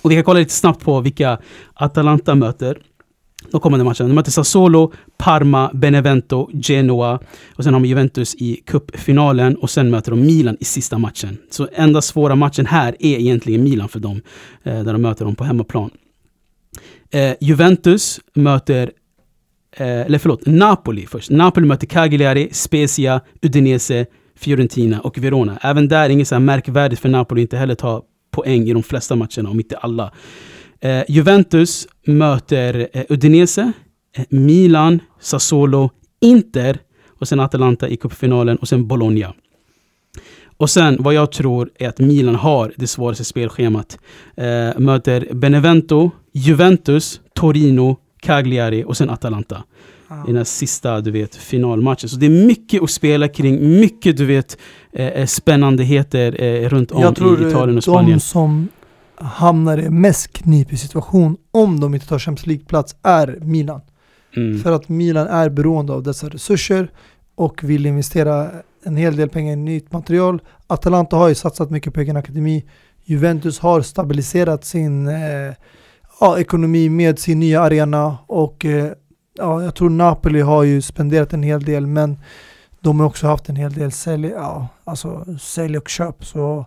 Och 0.02 0.10
vi 0.10 0.14
kan 0.14 0.24
kolla 0.24 0.40
lite 0.40 0.52
snabbt 0.52 0.84
på 0.84 1.00
vilka 1.00 1.38
Atalanta 1.74 2.34
möter. 2.34 2.78
De 3.50 3.60
kommande 3.60 3.84
matcherna. 3.84 4.08
De 4.08 4.14
möter 4.14 4.30
Sassuolo, 4.30 4.92
Parma, 5.18 5.70
Benevento, 5.74 6.50
Genoa. 6.52 7.20
Och 7.56 7.64
sen 7.64 7.74
har 7.74 7.80
de 7.80 7.88
Juventus 7.88 8.34
i 8.34 8.60
cupfinalen 8.66 9.56
och 9.56 9.70
sen 9.70 9.90
möter 9.90 10.10
de 10.10 10.20
Milan 10.20 10.56
i 10.60 10.64
sista 10.64 10.98
matchen. 10.98 11.38
Så 11.50 11.68
enda 11.72 12.02
svåra 12.02 12.34
matchen 12.34 12.66
här 12.66 12.96
är 12.98 13.18
egentligen 13.18 13.64
Milan 13.64 13.88
för 13.88 14.00
dem. 14.00 14.20
Eh, 14.62 14.82
där 14.82 14.92
de 14.92 15.02
möter 15.02 15.24
dem 15.24 15.34
på 15.34 15.44
hemmaplan. 15.44 15.90
Eh, 17.10 17.32
Juventus 17.40 18.20
möter 18.34 18.90
eh, 19.76 19.86
eller 19.86 20.18
förlåt, 20.18 20.46
Napoli 20.46 21.06
först. 21.06 21.30
Napoli 21.30 21.66
möter 21.66 21.86
Cagliari, 21.86 22.48
Spezia, 22.52 23.20
Udinese, 23.42 24.06
Fiorentina 24.36 25.00
och 25.00 25.18
Verona. 25.18 25.58
Även 25.62 25.88
där 25.88 26.08
inget 26.08 26.28
så 26.28 26.34
här 26.34 26.40
märkvärdigt 26.40 27.00
för 27.00 27.08
Napoli 27.08 27.42
inte 27.42 27.56
heller 27.56 27.74
ta 27.74 28.02
poäng 28.36 28.68
i 28.68 28.72
de 28.72 28.82
flesta 28.82 29.16
matcherna, 29.16 29.50
om 29.50 29.58
inte 29.58 29.76
alla. 29.76 30.12
Eh, 30.80 31.02
Juventus 31.08 31.88
möter 32.06 32.88
eh, 32.92 33.04
Udinese, 33.08 33.72
eh, 34.16 34.24
Milan, 34.28 35.00
Sassuolo, 35.20 35.90
Inter 36.20 36.78
och 37.20 37.28
sen 37.28 37.40
Atalanta 37.40 37.88
i 37.88 37.96
cupfinalen 37.96 38.56
och 38.56 38.68
sen 38.68 38.86
Bologna. 38.86 39.32
Och 40.58 40.70
sen 40.70 40.96
vad 41.00 41.14
jag 41.14 41.32
tror 41.32 41.70
är 41.78 41.88
att 41.88 41.98
Milan 41.98 42.34
har 42.34 42.72
det 42.76 42.86
svåraste 42.86 43.24
spelschemat. 43.24 43.98
Eh, 44.36 44.78
möter 44.78 45.34
Benevento, 45.34 46.10
Juventus, 46.32 47.20
Torino, 47.34 47.96
Cagliari 48.20 48.84
och 48.84 48.96
sen 48.96 49.10
Atalanta. 49.10 49.64
I 50.10 50.26
den 50.26 50.36
här 50.36 50.44
sista, 50.44 51.00
du 51.00 51.10
vet, 51.10 51.34
finalmatchen. 51.36 52.08
Så 52.08 52.16
det 52.16 52.26
är 52.26 52.46
mycket 52.46 52.82
att 52.82 52.90
spela 52.90 53.28
kring, 53.28 53.80
mycket, 53.80 54.16
du 54.16 54.26
vet, 54.26 54.58
eh, 54.92 55.26
spännandeheten 55.26 56.34
eh, 56.34 56.68
runt 56.68 56.92
om 56.92 57.02
Jag 57.02 57.16
tror 57.16 57.42
i 57.42 57.48
Italien 57.48 57.68
och 57.68 57.74
de 57.74 57.82
Spanien. 57.82 58.20
som 58.20 58.68
hamnar 59.16 59.78
i 59.78 59.90
mest 59.90 60.32
knipig 60.32 60.78
situation 60.78 61.36
om 61.50 61.80
de 61.80 61.94
inte 61.94 62.06
tar 62.06 62.18
Champions 62.18 62.46
League-plats 62.46 62.96
är 63.02 63.38
Milan. 63.42 63.80
Mm. 64.36 64.58
För 64.58 64.72
att 64.72 64.88
Milan 64.88 65.26
är 65.26 65.48
beroende 65.48 65.92
av 65.92 66.02
dessa 66.02 66.28
resurser 66.28 66.90
och 67.34 67.64
vill 67.64 67.86
investera 67.86 68.50
en 68.84 68.96
hel 68.96 69.16
del 69.16 69.28
pengar 69.28 69.52
i 69.52 69.56
nytt 69.56 69.92
material. 69.92 70.40
Atalanta 70.66 71.16
har 71.16 71.28
ju 71.28 71.34
satsat 71.34 71.70
mycket 71.70 71.94
på 71.94 72.00
egen 72.00 72.16
akademi. 72.16 72.64
Juventus 73.04 73.58
har 73.58 73.80
stabiliserat 73.82 74.64
sin 74.64 75.08
eh, 75.08 75.54
ja, 76.20 76.38
ekonomi 76.38 76.88
med 76.88 77.18
sin 77.18 77.40
nya 77.40 77.60
arena 77.60 78.18
och 78.26 78.64
eh, 78.64 78.92
ja, 79.36 79.62
jag 79.62 79.74
tror 79.74 79.90
Napoli 79.90 80.40
har 80.40 80.62
ju 80.62 80.82
spenderat 80.82 81.32
en 81.32 81.42
hel 81.42 81.62
del 81.62 81.86
men 81.86 82.18
de 82.80 83.00
har 83.00 83.06
också 83.06 83.26
haft 83.26 83.48
en 83.48 83.56
hel 83.56 83.72
del 83.72 83.92
sälj, 83.92 84.26
ja, 84.26 84.68
alltså 84.84 85.24
sälj 85.40 85.78
och 85.78 85.88
köp. 85.88 86.24
Så 86.24 86.66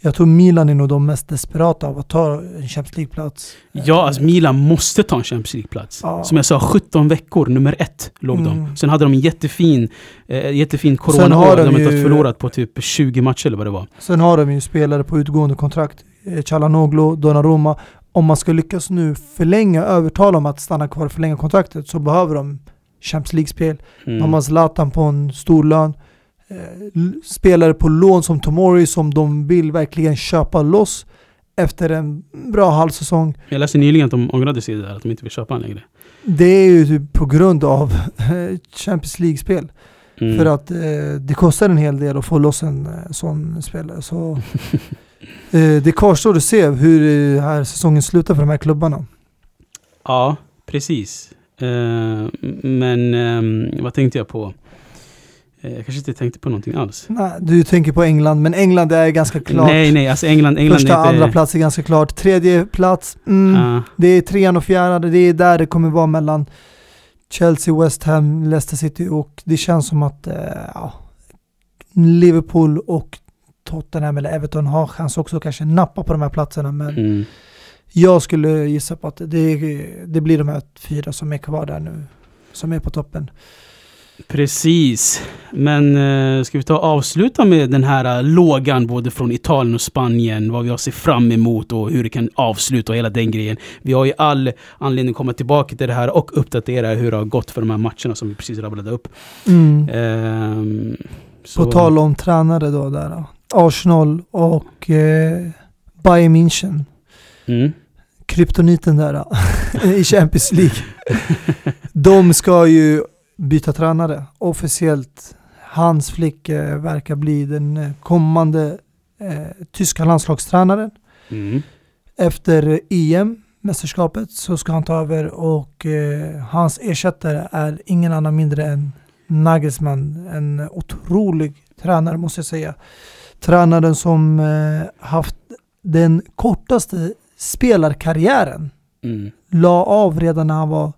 jag 0.00 0.14
tror 0.14 0.26
Milan 0.26 0.68
är 0.68 0.74
nog 0.74 0.88
de 0.88 1.06
mest 1.06 1.28
desperata 1.28 1.86
av 1.86 1.98
att 1.98 2.08
ta 2.08 2.34
en 2.34 2.68
Champions 2.68 2.96
League-plats. 2.96 3.52
Ja, 3.72 4.06
alltså 4.06 4.22
Milan 4.22 4.56
måste 4.58 5.02
ta 5.02 5.16
en 5.16 5.24
Champions 5.24 5.54
League-plats. 5.54 6.00
Ja. 6.02 6.24
Som 6.24 6.36
jag 6.36 6.46
sa, 6.46 6.60
17 6.60 7.08
veckor, 7.08 7.46
nummer 7.46 7.76
ett 7.78 8.10
låg 8.20 8.36
de. 8.44 8.46
Mm. 8.46 8.76
Sen 8.76 8.90
hade 8.90 9.04
de 9.04 9.12
en 9.12 9.20
jättefin, 9.20 9.88
eh, 10.28 10.50
jättefin 10.50 10.96
Sen 10.96 11.12
corona 11.12 11.36
har 11.36 11.56
de, 11.56 11.62
de 11.62 11.74
de 11.74 11.82
inte 11.82 12.02
förlorat 12.02 12.38
på 12.38 12.48
typ 12.48 12.82
20 12.82 13.20
matcher 13.22 13.46
eller 13.46 13.56
vad 13.56 13.66
det 13.66 13.70
var. 13.70 13.86
Sen 13.98 14.20
har 14.20 14.36
de 14.36 14.52
ju 14.52 14.60
spelare 14.60 15.04
på 15.04 15.18
utgående 15.18 15.56
kontrakt. 15.56 16.04
Eh, 16.24 16.42
Chalanoglu, 16.42 17.16
Donnarumma. 17.16 17.76
Om 18.12 18.24
man 18.24 18.36
ska 18.36 18.52
lyckas 18.52 18.90
nu 18.90 19.14
förlänga, 19.14 19.82
övertala 19.82 20.38
om 20.38 20.46
att 20.46 20.60
stanna 20.60 20.88
kvar 20.88 21.06
och 21.06 21.12
förlänga 21.12 21.36
kontraktet 21.36 21.88
så 21.88 21.98
behöver 21.98 22.34
de 22.34 22.58
Champions 23.00 23.32
League-spel. 23.32 23.82
Mm. 24.06 24.18
De 24.18 24.34
har 24.34 24.40
Zlatan 24.40 24.90
på 24.90 25.02
en 25.02 25.32
stor 25.32 25.64
lön. 25.64 25.94
Eh, 26.48 26.56
spelare 27.24 27.74
på 27.74 27.88
lån 27.88 28.22
som 28.22 28.40
Tomori 28.40 28.86
som 28.86 29.14
de 29.14 29.46
vill 29.46 29.72
verkligen 29.72 30.16
köpa 30.16 30.62
loss 30.62 31.06
efter 31.56 31.90
en 31.90 32.22
bra 32.32 32.70
halvsäsong. 32.70 33.34
Jag 33.48 33.58
läste 33.58 33.78
nyligen 33.78 34.04
att 34.04 34.10
de 34.10 34.30
ångrade 34.32 34.60
sig 34.60 34.74
där, 34.74 34.96
att 34.96 35.02
de 35.02 35.10
inte 35.10 35.22
vill 35.22 35.32
köpa 35.32 35.54
honom 35.54 35.68
längre. 35.68 35.82
Det 36.24 36.44
är 36.44 36.70
ju 36.70 36.86
typ 36.86 37.12
på 37.12 37.26
grund 37.26 37.64
av 37.64 37.92
eh, 38.18 38.58
Champions 38.72 39.18
League-spel. 39.18 39.72
Mm. 40.20 40.36
För 40.38 40.46
att 40.46 40.70
eh, 40.70 40.78
det 41.20 41.34
kostar 41.34 41.68
en 41.68 41.76
hel 41.76 41.98
del 41.98 42.16
att 42.16 42.24
få 42.24 42.38
loss 42.38 42.62
en 42.62 42.86
eh, 42.86 43.10
sån 43.10 43.62
spelare. 43.62 44.02
Så, 44.02 44.38
det 45.82 45.96
kvarstår 45.96 46.36
att 46.36 46.42
se 46.44 46.66
hur 46.68 47.36
eh, 47.36 47.42
här 47.42 47.64
säsongen 47.64 48.02
slutar 48.02 48.34
för 48.34 48.42
de 48.42 48.48
här 48.48 48.58
klubbarna. 48.58 49.04
Ja, 50.04 50.36
precis. 50.66 51.30
Eh, 51.60 52.26
men 52.62 53.14
ehm, 53.14 53.82
vad 53.82 53.94
tänkte 53.94 54.18
jag 54.18 54.28
på? 54.28 54.54
Eh, 55.60 55.72
jag 55.74 55.86
kanske 55.86 55.98
inte 55.98 56.12
tänkte 56.14 56.38
på 56.38 56.48
någonting 56.48 56.74
alls. 56.74 57.06
Nej, 57.08 57.30
du 57.40 57.64
tänker 57.64 57.92
på 57.92 58.02
England, 58.02 58.42
men 58.42 58.54
England 58.54 58.92
är 58.92 59.08
ganska 59.08 59.40
klart. 59.40 59.66
Nej, 59.66 59.92
nej, 59.92 60.08
alltså 60.08 60.26
England, 60.26 60.58
England 60.58 60.78
Första, 60.78 60.98
inte... 60.98 61.08
andra 61.08 61.32
plats 61.32 61.54
är 61.54 61.58
ganska 61.58 61.82
klart. 61.82 62.16
Tredje 62.16 62.66
plats, 62.66 63.18
mm, 63.26 63.62
Ja. 63.62 63.82
det 63.96 64.08
är 64.08 64.20
trean 64.20 64.56
och 64.56 64.64
fjärde. 64.64 65.10
Det 65.10 65.18
är 65.18 65.32
där 65.32 65.58
det 65.58 65.66
kommer 65.66 65.90
vara 65.90 66.06
mellan 66.06 66.46
Chelsea, 67.30 67.80
West 67.82 68.04
Ham, 68.04 68.44
Leicester 68.44 68.76
City 68.76 69.08
och 69.08 69.42
det 69.44 69.56
känns 69.56 69.88
som 69.88 70.02
att 70.02 70.26
eh, 70.26 70.92
Liverpool 71.94 72.78
och 72.78 73.18
Tottenham 73.68 74.18
eller 74.18 74.30
Everton 74.30 74.66
har 74.66 74.86
chans 74.86 75.18
också 75.18 75.36
att 75.36 75.42
kanske 75.42 75.64
nappa 75.64 76.02
på 76.02 76.12
de 76.12 76.22
här 76.22 76.28
platserna. 76.30 76.72
Men 76.72 76.88
Mm. 76.98 77.24
jag 77.92 78.22
skulle 78.22 78.64
gissa 78.66 78.96
på 78.96 79.08
att 79.08 79.16
det, 79.16 79.56
det 80.06 80.20
blir 80.20 80.38
de 80.38 80.48
här 80.48 80.62
fyra 80.78 81.12
som 81.12 81.32
är 81.32 81.38
kvar 81.38 81.66
där 81.66 81.80
nu. 81.80 82.02
Som 82.52 82.72
är 82.72 82.80
på 82.80 82.90
toppen. 82.90 83.30
Precis. 84.28 85.22
Men 85.52 85.96
eh, 85.96 86.42
ska 86.42 86.58
vi 86.58 86.64
ta 86.64 86.76
och 86.78 86.84
avsluta 86.84 87.44
med 87.44 87.70
den 87.70 87.84
här 87.84 88.16
eh, 88.18 88.22
lågan 88.24 88.86
både 88.86 89.10
från 89.10 89.32
Italien 89.32 89.74
och 89.74 89.80
Spanien, 89.80 90.52
vad 90.52 90.64
vi 90.64 90.70
har 90.70 90.76
sett 90.76 90.94
fram 90.94 91.32
emot 91.32 91.72
och 91.72 91.90
hur 91.90 92.02
det 92.02 92.08
kan 92.10 92.28
avsluta 92.34 92.92
och 92.92 92.96
hela 92.96 93.10
den 93.10 93.30
grejen. 93.30 93.56
Vi 93.82 93.92
har 93.92 94.04
ju 94.04 94.12
all 94.18 94.52
anledning 94.78 95.10
att 95.12 95.16
komma 95.16 95.32
tillbaka 95.32 95.76
till 95.76 95.88
det 95.88 95.94
här 95.94 96.16
och 96.16 96.38
uppdatera 96.38 96.88
hur 96.94 97.10
det 97.10 97.16
har 97.16 97.24
gått 97.24 97.50
för 97.50 97.60
de 97.60 97.70
här 97.70 97.78
matcherna 97.78 98.14
som 98.14 98.28
vi 98.28 98.34
precis 98.34 98.58
rabblade 98.58 98.90
upp. 98.90 99.08
Mm. 99.46 100.96
Så- 101.44 101.64
På 101.64 101.72
tal 101.72 101.98
om 101.98 102.14
tränare 102.14 102.70
då 102.70 102.90
där. 102.90 103.08
då. 103.10 103.24
Arsenal 103.54 104.22
och 104.30 104.90
eh, 104.90 105.48
Bayern 106.02 106.36
München. 106.36 106.84
Mm. 107.46 107.72
kryptoniten 108.26 108.96
där 108.96 109.24
i 109.84 110.04
Champions 110.04 110.52
League. 110.52 110.76
De 111.92 112.34
ska 112.34 112.66
ju 112.66 113.02
byta 113.36 113.72
tränare 113.72 114.24
officiellt. 114.38 115.36
Hans 115.62 116.10
Flick 116.10 116.48
eh, 116.48 116.76
verkar 116.78 117.16
bli 117.16 117.44
den 117.44 117.76
eh, 117.76 117.90
kommande 118.02 118.78
eh, 119.20 119.66
tyska 119.72 120.04
landslagstränaren 120.04 120.90
Mm. 121.30 121.62
efter 122.18 122.80
EM 122.90 123.36
mästerskapet 123.60 124.30
så 124.30 124.56
ska 124.56 124.72
han 124.72 124.82
ta 124.84 125.00
över 125.00 125.26
och 125.26 125.86
eh, 125.86 126.36
hans 126.38 126.78
ersättare 126.82 127.48
är 127.52 127.82
ingen 127.86 128.12
annan 128.12 128.36
mindre 128.36 128.64
än 128.66 128.92
Nagelsmann. 129.26 130.26
En 130.32 130.68
otrolig 130.70 131.54
tränare 131.82 132.16
måste 132.16 132.38
jag 132.38 132.46
säga. 132.46 132.74
Tränaren 133.40 133.94
som 133.94 134.40
eh, 134.40 135.06
haft 135.06 135.36
den 135.82 136.22
kortaste 136.34 137.12
spelarkarriären. 137.36 138.70
Mm. 139.04 139.30
La 139.48 139.84
av 139.84 140.20
redan 140.20 140.46
när 140.46 140.54
han 140.54 140.68
var 140.68 140.92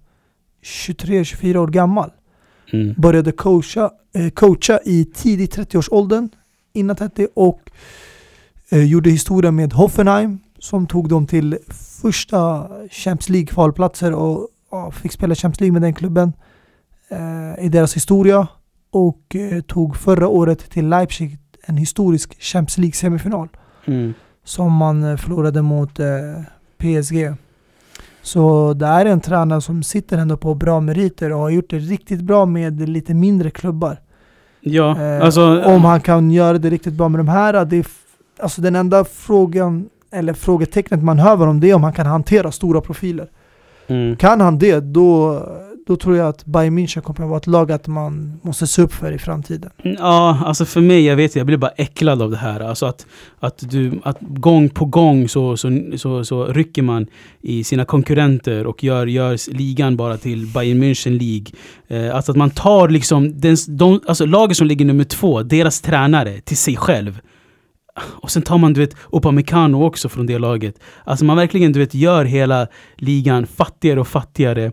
23-24 0.63 1.57
år 1.57 1.67
gammal. 1.69 2.11
Mm. 2.73 2.95
Började 2.99 3.33
coacha, 3.33 3.91
eh, 4.15 4.31
coacha 4.31 4.81
i 4.85 5.05
tidigt 5.05 5.57
30-årsåldern, 5.57 6.29
innan 6.73 6.97
30 6.97 7.29
och 7.35 7.61
eh, 8.71 8.85
gjorde 8.85 9.11
historia 9.11 9.51
med 9.51 9.73
Hoffenheim 9.73 10.39
som 10.59 10.87
tog 10.87 11.09
dem 11.09 11.27
till 11.27 11.59
första 12.03 12.69
Champions 12.91 13.29
League-kvalplatser 13.29 14.13
och 14.13 14.49
fick 14.95 15.13
spela 15.13 15.35
Champions 15.35 15.61
League 15.61 15.73
med 15.73 15.83
den 15.83 15.95
klubben 15.95 16.33
i 17.59 17.69
deras 17.69 17.97
historia 17.97 18.49
och 18.91 19.37
tog 19.67 19.97
förra 19.97 20.29
året 20.29 20.71
till 20.71 20.89
Leipzig 20.89 21.39
en 21.71 21.77
historisk 21.77 22.43
Champions 22.43 22.79
League-semifinal 22.79 23.49
Mm. 23.87 24.15
som 24.45 24.73
man 24.73 25.05
eh, 25.05 25.17
förlorade 25.17 25.63
mot 25.63 25.99
eh, 26.01 26.07
PSG. 26.79 27.35
Så 28.23 28.73
det 28.75 28.87
är 28.87 29.07
en 29.07 29.21
tränare 29.21 29.61
som 29.61 29.83
sitter 29.83 30.19
ändå 30.19 30.37
på 30.37 30.55
bra 30.55 30.81
meriter 30.81 31.33
och 31.33 31.39
har 31.41 31.51
gjort 31.51 31.71
det 31.71 31.79
riktigt 31.79 32.21
bra 32.21 32.47
med 32.47 32.89
lite 32.89 33.15
mindre 33.15 33.51
klubbar. 33.51 33.97
Ja, 34.61 35.01
Eh, 35.01 35.25
alltså... 35.25 35.63
om 35.65 35.85
han 35.85 36.01
kan 36.01 36.31
göra 36.31 36.59
det 36.59 36.71
riktigt 36.71 36.95
bra 36.95 37.09
med 37.09 37.19
de 37.21 37.29
här, 37.29 37.65
det 37.65 37.77
är, 37.77 37.87
alltså 38.41 38.63
den 38.63 38.77
enda 38.77 39.05
frågan 39.05 39.89
eller 40.13 40.33
frågetecknet 40.33 41.03
man 41.03 41.19
hör 41.19 41.47
om 41.47 41.61
det 41.61 41.71
är 41.71 41.75
om 41.75 41.83
han 41.85 41.93
kan 41.93 42.07
hantera 42.07 42.53
stora 42.53 42.81
profiler. 42.81 43.29
Mm. 43.87 44.17
Kan 44.17 44.41
han 44.41 44.59
det, 44.59 44.81
då, 44.81 45.43
då 45.87 45.97
tror 45.97 46.17
jag 46.17 46.29
att 46.29 46.45
Bayern 46.45 46.79
München 46.79 47.01
kommer 47.01 47.23
att 47.23 47.29
vara 47.29 47.39
ett 47.39 47.47
lag 47.47 47.73
att 47.73 47.87
man 47.87 48.41
måste 48.43 48.67
se 48.67 48.83
upp 48.83 48.93
för 48.93 49.13
i 49.13 49.19
framtiden. 49.19 49.71
Mm, 49.85 49.97
ja, 50.01 50.43
alltså 50.45 50.65
för 50.65 50.81
mig, 50.81 51.05
jag 51.05 51.17
vet 51.17 51.37
jag 51.37 51.47
blir 51.47 51.57
bara 51.57 51.71
äcklad 51.71 52.23
av 52.23 52.31
det 52.31 52.37
här. 52.37 52.61
Alltså 52.61 52.87
att, 52.87 53.07
att, 53.41 53.71
du, 53.71 54.01
att 54.05 54.19
gång 54.21 54.69
på 54.69 54.85
gång 54.85 55.29
så, 55.29 55.57
så, 55.57 55.81
så, 55.97 56.25
så 56.25 56.47
rycker 56.47 56.83
man 56.83 57.07
i 57.41 57.65
sina 57.65 57.85
konkurrenter 57.85 58.67
och 58.67 58.85
gör, 58.85 59.07
gör 59.07 59.53
ligan 59.53 59.97
bara 59.97 60.17
till 60.17 60.47
Bayern 60.47 60.83
München 60.83 61.19
League. 61.19 61.47
Eh, 61.89 62.17
alltså 62.17 62.33
att 62.33 62.39
man 62.39 62.51
tar 62.51 62.89
liksom 62.89 63.41
den, 63.41 63.57
de, 63.69 64.01
alltså 64.07 64.27
laget 64.27 64.57
som 64.57 64.67
ligger 64.67 64.85
nummer 64.85 65.05
två, 65.05 65.43
deras 65.43 65.81
tränare, 65.81 66.41
till 66.41 66.57
sig 66.57 66.77
själv. 66.77 67.21
Och 68.01 68.31
sen 68.31 68.43
tar 68.43 68.59
man 68.59 68.73
du 68.73 68.81
vet 68.81 68.97
Upamecano 69.13 69.85
också 69.85 70.09
från 70.09 70.27
det 70.27 70.39
laget. 70.39 70.75
Alltså 71.05 71.25
man 71.25 71.37
verkligen 71.37 71.73
du 71.73 71.81
vet 71.81 71.95
gör 71.95 72.25
hela 72.25 72.67
ligan 72.97 73.47
fattigare 73.47 74.01
och 74.01 74.09
fattigare. 74.09 74.73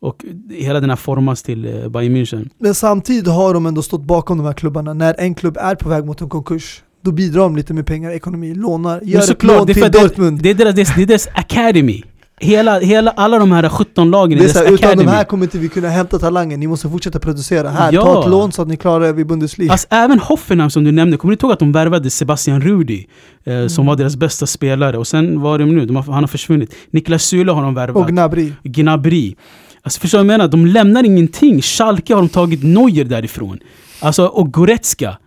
Och 0.00 0.24
hela 0.50 0.80
den 0.80 0.90
här 0.90 0.96
formas 0.96 1.42
till 1.42 1.64
eh, 1.82 1.88
Bayern 1.88 2.16
München. 2.16 2.48
Men 2.58 2.74
samtidigt 2.74 3.26
har 3.28 3.54
de 3.54 3.66
ändå 3.66 3.82
stått 3.82 4.02
bakom 4.02 4.38
de 4.38 4.46
här 4.46 4.52
klubbarna. 4.52 4.94
När 4.94 5.14
en 5.18 5.34
klubb 5.34 5.56
är 5.60 5.74
på 5.74 5.88
väg 5.88 6.04
mot 6.04 6.20
en 6.20 6.28
konkurs, 6.28 6.82
då 7.04 7.12
bidrar 7.12 7.42
de 7.42 7.56
lite 7.56 7.74
med 7.74 7.86
pengar, 7.86 8.10
ekonomi, 8.10 8.54
lånar, 8.54 9.00
gör 9.04 9.30
ett 9.30 9.42
lån 9.42 9.66
till 9.66 9.74
det- 9.82 9.88
Dortmund. 9.88 10.42
Det 10.42 10.50
är 10.50 10.54
deras, 10.54 10.74
det 10.96 11.02
är 11.02 11.06
deras 11.06 11.28
academy. 11.34 12.02
Hela, 12.40 12.78
hela, 12.80 13.10
alla 13.10 13.38
de 13.38 13.52
här 13.52 13.68
17 13.68 14.10
lagen 14.10 14.38
Det 14.38 14.44
är 14.44 14.48
så 14.48 14.62
utan 14.64 14.74
academy. 14.74 15.04
de 15.04 15.10
här 15.10 15.24
kommer 15.24 15.44
inte 15.46 15.58
vi 15.58 15.68
kunna 15.68 15.88
hämta 15.88 16.18
talanger, 16.18 16.56
ni 16.56 16.66
måste 16.66 16.88
fortsätta 16.88 17.18
producera. 17.18 17.68
Här, 17.68 17.92
Ja. 17.92 18.02
ta 18.02 18.22
ett 18.24 18.30
lån 18.30 18.52
så 18.52 18.62
att 18.62 18.68
ni 18.68 18.76
klarar 18.76 19.04
er 19.04 19.12
vid 19.12 19.26
Bundesliga. 19.26 19.72
Alltså 19.72 19.86
även 19.90 20.18
Hoffenheim 20.18 20.70
som 20.70 20.84
du 20.84 20.92
nämnde, 20.92 21.16
kommer 21.16 21.36
du 21.36 21.46
ihåg 21.46 21.52
att 21.52 21.58
de 21.58 21.72
värvade 21.72 22.10
Sebastian 22.10 22.60
Rudi? 22.60 23.06
Eh, 23.44 23.52
Mm. 23.54 23.68
Som 23.68 23.86
var 23.86 23.96
deras 23.96 24.16
bästa 24.16 24.46
spelare. 24.46 24.98
Och 24.98 25.06
sen 25.06 25.40
var 25.40 25.58
de 25.58 25.64
nu, 25.64 25.86
de 25.86 25.96
har, 25.96 26.02
han 26.02 26.22
har 26.22 26.26
försvunnit. 26.28 26.74
Niklas 26.90 27.22
Süle 27.32 27.52
har 27.52 27.62
de 27.62 27.74
värvat. 27.74 27.96
och 27.96 28.08
Gnabry. 28.08 28.52
Gnabry. 28.62 29.34
Alltså 29.82 30.00
förstår 30.00 30.18
du 30.18 30.24
vad 30.24 30.32
jag 30.32 30.38
menar? 30.38 30.48
De 30.48 30.66
lämnar 30.66 31.04
ingenting. 31.04 31.62
Schalke 31.62 32.14
har 32.14 32.20
de 32.20 32.28
tagit 32.28 32.62
Neuer 32.62 33.04
därifrån. 33.04 33.58
Alltså, 34.00 34.26
och 34.26 34.52
Goretzka. 34.52 35.18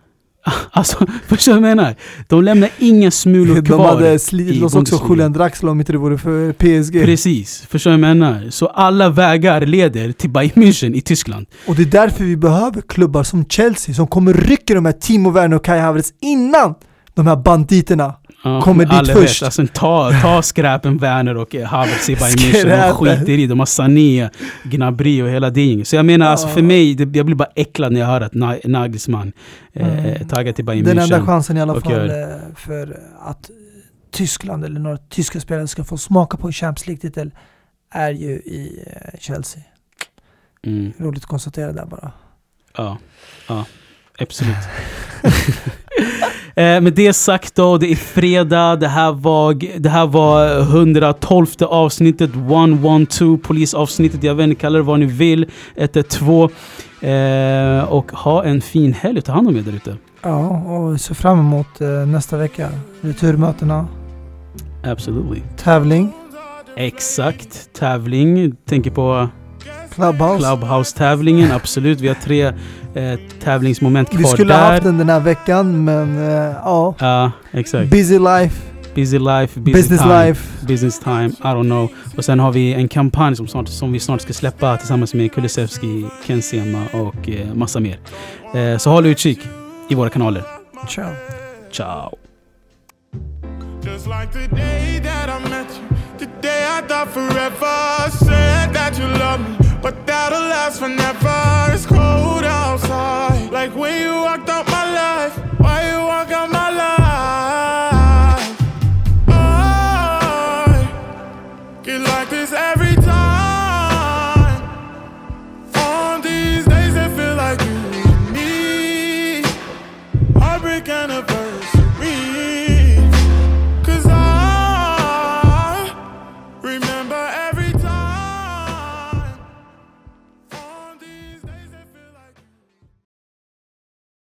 Alltså, 0.70 1.06
förstår 1.26 1.54
du 1.54 1.60
vad 1.60 1.70
jag 1.70 1.76
menar? 1.76 1.96
De 2.28 2.42
lämnar 2.42 2.70
inga 2.78 3.10
smulor 3.10 3.54
De 3.54 3.62
kvar 3.62 3.88
hade 3.88 4.12
i 4.12 4.18
slitit 4.18 4.60
loss 4.60 4.74
också. 4.74 5.06
Julian 5.08 5.32
Draxler 5.32 5.70
om 5.70 5.80
inte 5.80 5.92
det 5.92 5.98
vore 5.98 6.18
för 6.18 6.52
PSG. 6.52 7.04
Precis, 7.04 7.66
förstår 7.70 7.90
du 7.90 7.96
vad 7.96 8.10
jag 8.10 8.16
menar? 8.16 8.50
Så 8.50 8.66
alla 8.66 9.08
vägar 9.10 9.66
leder 9.66 10.12
till 10.12 10.30
Bayern 10.30 10.62
München 10.62 10.94
i 10.94 11.00
Tyskland. 11.00 11.46
Och 11.66 11.74
det 11.74 11.82
är 11.82 11.86
därför 11.86 12.24
vi 12.24 12.36
behöver 12.36 12.80
klubbar 12.80 13.22
som 13.22 13.44
Chelsea 13.44 13.94
som 13.94 14.06
kommer 14.06 14.34
rycka 14.34 14.74
de 14.74 14.84
här 14.84 14.92
Timo 14.92 15.30
Werner 15.30 15.56
och 15.56 15.64
Kai 15.64 15.80
Havertz 15.80 16.12
innan 16.20 16.74
de 17.14 17.26
här 17.26 17.36
banditerna 17.36 18.14
Ja, 18.44 18.60
Kommer 18.62 18.84
dit 19.04 19.12
först. 19.12 19.42
Alltså, 19.42 19.66
ta, 19.74 20.12
ta 20.22 20.42
skräpen 20.42 20.98
Werner 20.98 21.36
och 21.36 21.54
eh, 21.54 21.66
Havertz 21.66 22.08
i 22.10 22.16
Bayern. 22.16 22.68
De 22.68 22.92
skiter 22.94 23.28
i. 23.32 23.46
De 23.46 23.58
har 23.58 23.66
Sané, 23.66 24.30
Gnabry 24.64 25.22
och 25.22 25.28
hela 25.28 25.50
det 25.50 25.62
gänget. 25.64 25.88
Så 25.88 25.96
jag 25.96 26.06
menar, 26.06 26.26
alltså, 26.26 26.48
för 26.48 26.62
mig, 26.62 26.94
det, 26.94 27.16
jag 27.18 27.26
blir 27.26 27.36
bara 27.36 27.48
äcklad 27.54 27.92
när 27.92 28.00
jag 28.00 28.06
hör 28.06 28.20
att 28.20 28.32
Na- 28.32 28.68
Nagelsmann 28.68 29.32
eh, 29.72 30.04
Mm. 30.14 30.28
taggar 30.28 30.52
till 30.52 30.64
Bayern 30.64 30.84
Den 30.84 30.98
München. 30.98 31.02
enda 31.02 31.26
chansen 31.26 31.56
i 31.56 31.60
alla 31.60 31.80
fall 31.80 31.92
gör- 31.92 32.22
eh, 32.32 32.54
för 32.56 33.00
att 33.20 33.50
Tyskland 34.10 34.64
eller 34.64 34.80
några 34.80 34.96
tyska 34.96 35.40
spelare 35.40 35.68
ska 35.68 35.84
få 35.84 35.98
smaka 35.98 36.36
på 36.36 36.46
en 36.46 36.52
Champions 36.52 36.86
League-titel 36.86 37.30
är 37.90 38.10
ju 38.10 38.30
i 38.30 38.84
eh, 38.86 39.18
Chelsea. 39.20 39.62
Mm, 40.66 40.92
Roligt 40.98 41.22
att 41.22 41.28
konstatera 41.28 41.72
där 41.72 41.86
bara. 41.86 42.12
ja, 42.76 42.98
ja, 43.48 43.64
absolut. 44.18 44.56
Eh, 46.56 46.80
med 46.80 46.92
det 46.92 47.12
sagt 47.12 47.54
då, 47.54 47.78
det 47.78 47.92
är 47.92 47.96
fredag. 47.96 48.76
Det 48.76 48.88
här 48.88 49.12
var, 49.12 49.78
det 49.80 49.88
här 49.88 50.06
var 50.06 50.60
112 50.60 51.46
avsnittet, 51.60 52.30
112 52.34 53.38
polisavsnittet. 53.38 54.22
Jag 54.22 54.34
vet 54.34 54.44
inte, 54.44 54.60
kalla 54.60 54.78
det 54.78 54.84
vad 54.84 55.00
ni 55.00 55.06
vill. 55.06 55.50
112. 55.76 56.50
Eh, 57.00 57.84
och 57.84 58.12
ha 58.12 58.44
en 58.44 58.60
fin 58.60 58.92
helg. 58.92 59.22
Ta 59.22 59.32
hand 59.32 59.48
om 59.48 59.56
er 59.56 59.62
där 59.62 59.72
ute. 59.72 59.96
Ja, 60.22 60.48
och 60.48 61.00
se 61.00 61.14
fram 61.14 61.38
emot 61.38 61.80
eh, 61.80 61.88
nästa 61.88 62.36
vecka. 62.36 62.68
Returmötena, 63.00 63.88
Absolutely. 64.84 65.42
tävling, 65.56 66.12
Exakt. 66.76 67.72
Tävling. 67.72 68.56
Tänker 68.68 68.90
på 68.90 69.28
Clubhouse. 69.94 70.38
Clubhouse-tävlingen. 70.38 71.52
Absolut. 71.52 72.00
Vi 72.00 72.08
har 72.08 72.14
tre 72.14 72.52
eh, 72.94 73.18
tävlingsmoment 73.44 74.10
kvar 74.10 74.18
Vi 74.18 74.24
skulle 74.26 74.54
där. 74.54 74.60
ha 74.60 74.70
haft 74.70 74.82
den 74.82 74.98
den 74.98 75.08
här 75.08 75.20
veckan 75.20 75.84
men 75.84 76.18
eh, 76.18 76.32
ja, 76.64 76.94
Ja, 76.98 77.32
exakt. 77.52 77.90
busy 77.90 78.18
life, 78.18 78.56
Busy 78.94 79.18
life, 79.18 79.60
busy 79.60 79.72
business 79.72 80.00
time. 80.02 80.24
life. 80.26 80.66
Business 80.66 80.98
time, 80.98 81.28
I 81.28 81.42
don't 81.54 81.64
know. 81.64 81.88
Och 82.16 82.24
sen 82.24 82.40
har 82.40 82.52
vi 82.52 82.74
en 82.74 82.88
kampanj 82.88 83.36
som, 83.36 83.48
snart, 83.48 83.68
som 83.68 83.92
vi 83.92 84.00
snart 84.00 84.20
ska 84.20 84.32
släppa 84.32 84.76
tillsammans 84.76 85.14
med 85.14 85.32
Kulusevski, 85.32 86.04
Ken 86.26 86.42
Sema 86.42 86.82
och 86.92 87.28
eh, 87.28 87.54
massa 87.54 87.80
mer. 87.80 87.98
Eh, 88.54 88.78
så 88.78 88.90
håll 88.90 89.06
utkik 89.06 89.40
i 89.88 89.94
våra 89.94 90.08
kanaler. 90.08 90.42
Ciao. 90.88 91.10
Ciao! 91.70 92.16
Just 93.84 94.06
like 94.06 94.32
the 94.32 94.56
day 94.56 95.00
that 95.02 95.28
I 95.28 95.50
met 95.50 95.66
you, 95.80 95.98
the 96.18 96.26
day 96.42 96.62
I 96.78 96.82
thought 96.88 97.08
forever. 97.12 98.10
Said 98.10 98.74
that 98.74 98.98
you 98.98 99.08
love 99.08 99.38
me, 99.40 99.56
but 99.82 100.06
that'll 100.06 100.38
last 100.38 100.78
forever. 100.78 101.74
It's 101.74 101.86
cold 101.86 102.44
outside, 102.44 103.50
like 103.50 103.74
when 103.74 104.00
you 104.00 104.14
walked 104.14 104.48
out 104.48 104.66
my 104.68 104.84
life. 104.94 105.36
Why 105.58 105.90
you 105.90 105.98
walk 105.98 106.30
out 106.30 106.51